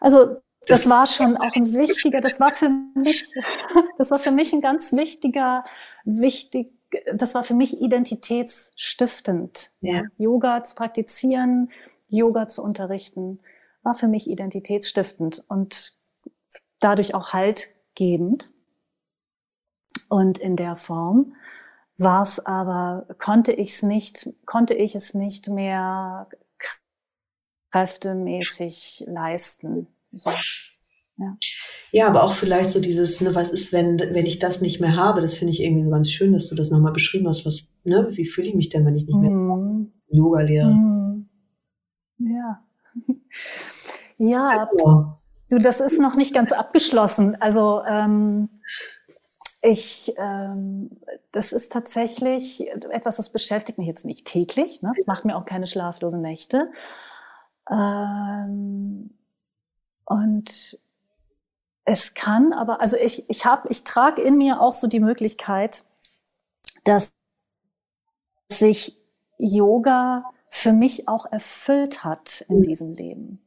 Also 0.00 0.36
das 0.66 0.88
war 0.88 1.06
schon 1.06 1.36
auch 1.36 1.54
ein 1.54 1.74
wichtiger, 1.74 2.22
das 2.22 2.40
war 2.40 2.50
für 2.50 2.70
mich, 2.94 3.30
das 3.98 4.10
war 4.10 4.18
für 4.18 4.30
mich 4.30 4.54
ein 4.54 4.62
ganz 4.62 4.92
wichtiger, 4.94 5.64
wichtig, 6.04 6.72
das 7.14 7.34
war 7.34 7.44
für 7.44 7.54
mich 7.54 7.80
identitätsstiftend. 7.80 9.70
Ja. 9.82 10.02
Yoga 10.16 10.64
zu 10.64 10.74
praktizieren, 10.76 11.70
Yoga 12.08 12.48
zu 12.48 12.62
unterrichten, 12.62 13.40
war 13.82 13.94
für 13.94 14.08
mich 14.08 14.28
identitätsstiftend 14.28 15.44
und 15.48 15.96
dadurch 16.80 17.14
auch 17.14 17.32
haltgebend. 17.32 18.50
Und 20.08 20.38
in 20.38 20.56
der 20.56 20.76
Form 20.76 21.34
war 21.96 22.22
es 22.22 22.44
aber, 22.44 23.06
konnte 23.18 23.52
ich 23.52 23.70
es 23.70 23.82
nicht, 23.82 24.30
konnte 24.46 24.74
ich 24.74 24.94
es 24.94 25.14
nicht 25.14 25.48
mehr 25.48 26.28
kräftemäßig 27.70 29.04
leisten. 29.06 29.86
So. 30.12 30.30
Ja. 31.18 31.36
ja, 31.92 32.06
aber 32.06 32.24
auch 32.24 32.32
vielleicht 32.32 32.70
so 32.70 32.80
dieses, 32.80 33.20
ne, 33.20 33.34
was 33.34 33.50
ist, 33.50 33.74
wenn, 33.74 33.98
wenn 33.98 34.24
ich 34.24 34.38
das 34.38 34.62
nicht 34.62 34.80
mehr 34.80 34.96
habe, 34.96 35.20
das 35.20 35.34
finde 35.36 35.52
ich 35.52 35.62
irgendwie 35.62 35.84
so 35.84 35.90
ganz 35.90 36.10
schön, 36.10 36.32
dass 36.32 36.48
du 36.48 36.54
das 36.54 36.70
nochmal 36.70 36.92
beschrieben 36.92 37.28
hast, 37.28 37.44
was, 37.44 37.68
ne, 37.84 38.08
wie 38.12 38.24
fühle 38.24 38.48
ich 38.48 38.54
mich 38.54 38.70
denn, 38.70 38.86
wenn 38.86 38.96
ich 38.96 39.06
nicht 39.06 39.18
mehr 39.18 39.30
mm. 39.30 39.92
Yoga 40.08 40.40
lehre? 40.40 40.70
Mm. 40.70 41.28
Ja. 42.18 42.64
ja, 44.20 44.48
also. 44.48 45.14
du, 45.48 45.58
das 45.58 45.80
ist 45.80 45.98
noch 45.98 46.14
nicht 46.14 46.34
ganz 46.34 46.52
abgeschlossen. 46.52 47.40
Also, 47.40 47.82
ähm, 47.84 48.48
ich, 49.62 50.14
ähm, 50.18 50.90
das 51.32 51.52
ist 51.52 51.72
tatsächlich 51.72 52.68
etwas, 52.68 53.16
das 53.16 53.30
beschäftigt 53.30 53.78
mich 53.78 53.86
jetzt 53.86 54.04
nicht 54.04 54.26
täglich. 54.26 54.82
Ne? 54.82 54.92
Das 54.96 55.06
macht 55.06 55.24
mir 55.24 55.36
auch 55.36 55.44
keine 55.44 55.66
schlaflosen 55.66 56.20
Nächte. 56.20 56.70
Ähm, 57.70 59.10
und 60.04 60.78
es 61.84 62.14
kann 62.14 62.52
aber, 62.52 62.80
also 62.80 62.96
ich, 62.96 63.28
ich 63.28 63.46
habe, 63.46 63.68
ich 63.70 63.84
trage 63.84 64.22
in 64.22 64.36
mir 64.36 64.60
auch 64.60 64.72
so 64.72 64.86
die 64.86 65.00
Möglichkeit, 65.00 65.84
dass 66.84 67.10
sich 68.48 68.98
Yoga 69.38 70.24
für 70.50 70.72
mich 70.72 71.08
auch 71.08 71.26
erfüllt 71.30 72.04
hat 72.04 72.44
in 72.48 72.62
diesem 72.62 72.94
Leben. 72.94 73.40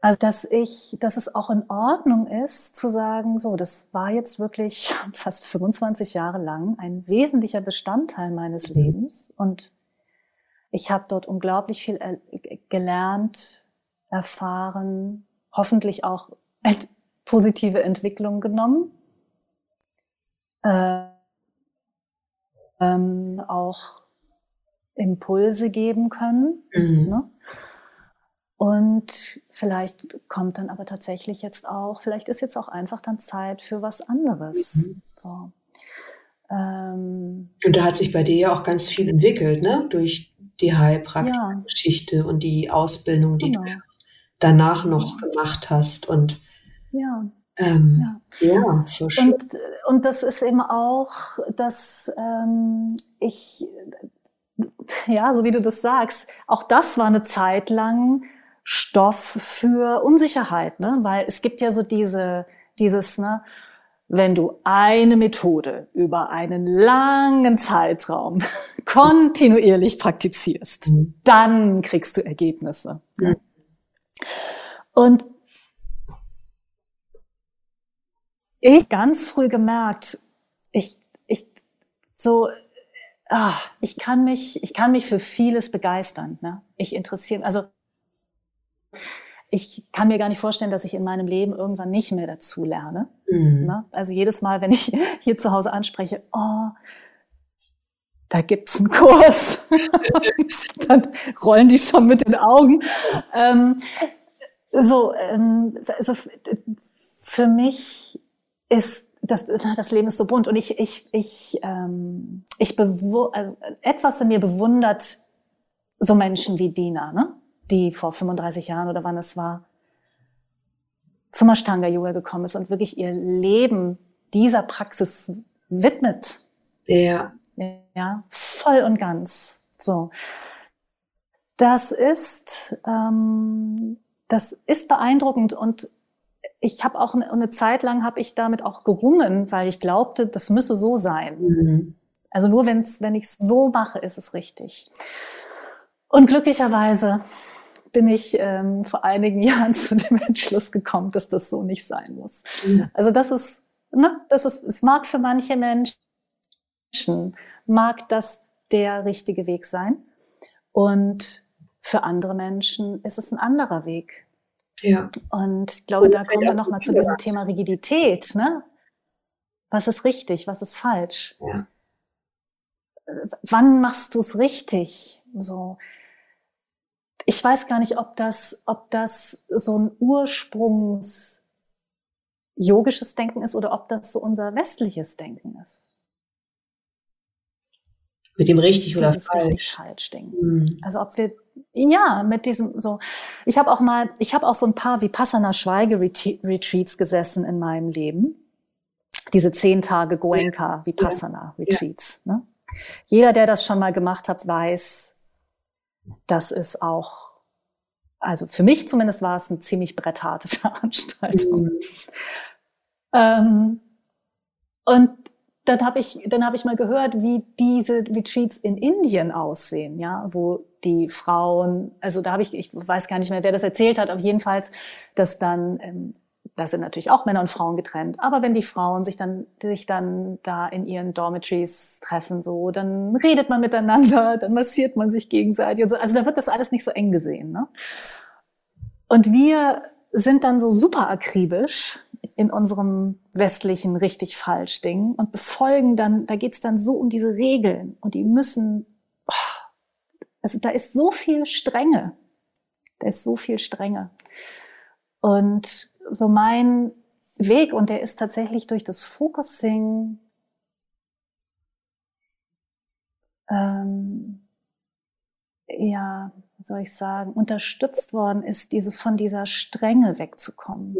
Also, 0.00 0.18
dass 0.18 0.44
ich, 0.44 0.96
dass 1.00 1.16
es 1.16 1.34
auch 1.34 1.50
in 1.50 1.68
Ordnung 1.68 2.26
ist, 2.26 2.76
zu 2.76 2.90
sagen, 2.90 3.38
so, 3.38 3.56
das 3.56 3.88
war 3.92 4.10
jetzt 4.10 4.38
wirklich 4.38 4.94
fast 5.12 5.46
25 5.46 6.14
Jahre 6.14 6.38
lang 6.38 6.78
ein 6.78 7.06
wesentlicher 7.06 7.60
Bestandteil 7.60 8.30
meines 8.30 8.74
mhm. 8.74 8.82
Lebens 8.82 9.32
und 9.36 9.72
ich 10.70 10.90
habe 10.90 11.06
dort 11.08 11.26
unglaublich 11.26 11.82
viel 11.82 12.20
gelernt, 12.68 13.64
erfahren, 14.10 15.26
hoffentlich 15.52 16.04
auch 16.04 16.30
positive 17.24 17.82
Entwicklungen 17.82 18.40
genommen, 18.40 18.90
äh, 20.62 21.06
ähm, 22.80 23.42
auch 23.48 24.02
Impulse 24.94 25.70
geben 25.70 26.08
können. 26.08 26.62
Mhm. 26.74 27.08
Ne? 27.08 27.30
Und 28.58 29.40
vielleicht 29.50 30.28
kommt 30.28 30.58
dann 30.58 30.70
aber 30.70 30.86
tatsächlich 30.86 31.42
jetzt 31.42 31.68
auch, 31.68 32.00
vielleicht 32.00 32.28
ist 32.28 32.40
jetzt 32.40 32.56
auch 32.56 32.68
einfach 32.68 33.02
dann 33.02 33.18
Zeit 33.18 33.60
für 33.60 33.82
was 33.82 34.00
anderes. 34.00 34.86
Mhm. 34.86 35.02
So. 35.16 35.52
Ähm, 36.50 37.50
und 37.64 37.76
da 37.76 37.84
hat 37.84 37.96
sich 37.96 38.12
bei 38.12 38.22
dir 38.22 38.36
ja 38.36 38.54
auch 38.54 38.64
ganz 38.64 38.88
viel 38.88 39.08
entwickelt, 39.08 39.62
ne? 39.62 39.86
Durch 39.90 40.34
die 40.60 40.74
Heilpraktik-Geschichte 40.74 42.16
ja. 42.16 42.24
und 42.24 42.42
die 42.42 42.70
Ausbildung, 42.70 43.38
die 43.38 43.52
genau. 43.52 43.62
du 43.62 43.78
danach 44.38 44.86
noch 44.86 45.18
gemacht 45.18 45.68
hast. 45.68 46.08
Und 46.08 46.40
ja. 46.92 47.26
Ähm, 47.58 48.20
ja, 48.40 48.54
ja 48.54 48.84
so 48.86 49.10
schön. 49.10 49.34
Und, 49.34 49.58
und 49.86 50.04
das 50.06 50.22
ist 50.22 50.42
eben 50.42 50.62
auch, 50.62 51.38
dass 51.54 52.10
ähm, 52.16 52.96
ich 53.18 53.66
ja, 55.06 55.34
so 55.34 55.44
wie 55.44 55.50
du 55.50 55.60
das 55.60 55.82
sagst, 55.82 56.30
auch 56.46 56.62
das 56.62 56.96
war 56.96 57.06
eine 57.06 57.22
Zeit 57.22 57.68
lang 57.68 58.24
Stoff 58.68 59.38
für 59.40 60.02
Unsicherheit, 60.02 60.80
ne? 60.80 60.98
weil 61.02 61.24
es 61.28 61.40
gibt 61.40 61.60
ja 61.60 61.70
so 61.70 61.84
diese, 61.84 62.46
dieses, 62.80 63.16
ne, 63.16 63.44
wenn 64.08 64.34
du 64.34 64.58
eine 64.64 65.16
Methode 65.16 65.86
über 65.94 66.30
einen 66.30 66.66
langen 66.66 67.58
Zeitraum 67.58 68.42
kontinuierlich 68.84 70.00
praktizierst, 70.00 70.90
mhm. 70.90 71.14
dann 71.22 71.80
kriegst 71.80 72.16
du 72.16 72.26
Ergebnisse. 72.26 73.02
Mhm. 73.18 73.36
Und 74.94 75.24
ich 78.58 78.88
ganz 78.88 79.30
früh 79.30 79.46
gemerkt, 79.46 80.18
ich, 80.72 80.98
ich, 81.28 81.46
so, 82.14 82.48
ach, 83.26 83.70
ich 83.80 83.96
kann 83.96 84.24
mich, 84.24 84.60
ich 84.64 84.74
kann 84.74 84.90
mich 84.90 85.06
für 85.06 85.20
vieles 85.20 85.70
begeistern. 85.70 86.40
Ne? 86.40 86.62
Ich 86.76 86.96
interessiere, 86.96 87.44
also 87.44 87.66
ich 89.50 89.84
kann 89.92 90.08
mir 90.08 90.18
gar 90.18 90.28
nicht 90.28 90.40
vorstellen, 90.40 90.70
dass 90.70 90.84
ich 90.84 90.94
in 90.94 91.04
meinem 91.04 91.26
Leben 91.26 91.52
irgendwann 91.54 91.90
nicht 91.90 92.12
mehr 92.12 92.26
dazu 92.26 92.64
lerne. 92.64 93.08
Mhm. 93.30 93.66
Ne? 93.66 93.84
Also 93.92 94.12
jedes 94.12 94.42
Mal, 94.42 94.60
wenn 94.60 94.72
ich 94.72 94.92
hier 95.20 95.36
zu 95.36 95.52
Hause 95.52 95.72
anspreche, 95.72 96.22
oh, 96.32 96.68
da 98.28 98.40
gibt's 98.40 98.78
einen 98.78 98.90
Kurs, 98.90 99.68
dann 100.88 101.02
rollen 101.44 101.68
die 101.68 101.78
schon 101.78 102.06
mit 102.06 102.26
den 102.26 102.34
Augen. 102.34 102.82
Ähm, 103.32 103.76
so, 104.72 105.14
ähm, 105.14 105.78
also 105.96 106.14
für 107.22 107.46
mich 107.46 108.18
ist 108.68 109.12
das, 109.22 109.46
das 109.46 109.90
Leben 109.92 110.08
ist 110.08 110.16
so 110.16 110.26
bunt 110.26 110.48
und 110.48 110.56
ich, 110.56 110.78
ich, 110.78 111.08
ich, 111.12 111.58
ähm, 111.62 112.44
ich 112.58 112.74
bewu 112.74 113.30
äh, 113.32 113.52
etwas 113.80 114.20
in 114.20 114.28
mir 114.28 114.40
bewundert 114.40 115.18
so 115.98 116.14
Menschen 116.14 116.58
wie 116.58 116.70
Dina, 116.70 117.12
ne? 117.12 117.35
Die 117.70 117.92
vor 117.92 118.12
35 118.12 118.68
Jahren 118.68 118.88
oder 118.88 119.04
wann 119.04 119.16
es 119.16 119.36
war, 119.36 119.64
zum 121.32 121.50
Ashtanga 121.50 121.88
Yoga 121.88 122.12
gekommen 122.12 122.44
ist 122.44 122.56
und 122.56 122.70
wirklich 122.70 122.96
ihr 122.98 123.12
Leben 123.12 123.98
dieser 124.32 124.62
Praxis 124.62 125.32
widmet. 125.68 126.40
Ja. 126.86 127.32
Ja, 127.94 128.24
voll 128.28 128.82
und 128.82 128.98
ganz. 128.98 129.62
So. 129.78 130.10
Das 131.56 131.90
ist, 131.90 132.76
ähm, 132.86 133.98
das 134.28 134.52
ist 134.52 134.88
beeindruckend 134.88 135.54
und 135.54 135.88
ich 136.60 136.84
habe 136.84 136.98
auch 136.98 137.14
eine, 137.14 137.32
eine, 137.32 137.50
Zeit 137.50 137.82
lang 137.82 138.02
habe 138.02 138.20
ich 138.20 138.34
damit 138.34 138.62
auch 138.62 138.84
gerungen, 138.84 139.50
weil 139.52 139.68
ich 139.68 139.80
glaubte, 139.80 140.26
das 140.26 140.50
müsse 140.50 140.74
so 140.74 140.96
sein. 140.96 141.40
Mhm. 141.40 141.96
Also 142.30 142.48
nur 142.48 142.66
wenn's, 142.66 143.00
wenn 143.00 143.14
ich 143.14 143.24
es 143.24 143.38
so 143.38 143.68
mache, 143.68 143.98
ist 143.98 144.18
es 144.18 144.34
richtig. 144.34 144.90
Und 146.08 146.26
glücklicherweise 146.26 147.20
bin 147.96 148.08
ich 148.08 148.36
ähm, 148.38 148.84
vor 148.84 149.04
einigen 149.04 149.42
Jahren 149.42 149.72
zu 149.72 149.96
dem 149.96 150.18
Entschluss 150.18 150.70
gekommen, 150.70 151.10
dass 151.12 151.30
das 151.30 151.48
so 151.48 151.62
nicht 151.62 151.86
sein 151.86 152.14
muss. 152.14 152.44
Mhm. 152.66 152.90
Also 152.92 153.10
das 153.10 153.30
ist, 153.30 153.66
ne, 153.90 154.20
das 154.28 154.44
ist, 154.44 154.64
es 154.64 154.82
mag 154.82 155.06
für 155.06 155.18
manche 155.18 155.56
Menschen, 155.56 155.96
mag 157.64 158.06
das 158.10 158.44
der 158.70 159.06
richtige 159.06 159.46
Weg 159.46 159.64
sein. 159.64 159.96
Und 160.72 161.48
für 161.80 162.02
andere 162.02 162.34
Menschen 162.34 163.02
ist 163.02 163.16
es 163.16 163.32
ein 163.32 163.38
anderer 163.38 163.86
Weg. 163.86 164.26
Ja. 164.82 165.08
Und 165.30 165.72
ich 165.72 165.86
glaube, 165.86 166.10
da 166.10 166.22
kommen 166.22 166.42
wir 166.42 166.52
nochmal 166.52 166.80
zu 166.80 166.92
diesem 166.92 167.16
Thema 167.16 167.44
Rigidität. 167.44 168.34
Ne? 168.34 168.62
Was 169.70 169.88
ist 169.88 170.04
richtig, 170.04 170.46
was 170.46 170.60
ist 170.60 170.76
falsch? 170.76 171.34
Ja. 171.40 171.66
Wann 173.40 173.80
machst 173.80 174.14
du 174.14 174.20
es 174.20 174.36
richtig? 174.36 175.22
So. 175.34 175.78
Ich 177.26 177.42
weiß 177.42 177.66
gar 177.66 177.80
nicht, 177.80 177.98
ob 177.98 178.16
das, 178.16 178.62
ob 178.66 178.90
das 178.90 179.44
so 179.48 179.78
ein 179.78 179.90
Ursprungs 179.98 181.44
yogisches 182.54 183.14
Denken 183.14 183.42
ist 183.42 183.54
oder 183.54 183.72
ob 183.72 183.88
das 183.88 184.12
so 184.12 184.20
unser 184.20 184.54
westliches 184.54 185.16
Denken 185.16 185.58
ist. 185.60 185.94
Mit 188.38 188.48
dem 188.48 188.58
richtig 188.58 188.96
oder 188.96 189.12
falsch. 189.12 189.46
Richtig 189.46 189.72
falsch 189.72 190.10
denken. 190.10 190.46
Mhm. 190.46 190.78
Also 190.82 191.00
ob 191.00 191.16
wir 191.16 191.32
ja, 191.72 192.22
mit 192.22 192.46
diesem 192.46 192.80
so. 192.80 192.98
Ich 193.44 193.58
habe 193.58 193.70
auch 193.70 193.80
mal, 193.80 194.10
ich 194.18 194.34
habe 194.34 194.46
auch 194.46 194.54
so 194.54 194.66
ein 194.66 194.74
paar 194.74 195.00
Vipassana 195.00 195.52
Schweige-Retreats 195.52 196.98
gesessen 196.98 197.44
in 197.44 197.58
meinem 197.58 197.90
Leben. 197.90 198.34
Diese 199.32 199.50
zehn 199.50 199.80
Tage 199.80 200.18
Goenka 200.18 200.84
Vipassana 200.84 201.54
Retreats. 201.58 202.22
Ja. 202.24 202.34
Ne? 202.34 202.42
Jeder, 203.06 203.32
der 203.32 203.46
das 203.46 203.64
schon 203.64 203.78
mal 203.78 203.92
gemacht 203.92 204.28
hat, 204.28 204.46
weiß, 204.46 205.15
das 206.26 206.50
ist 206.50 206.82
auch, 206.82 207.30
also 208.18 208.46
für 208.46 208.62
mich 208.62 208.88
zumindest 208.88 209.22
war 209.22 209.36
es 209.36 209.50
eine 209.50 209.60
ziemlich 209.60 209.96
brettharte 209.96 210.48
Veranstaltung. 210.48 211.64
Mhm. 211.64 211.80
Ähm, 213.12 213.80
und 214.84 215.10
dann 215.64 215.80
habe 215.84 215.98
ich, 215.98 216.18
dann 216.26 216.44
habe 216.44 216.56
ich 216.56 216.64
mal 216.64 216.76
gehört, 216.76 217.20
wie 217.20 217.44
diese 217.58 217.98
Retreats 217.98 218.56
in 218.56 218.76
Indien 218.76 219.32
aussehen, 219.32 219.98
ja, 219.98 220.28
wo 220.30 220.64
die 220.84 221.08
Frauen, 221.08 221.90
also 222.00 222.22
da 222.22 222.32
habe 222.32 222.42
ich, 222.42 222.54
ich 222.54 222.70
weiß 222.72 223.08
gar 223.08 223.18
nicht 223.18 223.30
mehr, 223.30 223.42
wer 223.42 223.52
das 223.52 223.64
erzählt 223.64 223.98
hat, 223.98 224.08
aber 224.08 224.20
jedenfalls, 224.20 224.70
dass 225.16 225.38
dann, 225.38 225.80
ähm, 225.82 226.12
da 226.54 226.68
sind 226.68 226.80
natürlich 226.80 227.10
auch 227.10 227.26
Männer 227.26 227.40
und 227.40 227.50
Frauen 227.50 227.76
getrennt, 227.76 228.18
aber 228.20 228.42
wenn 228.42 228.54
die 228.54 228.62
Frauen 228.62 229.04
sich 229.04 229.16
dann, 229.16 229.46
sich 229.60 229.86
dann 229.86 230.38
da 230.42 230.68
in 230.68 230.86
ihren 230.86 231.12
Dormitories 231.12 232.00
treffen, 232.00 232.42
so, 232.42 232.70
dann 232.70 233.16
redet 233.16 233.48
man 233.48 233.60
miteinander, 233.60 234.36
dann 234.40 234.54
massiert 234.54 234.96
man 234.96 235.10
sich 235.10 235.28
gegenseitig 235.28 235.84
und 235.84 235.90
so. 235.90 235.96
Also 235.96 236.14
da 236.18 236.26
wird 236.26 236.36
das 236.36 236.48
alles 236.48 236.72
nicht 236.72 236.84
so 236.84 236.90
eng 236.90 237.10
gesehen, 237.10 237.52
ne? 237.52 237.68
Und 239.08 239.32
wir 239.32 239.82
sind 240.12 240.44
dann 240.44 240.60
so 240.60 240.70
super 240.70 241.08
akribisch 241.10 242.00
in 242.34 242.50
unserem 242.50 243.20
westlichen 243.32 243.96
richtig 243.96 244.36
falsch 244.36 244.80
Ding 244.80 245.12
und 245.12 245.32
befolgen 245.32 245.96
dann, 245.96 246.26
da 246.26 246.36
geht's 246.36 246.60
dann 246.60 246.78
so 246.78 246.94
um 246.94 247.08
diese 247.08 247.34
Regeln 247.34 247.96
und 248.00 248.14
die 248.14 248.24
müssen, 248.24 248.86
oh, 249.28 249.32
also 250.42 250.58
da 250.58 250.70
ist 250.70 250.92
so 250.92 251.10
viel 251.10 251.46
Strenge, 251.46 252.16
da 252.98 253.08
ist 253.08 253.22
so 253.22 253.36
viel 253.36 253.58
Strenge. 253.58 254.10
Und 255.20 255.90
so 256.10 256.28
mein 256.28 256.92
Weg, 257.36 257.72
und 257.72 257.90
der 257.90 258.02
ist 258.02 258.18
tatsächlich 258.18 258.66
durch 258.66 258.84
das 258.84 259.04
Focusing 259.04 260.18
ähm, 263.50 264.46
ja, 265.68 266.32
soll 266.62 266.80
ich 266.80 266.94
sagen, 266.94 267.32
unterstützt 267.32 268.12
worden 268.12 268.42
ist, 268.42 268.72
dieses 268.72 268.98
von 268.98 269.16
dieser 269.16 269.46
Strenge 269.46 270.18
wegzukommen. 270.18 270.96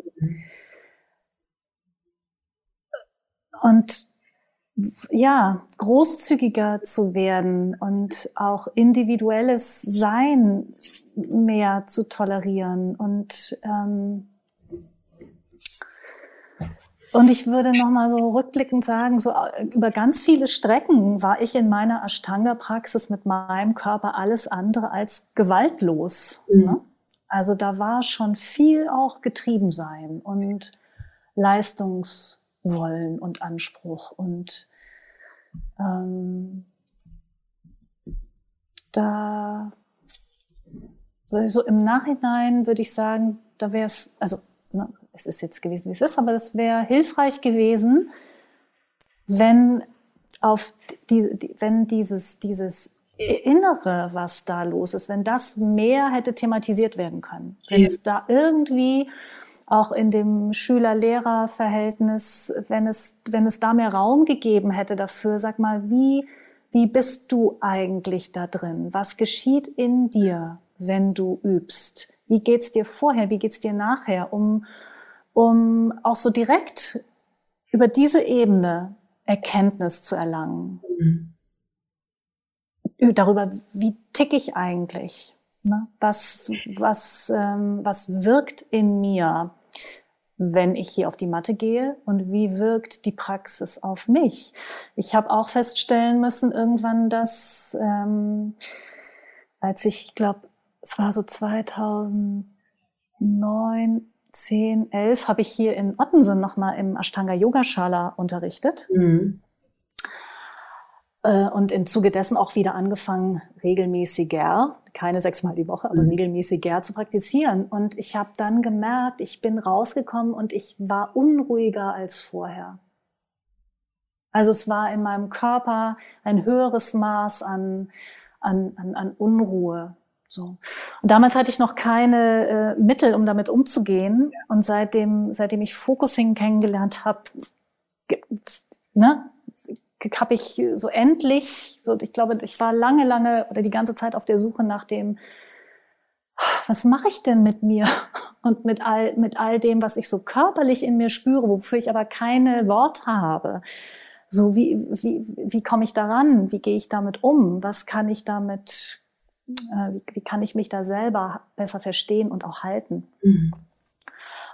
Und 3.62 4.08
ja, 5.10 5.66
großzügiger 5.78 6.82
zu 6.82 7.14
werden 7.14 7.74
und 7.76 8.30
auch 8.34 8.68
individuelles 8.74 9.80
Sein 9.82 10.68
mehr 11.14 11.84
zu 11.86 12.08
tolerieren 12.08 12.94
und 12.94 13.58
ähm, 13.62 14.35
und 17.12 17.30
ich 17.30 17.46
würde 17.46 17.72
noch 17.72 17.88
mal 17.88 18.10
so 18.10 18.30
rückblickend 18.30 18.84
sagen, 18.84 19.18
so 19.18 19.30
äh, 19.30 19.64
über 19.64 19.90
ganz 19.90 20.24
viele 20.24 20.46
Strecken 20.46 21.22
war 21.22 21.40
ich 21.40 21.54
in 21.54 21.68
meiner 21.68 22.04
Ashtanga-Praxis 22.04 23.10
mit 23.10 23.24
meinem 23.24 23.74
Körper 23.74 24.16
alles 24.16 24.46
andere 24.46 24.90
als 24.90 25.30
gewaltlos. 25.34 26.44
Mhm. 26.48 26.64
Ne? 26.64 26.80
Also 27.28 27.54
da 27.54 27.78
war 27.78 28.02
schon 28.02 28.36
viel 28.36 28.88
auch 28.88 29.20
getrieben 29.20 29.70
sein 29.70 30.20
und 30.22 30.72
Leistungswollen 31.34 33.18
und 33.18 33.42
Anspruch 33.42 34.12
und 34.12 34.68
ähm, 35.78 36.66
da 38.92 39.72
so 41.28 41.36
also 41.36 41.64
im 41.64 41.82
Nachhinein 41.82 42.66
würde 42.66 42.82
ich 42.82 42.94
sagen, 42.94 43.38
da 43.58 43.72
wäre 43.72 43.86
es, 43.86 44.14
also 44.20 44.38
ne, 44.72 44.88
es 45.16 45.26
ist 45.26 45.42
jetzt 45.42 45.62
gewesen, 45.62 45.90
wie 45.90 45.94
es 45.94 46.00
ist, 46.00 46.18
aber 46.18 46.34
es 46.34 46.56
wäre 46.56 46.84
hilfreich 46.84 47.40
gewesen, 47.40 48.10
wenn 49.26 49.82
auf 50.40 50.74
die, 51.10 51.36
die, 51.36 51.54
wenn 51.58 51.86
dieses, 51.86 52.38
dieses 52.38 52.90
Innere, 53.16 54.10
was 54.12 54.44
da 54.44 54.62
los 54.62 54.94
ist, 54.94 55.08
wenn 55.08 55.24
das 55.24 55.56
mehr 55.56 56.10
hätte 56.10 56.34
thematisiert 56.34 56.98
werden 56.98 57.22
können. 57.22 57.56
Wenn 57.68 57.80
ja. 57.80 57.88
es 57.88 58.02
da 58.02 58.24
irgendwie 58.28 59.08
auch 59.64 59.90
in 59.90 60.10
dem 60.10 60.52
Schüler-Lehrer-Verhältnis, 60.52 62.52
wenn 62.68 62.86
es, 62.86 63.16
wenn 63.24 63.46
es 63.46 63.58
da 63.58 63.74
mehr 63.74 63.92
Raum 63.92 64.26
gegeben 64.26 64.70
hätte 64.70 64.96
dafür, 64.96 65.38
sag 65.38 65.58
mal, 65.58 65.90
wie, 65.90 66.28
wie 66.70 66.86
bist 66.86 67.32
du 67.32 67.56
eigentlich 67.60 68.32
da 68.32 68.46
drin? 68.46 68.88
Was 68.92 69.16
geschieht 69.16 69.66
in 69.66 70.10
dir, 70.10 70.58
wenn 70.78 71.14
du 71.14 71.40
übst? 71.42 72.12
Wie 72.28 72.40
geht's 72.40 72.70
dir 72.70 72.84
vorher? 72.84 73.30
Wie 73.30 73.38
geht's 73.38 73.60
dir 73.60 73.72
nachher? 73.72 74.32
Um, 74.32 74.66
um 75.36 75.92
auch 76.02 76.16
so 76.16 76.30
direkt 76.30 77.04
über 77.70 77.88
diese 77.88 78.22
Ebene 78.22 78.96
Erkenntnis 79.26 80.02
zu 80.02 80.16
erlangen. 80.16 80.80
Mhm. 80.98 81.34
darüber, 83.12 83.52
wie 83.74 83.98
tick 84.14 84.32
ich 84.32 84.56
eigentlich? 84.56 85.36
Ne? 85.62 85.88
Was, 86.00 86.50
was, 86.78 87.28
ähm, 87.28 87.80
was 87.82 88.24
wirkt 88.24 88.62
in 88.62 89.02
mir, 89.02 89.50
wenn 90.38 90.74
ich 90.74 90.88
hier 90.88 91.06
auf 91.06 91.18
die 91.18 91.26
Matte 91.26 91.52
gehe 91.52 91.98
und 92.06 92.32
wie 92.32 92.56
wirkt 92.56 93.04
die 93.04 93.12
Praxis 93.12 93.82
auf 93.82 94.08
mich? 94.08 94.54
Ich 94.94 95.14
habe 95.14 95.28
auch 95.28 95.50
feststellen 95.50 96.18
müssen 96.18 96.50
irgendwann, 96.50 97.10
dass 97.10 97.76
ähm, 97.78 98.54
als 99.60 99.84
ich, 99.84 100.06
ich 100.06 100.14
glaube, 100.14 100.48
es 100.80 100.98
war 100.98 101.12
so 101.12 101.22
2009, 101.22 104.06
10, 104.36 104.92
11, 104.92 105.28
habe 105.28 105.40
ich 105.40 105.48
hier 105.48 105.74
in 105.74 105.94
Ottensen 105.98 106.40
nochmal 106.40 106.78
im 106.78 106.96
Ashtanga 106.96 107.32
Yoga 107.32 107.64
Shala 107.64 108.08
unterrichtet. 108.16 108.86
Mhm. 108.92 109.40
Äh, 111.22 111.48
und 111.48 111.72
im 111.72 111.86
Zuge 111.86 112.10
dessen 112.10 112.36
auch 112.36 112.54
wieder 112.54 112.74
angefangen, 112.74 113.42
regelmäßiger, 113.64 114.76
keine 114.92 115.20
sechsmal 115.20 115.54
die 115.54 115.66
Woche, 115.66 115.90
aber 115.90 116.02
mhm. 116.02 116.10
regelmäßiger 116.10 116.82
zu 116.82 116.92
praktizieren. 116.92 117.64
Und 117.64 117.98
ich 117.98 118.14
habe 118.14 118.30
dann 118.36 118.62
gemerkt, 118.62 119.20
ich 119.20 119.40
bin 119.40 119.58
rausgekommen 119.58 120.34
und 120.34 120.52
ich 120.52 120.76
war 120.78 121.16
unruhiger 121.16 121.94
als 121.94 122.20
vorher. 122.20 122.78
Also 124.32 124.50
es 124.50 124.68
war 124.68 124.92
in 124.92 125.02
meinem 125.02 125.30
Körper 125.30 125.96
ein 126.22 126.44
höheres 126.44 126.92
Maß 126.92 127.42
an, 127.42 127.90
an, 128.38 128.74
an, 128.76 128.94
an 128.94 129.12
Unruhe. 129.12 129.96
So. 130.28 130.56
Und 131.02 131.10
damals 131.10 131.34
hatte 131.34 131.50
ich 131.50 131.58
noch 131.58 131.74
keine 131.74 132.76
äh, 132.76 132.80
Mittel, 132.80 133.14
um 133.14 133.26
damit 133.26 133.48
umzugehen. 133.48 134.30
Ja. 134.32 134.38
Und 134.48 134.62
seitdem, 134.64 135.32
seitdem 135.32 135.62
ich 135.62 135.74
Focusing 135.74 136.34
kennengelernt 136.34 137.04
habe, 137.04 137.22
ne, 138.94 139.30
habe 140.14 140.34
ich 140.34 140.62
so 140.76 140.88
endlich, 140.88 141.80
so 141.82 141.96
ich 142.00 142.12
glaube, 142.12 142.38
ich 142.42 142.60
war 142.60 142.72
lange, 142.72 143.04
lange 143.04 143.46
oder 143.50 143.62
die 143.62 143.70
ganze 143.70 143.94
Zeit 143.94 144.14
auf 144.14 144.24
der 144.24 144.38
Suche 144.38 144.62
nach 144.62 144.84
dem, 144.84 145.18
was 146.66 146.84
mache 146.84 147.08
ich 147.08 147.22
denn 147.22 147.42
mit 147.42 147.62
mir 147.62 147.86
und 148.42 148.64
mit 148.64 148.84
all, 148.84 149.16
mit 149.16 149.38
all 149.38 149.58
dem, 149.58 149.82
was 149.82 149.96
ich 149.96 150.08
so 150.08 150.20
körperlich 150.20 150.82
in 150.82 150.96
mir 150.96 151.08
spüre, 151.08 151.48
wofür 151.48 151.78
ich 151.78 151.88
aber 151.88 152.04
keine 152.04 152.68
Worte 152.68 153.06
habe. 153.06 153.62
So 154.28 154.54
wie, 154.56 154.86
wie, 154.90 155.24
wie 155.36 155.62
komme 155.62 155.84
ich 155.84 155.92
daran? 155.92 156.50
Wie 156.50 156.58
gehe 156.58 156.76
ich 156.76 156.88
damit 156.88 157.22
um? 157.22 157.62
Was 157.62 157.86
kann 157.86 158.08
ich 158.08 158.24
damit, 158.24 159.00
äh, 159.48 159.94
wie, 159.94 160.02
wie 160.12 160.20
kann 160.22 160.42
ich 160.42 160.54
mich 160.54 160.68
da 160.68 160.84
selber 160.84 161.42
besser 161.56 161.80
verstehen 161.80 162.30
und 162.30 162.44
auch 162.44 162.62
halten? 162.62 163.06
Mhm. 163.22 163.52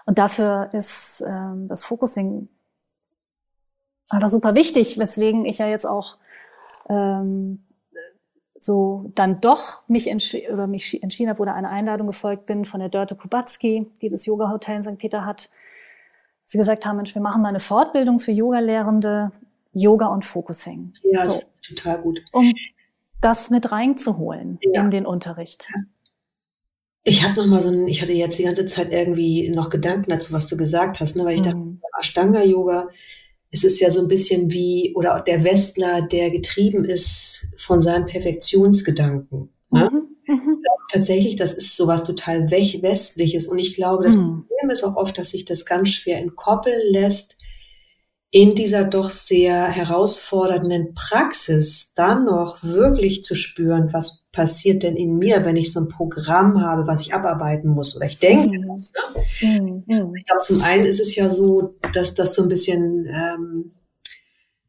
Und 0.07 0.18
dafür 0.18 0.70
ist 0.72 1.22
ähm, 1.26 1.68
das 1.68 1.84
Focusing 1.84 2.49
aber 4.12 4.28
super 4.28 4.55
wichtig, 4.55 4.99
weswegen 4.99 5.47
ich 5.47 5.59
ja 5.59 5.66
jetzt 5.66 5.86
auch 5.86 6.18
ähm, 6.88 7.64
so 8.55 9.11
dann 9.14 9.40
doch 9.40 9.88
mich, 9.88 10.09
oder 10.53 10.66
mich 10.66 11.03
entschieden 11.03 11.30
habe 11.30 11.40
oder 11.40 11.55
einer 11.55 11.70
Einladung 11.70 12.07
gefolgt 12.07 12.47
bin 12.47 12.64
von 12.64 12.80
der 12.80 12.90
Dörte 12.90 13.16
Kubatski, 13.16 13.90
die 14.03 14.09
das 14.09 14.26
Yoga-Hotel 14.26 14.76
in 14.76 14.82
St. 14.82 14.99
Peter 14.99 15.24
hat. 15.24 15.51
Sie 16.45 16.59
gesagt 16.59 16.84
haben, 16.84 16.97
Mensch, 16.97 17.14
wir 17.14 17.22
machen 17.22 17.40
mal 17.40 17.49
eine 17.49 17.61
Fortbildung 17.61 18.20
für 18.20 18.32
Yoga-Lehrende, 18.32 19.32
Yoga 19.72 20.07
und 20.09 20.24
Focusing. 20.24 20.93
Ja, 21.03 21.26
so, 21.26 21.47
total 21.66 22.03
gut. 22.03 22.20
Um 22.32 22.53
das 23.23 23.49
mit 23.49 23.73
reinzuholen 23.73 24.59
ja. 24.62 24.83
in 24.83 24.91
den 24.91 25.07
Unterricht. 25.07 25.68
Ich 27.05 27.25
habe 27.25 27.41
noch 27.41 27.47
mal 27.47 27.61
so 27.61 27.70
ein, 27.70 27.89
ich 27.89 28.03
hatte 28.03 28.12
jetzt 28.12 28.39
die 28.39 28.45
ganze 28.45 28.66
Zeit 28.66 28.93
irgendwie 28.93 29.49
noch 29.49 29.70
Gedanken 29.70 30.11
dazu, 30.11 30.33
was 30.33 30.47
du 30.47 30.57
gesagt 30.57 31.01
hast, 31.01 31.16
ne? 31.16 31.25
weil 31.25 31.35
ich 31.35 31.41
mhm. 31.41 31.81
dachte, 31.81 31.97
Ashtanga-Yoga, 32.01 32.89
es 33.51 33.64
ist 33.64 33.81
ja 33.81 33.91
so 33.91 34.01
ein 34.01 34.09
bisschen 34.09 34.53
wie, 34.53 34.93
oder 34.95 35.20
der 35.20 35.45
Westler, 35.45 36.03
der 36.03 36.31
getrieben 36.31 36.85
ist 36.85 37.49
von 37.59 37.81
seinem 37.81 38.07
Perfektionsgedanken. 38.07 39.51
Ne? 39.70 39.91
Mhm. 39.93 40.35
Mhm. 40.35 40.62
Tatsächlich, 40.91 41.37
das 41.37 41.55
ist 41.55 41.77
sowas 41.77 42.05
total 42.05 42.51
Westliches. 42.51 43.47
Und 43.47 43.59
ich 43.59 43.75
glaube, 43.75 44.05
das 44.05 44.16
mhm. 44.16 44.45
Problem 44.47 44.70
ist 44.70 44.85
auch 44.85 44.97
oft, 44.97 45.18
dass 45.18 45.31
sich 45.31 45.45
das 45.45 45.64
ganz 45.64 45.89
schwer 45.89 46.18
entkoppeln 46.18 46.81
lässt 46.93 47.37
in 48.35 48.55
dieser 48.55 48.85
doch 48.85 49.11
sehr 49.11 49.68
herausfordernden 49.68 50.95
Praxis 50.95 51.93
dann 51.95 52.24
noch 52.24 52.62
wirklich 52.62 53.22
zu 53.22 53.35
spüren, 53.35 53.93
was 53.93 54.26
passiert 54.33 54.83
denn 54.83 54.97
in 54.97 55.18
mir, 55.18 55.45
wenn 55.45 55.57
ich 55.57 55.70
so 55.70 55.80
ein 55.80 55.89
Programm 55.89 56.62
habe, 56.62 56.87
was 56.87 57.03
ich 57.03 57.12
abarbeiten 57.12 57.68
muss 57.68 57.95
oder 57.95 58.07
ich 58.07 58.18
denke 58.18 58.59
mhm. 58.59 58.68
das. 58.68 58.93
Ne? 59.43 59.85
Mhm. 59.87 60.14
Ich 60.16 60.24
glaube, 60.24 60.41
zum 60.41 60.62
einen 60.62 60.87
ist 60.87 60.99
es 60.99 61.14
ja 61.14 61.28
so, 61.28 61.74
dass 61.93 62.14
das 62.14 62.33
so 62.33 62.43
ein 62.43 62.49
bisschen 62.49 63.07
ähm, 63.07 63.74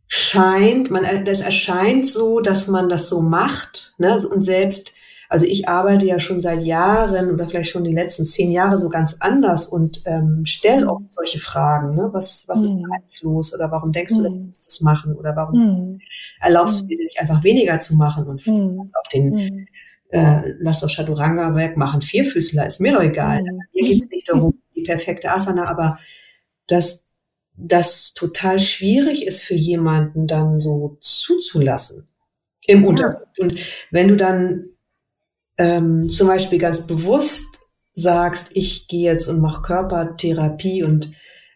scheint, 0.10 0.92
man, 0.92 1.24
das 1.24 1.40
erscheint 1.40 2.06
so, 2.06 2.42
dass 2.42 2.68
man 2.68 2.90
das 2.90 3.08
so 3.08 3.22
macht 3.22 3.94
ne? 3.98 4.18
und 4.30 4.42
selbst 4.42 4.92
also 5.30 5.46
ich 5.46 5.68
arbeite 5.68 6.06
ja 6.06 6.20
schon 6.20 6.42
seit 6.42 6.64
Jahren 6.64 7.32
oder 7.32 7.48
vielleicht 7.48 7.70
schon 7.70 7.84
die 7.84 7.94
letzten 7.94 8.26
zehn 8.26 8.52
Jahre 8.52 8.78
so 8.78 8.90
ganz 8.90 9.18
anders 9.20 9.68
und 9.68 10.02
ähm, 10.06 10.46
stelle 10.46 10.90
auch 10.90 11.02
solche 11.10 11.40
Fragen. 11.40 11.96
Ne? 11.96 12.10
Was, 12.12 12.46
was 12.48 12.60
mhm. 12.60 12.66
ist 12.66 12.74
eigentlich 12.74 13.22
los? 13.22 13.56
Oder 13.56 13.72
warum 13.72 13.92
denkst 13.92 14.16
du, 14.16 14.22
mhm. 14.22 14.24
du 14.24 14.40
musst 14.48 14.68
das 14.68 14.82
machen? 14.82 15.16
Oder 15.16 15.36
warum 15.36 15.60
mhm. 15.60 16.00
erlaubst 16.42 16.84
du 16.84 16.88
dir 16.88 16.98
nicht 16.98 17.20
einfach 17.20 17.44
weniger 17.44 17.80
zu 17.80 17.96
machen 17.96 18.28
und 18.28 18.46
mhm. 18.46 18.80
auch 18.80 19.10
den 19.12 19.30
mhm. 19.30 19.68
äh, 20.10 20.54
lass 20.60 20.82
doch 20.82 20.90
Chaturanga 20.90 21.56
wegmachen, 21.56 22.02
Vierfüßler, 22.02 22.68
ist 22.68 22.82
mir 22.82 22.94
doch 22.94 23.04
egal. 23.04 23.42
Mhm. 23.42 23.60
Hier 23.72 23.88
geht 23.90 24.02
es 24.02 24.10
nicht 24.10 24.30
darum, 24.30 24.60
die 24.76 24.84
perfekte 24.84 25.32
Asana, 25.32 25.68
aber 25.68 25.98
dass 26.68 27.10
das 27.56 28.14
total 28.14 28.60
schwierig 28.60 29.26
ist 29.26 29.44
für 29.44 29.54
jemanden 29.54 30.28
dann 30.28 30.60
so 30.60 30.98
zuzulassen 31.02 32.08
im 32.66 32.86
Unterricht. 32.86 33.40
Und 33.40 33.60
wenn 33.92 34.08
du 34.08 34.16
dann 34.16 34.73
ähm, 35.58 36.10
zum 36.10 36.28
Beispiel 36.28 36.60
ganz 36.60 36.88
bewusst 36.88 37.60
sagst, 37.94 38.52
ich 38.56 38.88
gehe 38.88 39.12
jetzt 39.12 39.28
und 39.28 39.40
mache 39.40 39.62
Körpertherapie 39.62 40.84
und 40.84 41.12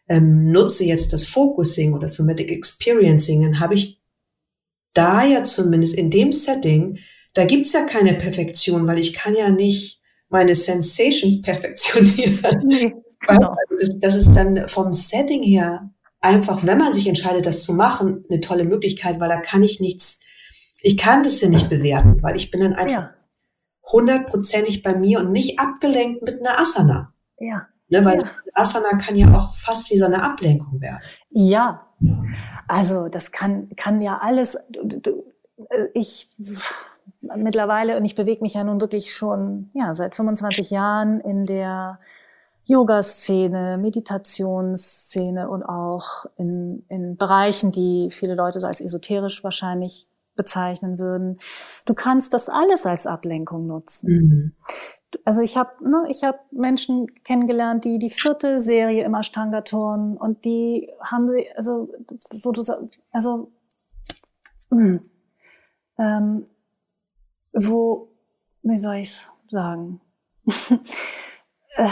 ähm, 0.07 0.51
nutze 0.51 0.85
jetzt 0.85 1.13
das 1.13 1.25
Focusing 1.25 1.93
oder 1.93 2.07
Somatic 2.07 2.51
Experiencing, 2.51 3.41
dann 3.41 3.59
habe 3.59 3.75
ich 3.75 4.01
da 4.93 5.23
ja 5.23 5.43
zumindest 5.43 5.95
in 5.95 6.09
dem 6.09 6.31
Setting, 6.31 6.99
da 7.33 7.45
gibt's 7.45 7.73
ja 7.73 7.85
keine 7.85 8.13
Perfektion, 8.13 8.87
weil 8.87 8.99
ich 8.99 9.13
kann 9.13 9.35
ja 9.35 9.49
nicht 9.49 10.01
meine 10.29 10.55
Sensations 10.55 11.41
perfektionieren. 11.43 12.67
Nee, 12.67 12.95
genau. 13.27 13.55
das, 13.77 13.99
das 13.99 14.15
ist 14.15 14.33
dann 14.33 14.67
vom 14.67 14.93
Setting 14.93 15.43
her 15.43 15.89
einfach, 16.19 16.65
wenn 16.65 16.77
man 16.77 16.93
sich 16.93 17.07
entscheidet, 17.07 17.45
das 17.45 17.63
zu 17.63 17.73
machen, 17.73 18.23
eine 18.29 18.39
tolle 18.39 18.63
Möglichkeit, 18.63 19.19
weil 19.19 19.29
da 19.29 19.39
kann 19.41 19.63
ich 19.63 19.79
nichts, 19.79 20.21
ich 20.81 20.97
kann 20.97 21.23
das 21.23 21.41
ja 21.41 21.49
nicht 21.49 21.69
bewerten, 21.69 22.21
weil 22.21 22.35
ich 22.35 22.49
bin 22.49 22.61
dann 22.61 22.73
einfach 22.73 23.01
ja 23.01 23.16
hundertprozentig 23.91 24.83
bei 24.83 24.95
mir 24.95 25.19
und 25.19 25.31
nicht 25.31 25.59
abgelenkt 25.59 26.21
mit 26.23 26.39
einer 26.39 26.59
Asana. 26.59 27.13
Ja. 27.39 27.67
Ne, 27.89 28.03
weil 28.03 28.21
ja. 28.21 28.27
Asana 28.53 28.97
kann 28.97 29.15
ja 29.15 29.33
auch 29.33 29.55
fast 29.55 29.89
wie 29.91 29.97
so 29.97 30.05
eine 30.05 30.21
Ablenkung 30.21 30.81
werden. 30.81 30.99
Ja. 31.29 31.87
Also 32.67 33.07
das 33.07 33.31
kann, 33.31 33.69
kann 33.75 34.01
ja 34.01 34.19
alles. 34.19 34.55
Äh, 34.55 35.85
ich 35.93 36.29
mittlerweile, 37.21 37.97
und 37.97 38.05
ich 38.05 38.15
bewege 38.15 38.41
mich 38.41 38.55
ja 38.55 38.63
nun 38.63 38.81
wirklich 38.81 39.13
schon 39.13 39.69
ja, 39.73 39.95
seit 39.95 40.15
25 40.15 40.69
Jahren 40.69 41.19
in 41.21 41.45
der 41.45 41.99
Yoga-Szene, 42.65 43.77
Meditationsszene 43.77 45.49
und 45.49 45.63
auch 45.63 46.25
in, 46.35 46.85
in 46.89 47.15
Bereichen, 47.15 47.71
die 47.71 48.09
viele 48.11 48.35
Leute 48.35 48.59
so 48.59 48.67
als 48.67 48.81
esoterisch 48.81 49.43
wahrscheinlich 49.43 50.07
bezeichnen 50.37 50.97
würden. 50.97 51.39
Du 51.85 51.93
kannst 51.93 52.33
das 52.33 52.47
alles 52.47 52.85
als 52.85 53.05
Ablenkung 53.05 53.67
nutzen. 53.67 54.09
Mhm. 54.09 54.55
Also 55.23 55.41
ich 55.41 55.57
habe 55.57 55.71
ne, 55.89 56.05
ich 56.09 56.23
hab 56.23 56.51
Menschen 56.51 57.07
kennengelernt, 57.23 57.85
die 57.85 57.97
die 57.99 58.09
vierte 58.09 58.61
Serie 58.61 59.03
im 59.03 59.15
Ashtanga 59.15 59.61
turnen 59.61 60.17
und 60.17 60.45
die 60.45 60.89
haben 61.01 61.29
also 61.55 61.89
wo 62.43 62.51
du 62.51 62.63
also 63.11 63.51
mh, 64.69 64.83
hm, 64.83 64.99
ähm, 65.97 66.45
wo 67.53 68.09
wie 68.63 68.77
soll 68.77 68.95
ich 68.95 69.27
sagen 69.49 70.01
äh, 71.75 71.89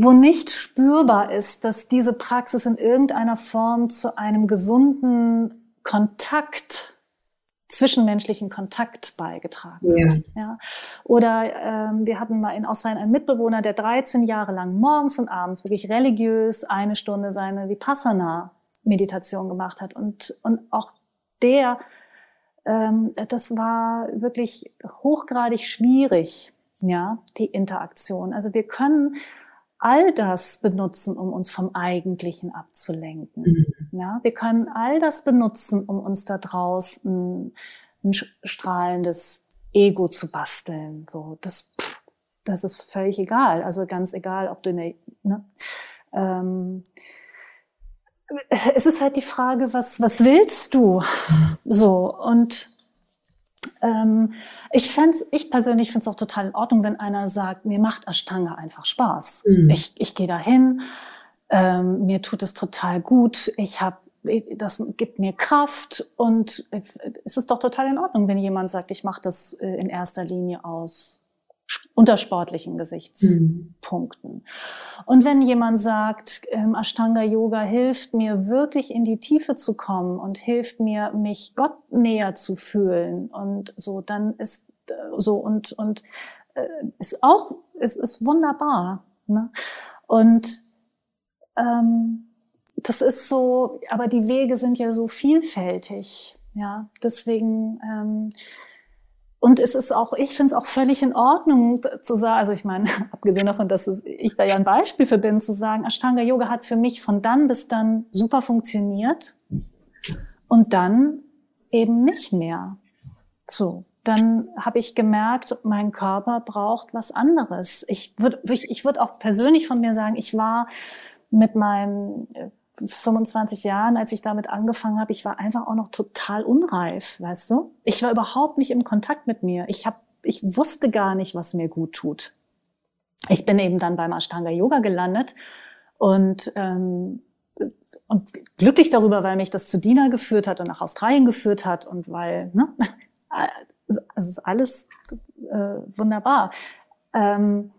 wo 0.00 0.12
nicht 0.12 0.50
spürbar 0.50 1.32
ist, 1.32 1.64
dass 1.64 1.88
diese 1.88 2.12
Praxis 2.12 2.66
in 2.66 2.78
irgendeiner 2.78 3.36
Form 3.36 3.90
zu 3.90 4.16
einem 4.16 4.46
gesunden 4.46 5.67
Kontakt, 5.88 6.98
zwischenmenschlichen 7.70 8.50
Kontakt 8.50 9.16
beigetragen 9.16 9.96
ja. 9.96 10.06
hat. 10.08 10.34
Ja. 10.36 10.58
Oder 11.04 11.54
ähm, 11.56 12.04
wir 12.04 12.20
hatten 12.20 12.40
mal 12.40 12.54
in 12.54 12.66
Australien 12.66 13.00
einen 13.00 13.10
Mitbewohner, 13.10 13.62
der 13.62 13.72
13 13.72 14.24
Jahre 14.24 14.52
lang 14.52 14.74
morgens 14.74 15.18
und 15.18 15.30
abends 15.30 15.64
wirklich 15.64 15.88
religiös 15.88 16.64
eine 16.64 16.94
Stunde 16.94 17.32
seine 17.32 17.70
Vipassana-Meditation 17.70 19.48
gemacht 19.48 19.80
hat. 19.80 19.96
Und, 19.96 20.36
und 20.42 20.60
auch 20.70 20.92
der, 21.40 21.78
ähm, 22.66 23.14
das 23.28 23.56
war 23.56 24.08
wirklich 24.12 24.70
hochgradig 25.02 25.60
schwierig, 25.60 26.52
ja, 26.80 27.16
die 27.38 27.46
Interaktion. 27.46 28.34
Also 28.34 28.52
wir 28.52 28.64
können 28.64 29.16
all 29.78 30.12
das 30.12 30.58
benutzen, 30.58 31.16
um 31.16 31.32
uns 31.32 31.50
vom 31.50 31.74
Eigentlichen 31.74 32.54
abzulenken. 32.54 33.42
Mhm. 33.42 33.77
Ja, 33.92 34.20
wir 34.22 34.32
können 34.32 34.68
all 34.68 34.98
das 34.98 35.24
benutzen, 35.24 35.84
um 35.84 35.98
uns 36.00 36.24
da 36.24 36.38
draußen 36.38 37.54
ein 38.04 38.12
strahlendes 38.44 39.42
Ego 39.72 40.08
zu 40.08 40.30
basteln. 40.30 41.06
So, 41.08 41.38
das, 41.40 41.70
das 42.44 42.64
ist 42.64 42.90
völlig 42.90 43.18
egal. 43.18 43.62
Also 43.62 43.86
ganz 43.86 44.12
egal, 44.14 44.48
ob 44.48 44.62
du 44.62 44.70
eine, 44.70 44.94
ne? 45.22 45.44
ähm, 46.12 46.84
es 48.50 48.86
ist 48.86 49.00
halt 49.00 49.16
die 49.16 49.22
Frage, 49.22 49.72
was, 49.72 50.00
was 50.00 50.22
willst 50.22 50.74
du? 50.74 51.02
So, 51.64 52.14
und 52.14 52.76
ähm, 53.82 54.34
ich 54.72 54.92
fände 54.92 55.16
ich 55.30 55.50
persönlich 55.50 55.90
finde 55.90 56.02
es 56.02 56.08
auch 56.08 56.14
total 56.14 56.48
in 56.48 56.54
Ordnung, 56.54 56.82
wenn 56.82 57.00
einer 57.00 57.28
sagt, 57.28 57.64
mir 57.64 57.78
macht 57.78 58.06
Ashtanga 58.06 58.54
einfach 58.54 58.84
Spaß. 58.84 59.44
Mhm. 59.46 59.70
Ich, 59.70 59.94
ich 59.96 60.14
gehe 60.14 60.26
dahin, 60.26 60.82
ähm, 61.50 62.06
mir 62.06 62.22
tut 62.22 62.42
es 62.42 62.54
total 62.54 63.00
gut, 63.00 63.52
ich 63.56 63.80
habe 63.80 63.98
das 64.56 64.82
gibt 64.96 65.18
mir 65.18 65.32
Kraft 65.32 66.10
und 66.16 66.68
es 67.24 67.36
ist 67.36 67.50
doch 67.50 67.58
total 67.58 67.88
in 67.88 67.98
Ordnung, 67.98 68.28
wenn 68.28 68.36
jemand 68.36 68.68
sagt, 68.68 68.90
ich 68.90 69.04
mache 69.04 69.22
das 69.22 69.54
äh, 69.54 69.76
in 69.76 69.88
erster 69.88 70.24
Linie 70.24 70.64
aus 70.64 71.24
unter 71.94 72.16
sportlichen 72.16 72.78
Gesichtspunkten. 72.78 74.32
Mhm. 74.32 74.42
Und 75.04 75.24
wenn 75.24 75.42
jemand 75.42 75.78
sagt, 75.78 76.42
ähm, 76.50 76.74
Ashtanga 76.74 77.22
Yoga 77.22 77.60
hilft 77.60 78.14
mir 78.14 78.46
wirklich 78.46 78.90
in 78.90 79.04
die 79.04 79.20
Tiefe 79.20 79.54
zu 79.54 79.74
kommen 79.74 80.18
und 80.18 80.38
hilft 80.38 80.80
mir, 80.80 81.12
mich 81.12 81.52
Gott 81.56 81.76
näher 81.90 82.34
zu 82.34 82.56
fühlen 82.56 83.28
und 83.28 83.74
so, 83.76 84.00
dann 84.00 84.34
ist 84.36 84.72
äh, 84.86 84.94
so 85.18 85.36
und 85.36 85.72
und 85.72 86.02
äh, 86.54 86.66
ist 86.98 87.22
auch 87.22 87.54
es 87.78 87.96
ist 87.96 88.24
wunderbar. 88.24 89.04
Ne? 89.26 89.50
Und 90.06 90.67
ähm, 91.58 92.28
das 92.76 93.00
ist 93.00 93.28
so, 93.28 93.80
aber 93.90 94.06
die 94.06 94.28
Wege 94.28 94.56
sind 94.56 94.78
ja 94.78 94.92
so 94.92 95.08
vielfältig. 95.08 96.36
Ja, 96.54 96.88
deswegen 97.02 97.80
ähm, 97.84 98.32
und 99.40 99.60
es 99.60 99.74
ist 99.74 99.92
auch, 99.92 100.12
ich 100.14 100.36
finde 100.36 100.54
es 100.54 100.60
auch 100.60 100.66
völlig 100.66 101.02
in 101.02 101.14
Ordnung 101.14 101.80
zu 102.02 102.16
sagen, 102.16 102.38
also 102.38 102.52
ich 102.52 102.64
meine, 102.64 102.86
abgesehen 103.12 103.46
davon, 103.46 103.68
dass 103.68 103.86
ich 104.04 104.34
da 104.34 104.44
ja 104.44 104.56
ein 104.56 104.64
Beispiel 104.64 105.06
für 105.06 105.18
bin, 105.18 105.40
zu 105.40 105.52
sagen, 105.52 105.84
Ashtanga 105.84 106.22
Yoga 106.22 106.48
hat 106.48 106.66
für 106.66 106.76
mich 106.76 107.02
von 107.02 107.22
dann 107.22 107.46
bis 107.46 107.68
dann 107.68 108.06
super 108.10 108.42
funktioniert 108.42 109.34
und 110.48 110.72
dann 110.72 111.20
eben 111.70 112.04
nicht 112.04 112.32
mehr. 112.32 112.78
So, 113.48 113.84
dann 114.02 114.48
habe 114.58 114.78
ich 114.78 114.94
gemerkt, 114.94 115.58
mein 115.62 115.92
Körper 115.92 116.40
braucht 116.40 116.92
was 116.92 117.12
anderes. 117.12 117.84
Ich 117.88 118.14
würde 118.18 118.40
ich, 118.44 118.70
ich 118.70 118.84
würd 118.84 118.98
auch 118.98 119.18
persönlich 119.20 119.68
von 119.68 119.80
mir 119.80 119.94
sagen, 119.94 120.16
ich 120.16 120.36
war 120.36 120.66
mit 121.30 121.54
meinen 121.54 122.28
25 122.84 123.64
Jahren, 123.64 123.96
als 123.96 124.12
ich 124.12 124.22
damit 124.22 124.48
angefangen 124.48 125.00
habe, 125.00 125.12
ich 125.12 125.24
war 125.24 125.38
einfach 125.38 125.66
auch 125.66 125.74
noch 125.74 125.88
total 125.88 126.44
unreif, 126.44 127.20
weißt 127.20 127.50
du? 127.50 127.72
Ich 127.84 128.02
war 128.02 128.10
überhaupt 128.10 128.58
nicht 128.58 128.70
im 128.70 128.84
Kontakt 128.84 129.26
mit 129.26 129.42
mir. 129.42 129.64
Ich 129.68 129.86
habe, 129.86 129.96
ich 130.22 130.42
wusste 130.42 130.90
gar 130.90 131.14
nicht, 131.14 131.34
was 131.34 131.54
mir 131.54 131.68
gut 131.68 131.92
tut. 131.92 132.32
Ich 133.28 133.44
bin 133.44 133.58
eben 133.58 133.78
dann 133.78 133.96
beim 133.96 134.12
Ashtanga 134.12 134.50
Yoga 134.50 134.78
gelandet 134.78 135.34
und 135.98 136.52
ähm, 136.54 137.22
und 138.08 138.30
glücklich 138.56 138.90
darüber, 138.90 139.22
weil 139.22 139.36
mich 139.36 139.50
das 139.50 139.66
zu 139.66 139.78
Dina 139.78 140.08
geführt 140.08 140.46
hat 140.46 140.60
und 140.60 140.66
nach 140.66 140.80
Australien 140.80 141.26
geführt 141.26 141.66
hat 141.66 141.86
und 141.86 142.10
weil, 142.10 142.50
ne, 142.54 142.68
es 143.86 144.28
ist 144.28 144.38
alles 144.38 144.88
äh, 145.50 145.76
wunderbar. 145.96 146.50
Ähm, 147.12 147.70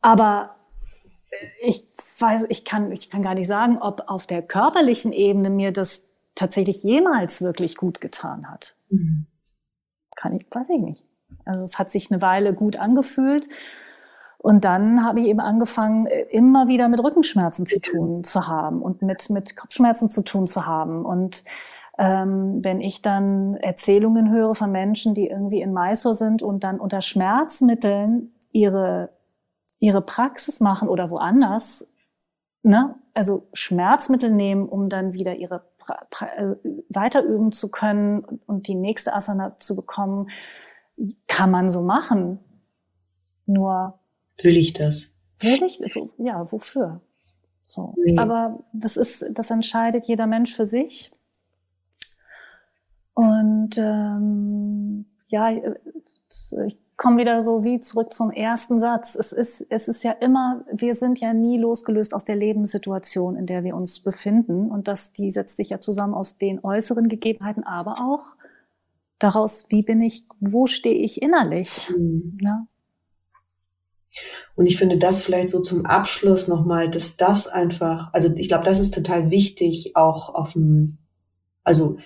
aber 0.00 0.54
ich 1.60 1.86
weiß, 2.18 2.46
ich 2.48 2.64
kann, 2.64 2.92
ich 2.92 3.10
kann 3.10 3.22
gar 3.22 3.34
nicht 3.34 3.48
sagen, 3.48 3.78
ob 3.78 4.04
auf 4.06 4.26
der 4.26 4.42
körperlichen 4.42 5.12
Ebene 5.12 5.50
mir 5.50 5.72
das 5.72 6.06
tatsächlich 6.34 6.82
jemals 6.82 7.42
wirklich 7.42 7.76
gut 7.76 8.00
getan 8.00 8.50
hat. 8.50 8.76
Mhm. 8.90 9.26
Kann 10.16 10.36
ich, 10.36 10.46
weiß 10.50 10.68
ich 10.70 10.80
nicht. 10.80 11.04
Also 11.44 11.64
es 11.64 11.78
hat 11.78 11.90
sich 11.90 12.10
eine 12.10 12.22
Weile 12.22 12.54
gut 12.54 12.78
angefühlt. 12.78 13.48
Und 14.38 14.64
dann 14.64 15.02
habe 15.04 15.20
ich 15.20 15.26
eben 15.26 15.40
angefangen, 15.40 16.06
immer 16.06 16.68
wieder 16.68 16.88
mit 16.88 17.02
Rückenschmerzen 17.02 17.64
zu 17.64 17.80
tun 17.80 18.24
zu 18.24 18.46
haben 18.46 18.82
und 18.82 19.00
mit, 19.00 19.30
mit 19.30 19.56
Kopfschmerzen 19.56 20.10
zu 20.10 20.22
tun 20.22 20.46
zu 20.46 20.66
haben. 20.66 21.06
Und 21.06 21.44
ähm, 21.96 22.62
wenn 22.62 22.82
ich 22.82 23.00
dann 23.00 23.54
Erzählungen 23.54 24.30
höre 24.30 24.54
von 24.54 24.70
Menschen, 24.70 25.14
die 25.14 25.28
irgendwie 25.28 25.62
in 25.62 25.72
Mysore 25.72 26.14
sind 26.14 26.42
und 26.42 26.62
dann 26.62 26.78
unter 26.78 27.00
Schmerzmitteln 27.00 28.34
ihre 28.52 29.10
ihre 29.84 30.00
Praxis 30.00 30.60
machen 30.60 30.88
oder 30.88 31.10
woanders, 31.10 31.86
ne? 32.62 32.94
also 33.12 33.48
Schmerzmittel 33.52 34.30
nehmen, 34.30 34.66
um 34.68 34.88
dann 34.88 35.12
wieder 35.12 35.36
ihre 35.36 35.64
pra 35.78 36.06
pra 36.10 36.26
äh, 36.34 36.56
weiterüben 36.88 37.52
zu 37.52 37.70
können 37.70 38.24
und 38.46 38.66
die 38.66 38.74
nächste 38.74 39.12
Asana 39.12 39.58
zu 39.60 39.76
bekommen, 39.76 40.30
kann 41.28 41.50
man 41.50 41.70
so 41.70 41.82
machen. 41.82 42.40
Nur 43.46 44.00
will 44.42 44.56
ich 44.56 44.72
das? 44.72 45.14
Will 45.40 45.62
ich? 45.66 45.80
Ja, 46.16 46.50
wofür? 46.50 47.02
So. 47.64 47.94
Nee. 47.98 48.18
Aber 48.18 48.64
das 48.72 48.96
ist, 48.96 49.26
das 49.32 49.50
entscheidet 49.50 50.06
jeder 50.06 50.26
Mensch 50.26 50.54
für 50.54 50.66
sich. 50.66 51.12
Und 53.12 53.76
ähm, 53.78 55.06
ja, 55.28 55.52
ich 55.52 56.78
komme 56.96 57.20
wieder 57.20 57.42
so 57.42 57.64
wie 57.64 57.80
zurück 57.80 58.12
zum 58.12 58.30
ersten 58.30 58.80
Satz. 58.80 59.16
Es 59.16 59.32
ist, 59.32 59.66
es 59.68 59.88
ist 59.88 60.04
ja 60.04 60.12
immer, 60.12 60.64
wir 60.72 60.94
sind 60.94 61.20
ja 61.20 61.32
nie 61.32 61.58
losgelöst 61.58 62.14
aus 62.14 62.24
der 62.24 62.36
Lebenssituation, 62.36 63.36
in 63.36 63.46
der 63.46 63.64
wir 63.64 63.74
uns 63.74 64.00
befinden. 64.00 64.70
Und 64.70 64.86
das, 64.86 65.12
die 65.12 65.30
setzt 65.30 65.56
sich 65.56 65.70
ja 65.70 65.80
zusammen 65.80 66.14
aus 66.14 66.38
den 66.38 66.62
äußeren 66.62 67.08
Gegebenheiten, 67.08 67.64
aber 67.64 67.98
auch 68.00 68.36
daraus, 69.18 69.66
wie 69.70 69.82
bin 69.82 70.02
ich, 70.02 70.26
wo 70.40 70.66
stehe 70.66 70.96
ich 70.96 71.20
innerlich. 71.22 71.90
Mhm. 71.90 72.38
Ja? 72.42 72.66
Und 74.54 74.66
ich 74.66 74.76
finde 74.76 74.98
das 74.98 75.22
vielleicht 75.22 75.48
so 75.48 75.60
zum 75.60 75.86
Abschluss 75.86 76.46
nochmal, 76.46 76.88
dass 76.88 77.16
das 77.16 77.48
einfach, 77.48 78.12
also 78.12 78.32
ich 78.36 78.48
glaube, 78.48 78.64
das 78.64 78.78
ist 78.78 78.94
total 78.94 79.30
wichtig, 79.30 79.96
auch 79.96 80.34
auf 80.34 80.52
dem, 80.52 80.98
also 81.64 81.98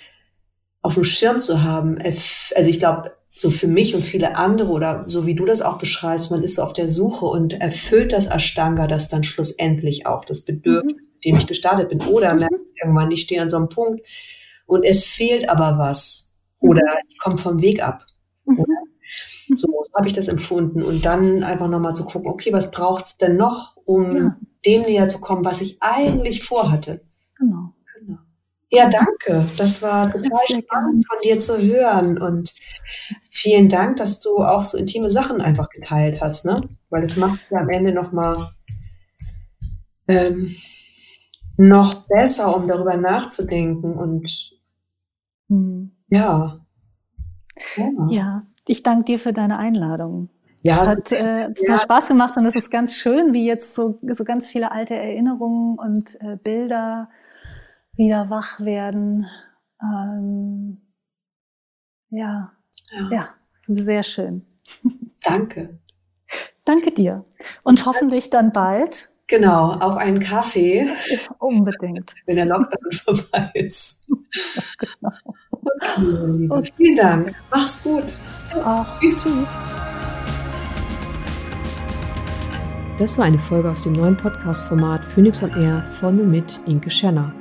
auf 0.80 0.95
dem 0.95 1.05
Schirm 1.05 1.43
zu 1.43 1.62
haben. 1.62 1.99
Also 1.99 2.70
ich 2.70 2.78
glaube, 2.78 3.18
so 3.39 3.51
für 3.51 3.68
mich 3.68 3.95
und 3.95 4.03
viele 4.03 4.36
andere 4.36 4.70
oder 4.70 5.05
so 5.07 5.24
wie 5.24 5.36
du 5.36 5.45
das 5.45 5.62
auch 5.62 5.78
beschreibst, 5.78 6.32
man 6.32 6.43
ist 6.43 6.57
so 6.57 6.62
auf 6.62 6.72
der 6.72 6.89
Suche 6.89 7.24
und 7.24 7.53
erfüllt 7.61 8.12
das 8.12 8.26
Ashtanga 8.26 8.89
das 8.89 9.09
dann 9.09 9.22
schlussendlich 9.22 10.07
auch, 10.07 10.24
das 10.24 10.41
Bedürfnis, 10.41 11.07
mhm. 11.07 11.12
mit 11.14 11.24
dem 11.24 11.36
ich 11.36 11.47
gestartet 11.47 11.89
bin. 11.89 12.01
Oder 12.01 12.34
merke 12.34 12.57
ich 12.57 12.82
irgendwann, 12.82 13.12
ich 13.12 13.22
stehe 13.22 13.41
an 13.41 13.49
so 13.49 13.57
einem 13.57 13.68
Punkt 13.68 14.01
und 14.66 14.84
es 14.84 15.05
fehlt 15.05 15.49
aber 15.49 15.78
was. 15.78 16.34
Oder 16.59 16.82
mhm. 16.82 17.09
ich 17.09 17.18
komme 17.18 17.39
vom 17.39 17.62
Weg 17.62 17.80
ab. 17.80 18.05
Mhm. 18.45 18.64
So, 19.55 19.68
so 19.84 19.95
habe 19.95 20.09
ich 20.09 20.12
das 20.12 20.26
empfunden. 20.26 20.82
Und 20.82 21.05
dann 21.05 21.45
einfach 21.45 21.68
nochmal 21.68 21.95
zu 21.95 22.05
gucken, 22.05 22.30
okay, 22.30 22.53
was 22.53 22.72
braucht's 22.72 23.18
denn 23.18 23.36
noch, 23.36 23.76
um 23.84 24.16
ja. 24.16 24.36
dem 24.66 24.82
näher 24.82 25.07
zu 25.07 25.20
kommen, 25.20 25.45
was 25.45 25.61
ich 25.61 25.78
eigentlich 25.80 26.43
vorhatte. 26.43 27.03
Genau. 27.39 27.72
Ja, 28.71 28.89
danke. 28.89 29.47
Das 29.57 29.83
war 29.83 30.11
total 30.11 30.41
spannend 30.47 31.07
von 31.09 31.19
dir 31.25 31.39
zu 31.39 31.59
hören 31.59 32.21
und 32.21 32.53
vielen 33.31 33.69
Dank, 33.69 33.97
dass 33.97 34.21
du 34.21 34.39
auch 34.39 34.62
so 34.62 34.77
intime 34.77 35.09
Sachen 35.09 35.41
einfach 35.41 35.71
geteilt 35.71 36.21
hast, 36.21 36.45
ne? 36.45 36.61
Weil 36.91 37.05
es 37.05 37.16
macht 37.16 37.41
ja 37.51 37.61
am 37.61 37.71
Ende 37.71 37.93
noch 37.93 38.12
mal 38.12 38.51
ähm, 40.07 40.51
noch 41.57 42.07
besser, 42.07 42.55
um 42.55 42.69
darüber 42.69 42.97
nachzudenken 42.97 43.93
und 43.93 44.57
hm. 45.49 45.91
ja. 46.09 46.61
ja. 47.77 47.91
Ja, 48.09 48.47
ich 48.66 48.83
danke 48.83 49.05
dir 49.05 49.19
für 49.19 49.33
deine 49.33 49.59
Einladung. 49.59 50.29
Ja, 50.62 50.83
es 50.83 50.89
hat, 50.89 51.12
äh, 51.12 51.49
es 51.53 51.66
ja. 51.66 51.75
hat 51.75 51.83
Spaß 51.83 52.09
gemacht 52.09 52.37
und 52.37 52.45
es 52.45 52.55
ist 52.57 52.71
ganz 52.71 52.95
schön, 52.95 53.33
wie 53.33 53.47
jetzt 53.47 53.75
so, 53.75 53.97
so 54.03 54.25
ganz 54.25 54.51
viele 54.51 54.73
alte 54.73 54.95
Erinnerungen 54.95 55.79
und 55.79 56.21
äh, 56.21 56.37
Bilder 56.37 57.09
wieder 57.99 58.30
wach 58.30 58.61
werden. 58.61 59.26
Ähm, 59.82 60.80
ja, 62.11 62.53
ja, 62.90 63.11
ja, 63.11 63.28
sehr 63.61 64.03
schön. 64.03 64.46
Danke. 65.22 65.78
Danke 66.64 66.92
dir. 66.92 67.24
Und 67.62 67.84
hoffentlich 67.84 68.30
dann 68.30 68.53
bald. 68.53 69.11
Genau, 69.26 69.72
auf 69.72 69.96
einen 69.96 70.20
Kaffee. 70.20 70.88
Unbedingt. 71.38 72.14
Wenn 72.26 72.36
der 72.36 72.46
Lockdown 72.46 72.92
vorbei 72.92 73.51
ist. 73.55 74.07
genau. 74.78 75.12
Okay, 75.72 76.49
okay. 76.51 76.72
Vielen 76.76 76.96
Dank. 76.96 77.34
Mach's 77.51 77.82
gut. 77.82 78.05
Du 78.53 78.61
auch. 78.61 78.99
Tschüss, 79.01 79.22
tschüss. 79.22 79.55
Das 82.99 83.18
war 83.18 83.26
eine 83.26 83.38
Folge 83.38 83.70
aus 83.70 83.84
dem 83.84 83.92
neuen 83.92 84.16
Podcast-Format 84.16 85.05
Phoenix 85.05 85.42
on 85.42 85.51
Air 85.51 85.84
von 85.84 86.20
und 86.20 86.30
mit 86.30 86.61
Inke 86.66 86.90
Schenner. 86.90 87.32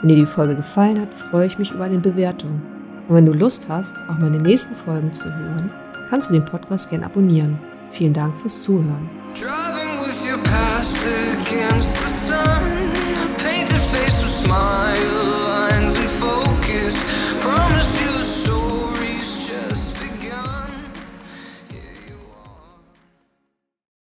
Wenn 0.00 0.08
dir 0.08 0.16
die 0.16 0.26
Folge 0.26 0.56
gefallen 0.56 1.00
hat, 1.00 1.12
freue 1.14 1.46
ich 1.46 1.58
mich 1.58 1.72
über 1.72 1.84
eine 1.84 1.98
Bewertung. 1.98 2.60
Und 3.08 3.14
wenn 3.14 3.26
du 3.26 3.32
Lust 3.32 3.68
hast, 3.68 4.02
auch 4.08 4.18
meine 4.18 4.38
nächsten 4.38 4.74
Folgen 4.74 5.12
zu 5.12 5.34
hören, 5.34 5.70
kannst 6.10 6.30
du 6.30 6.34
den 6.34 6.44
Podcast 6.44 6.90
gerne 6.90 7.06
abonnieren. 7.06 7.58
Vielen 7.90 8.12
Dank 8.12 8.36
fürs 8.36 8.62
Zuhören. 8.62 9.08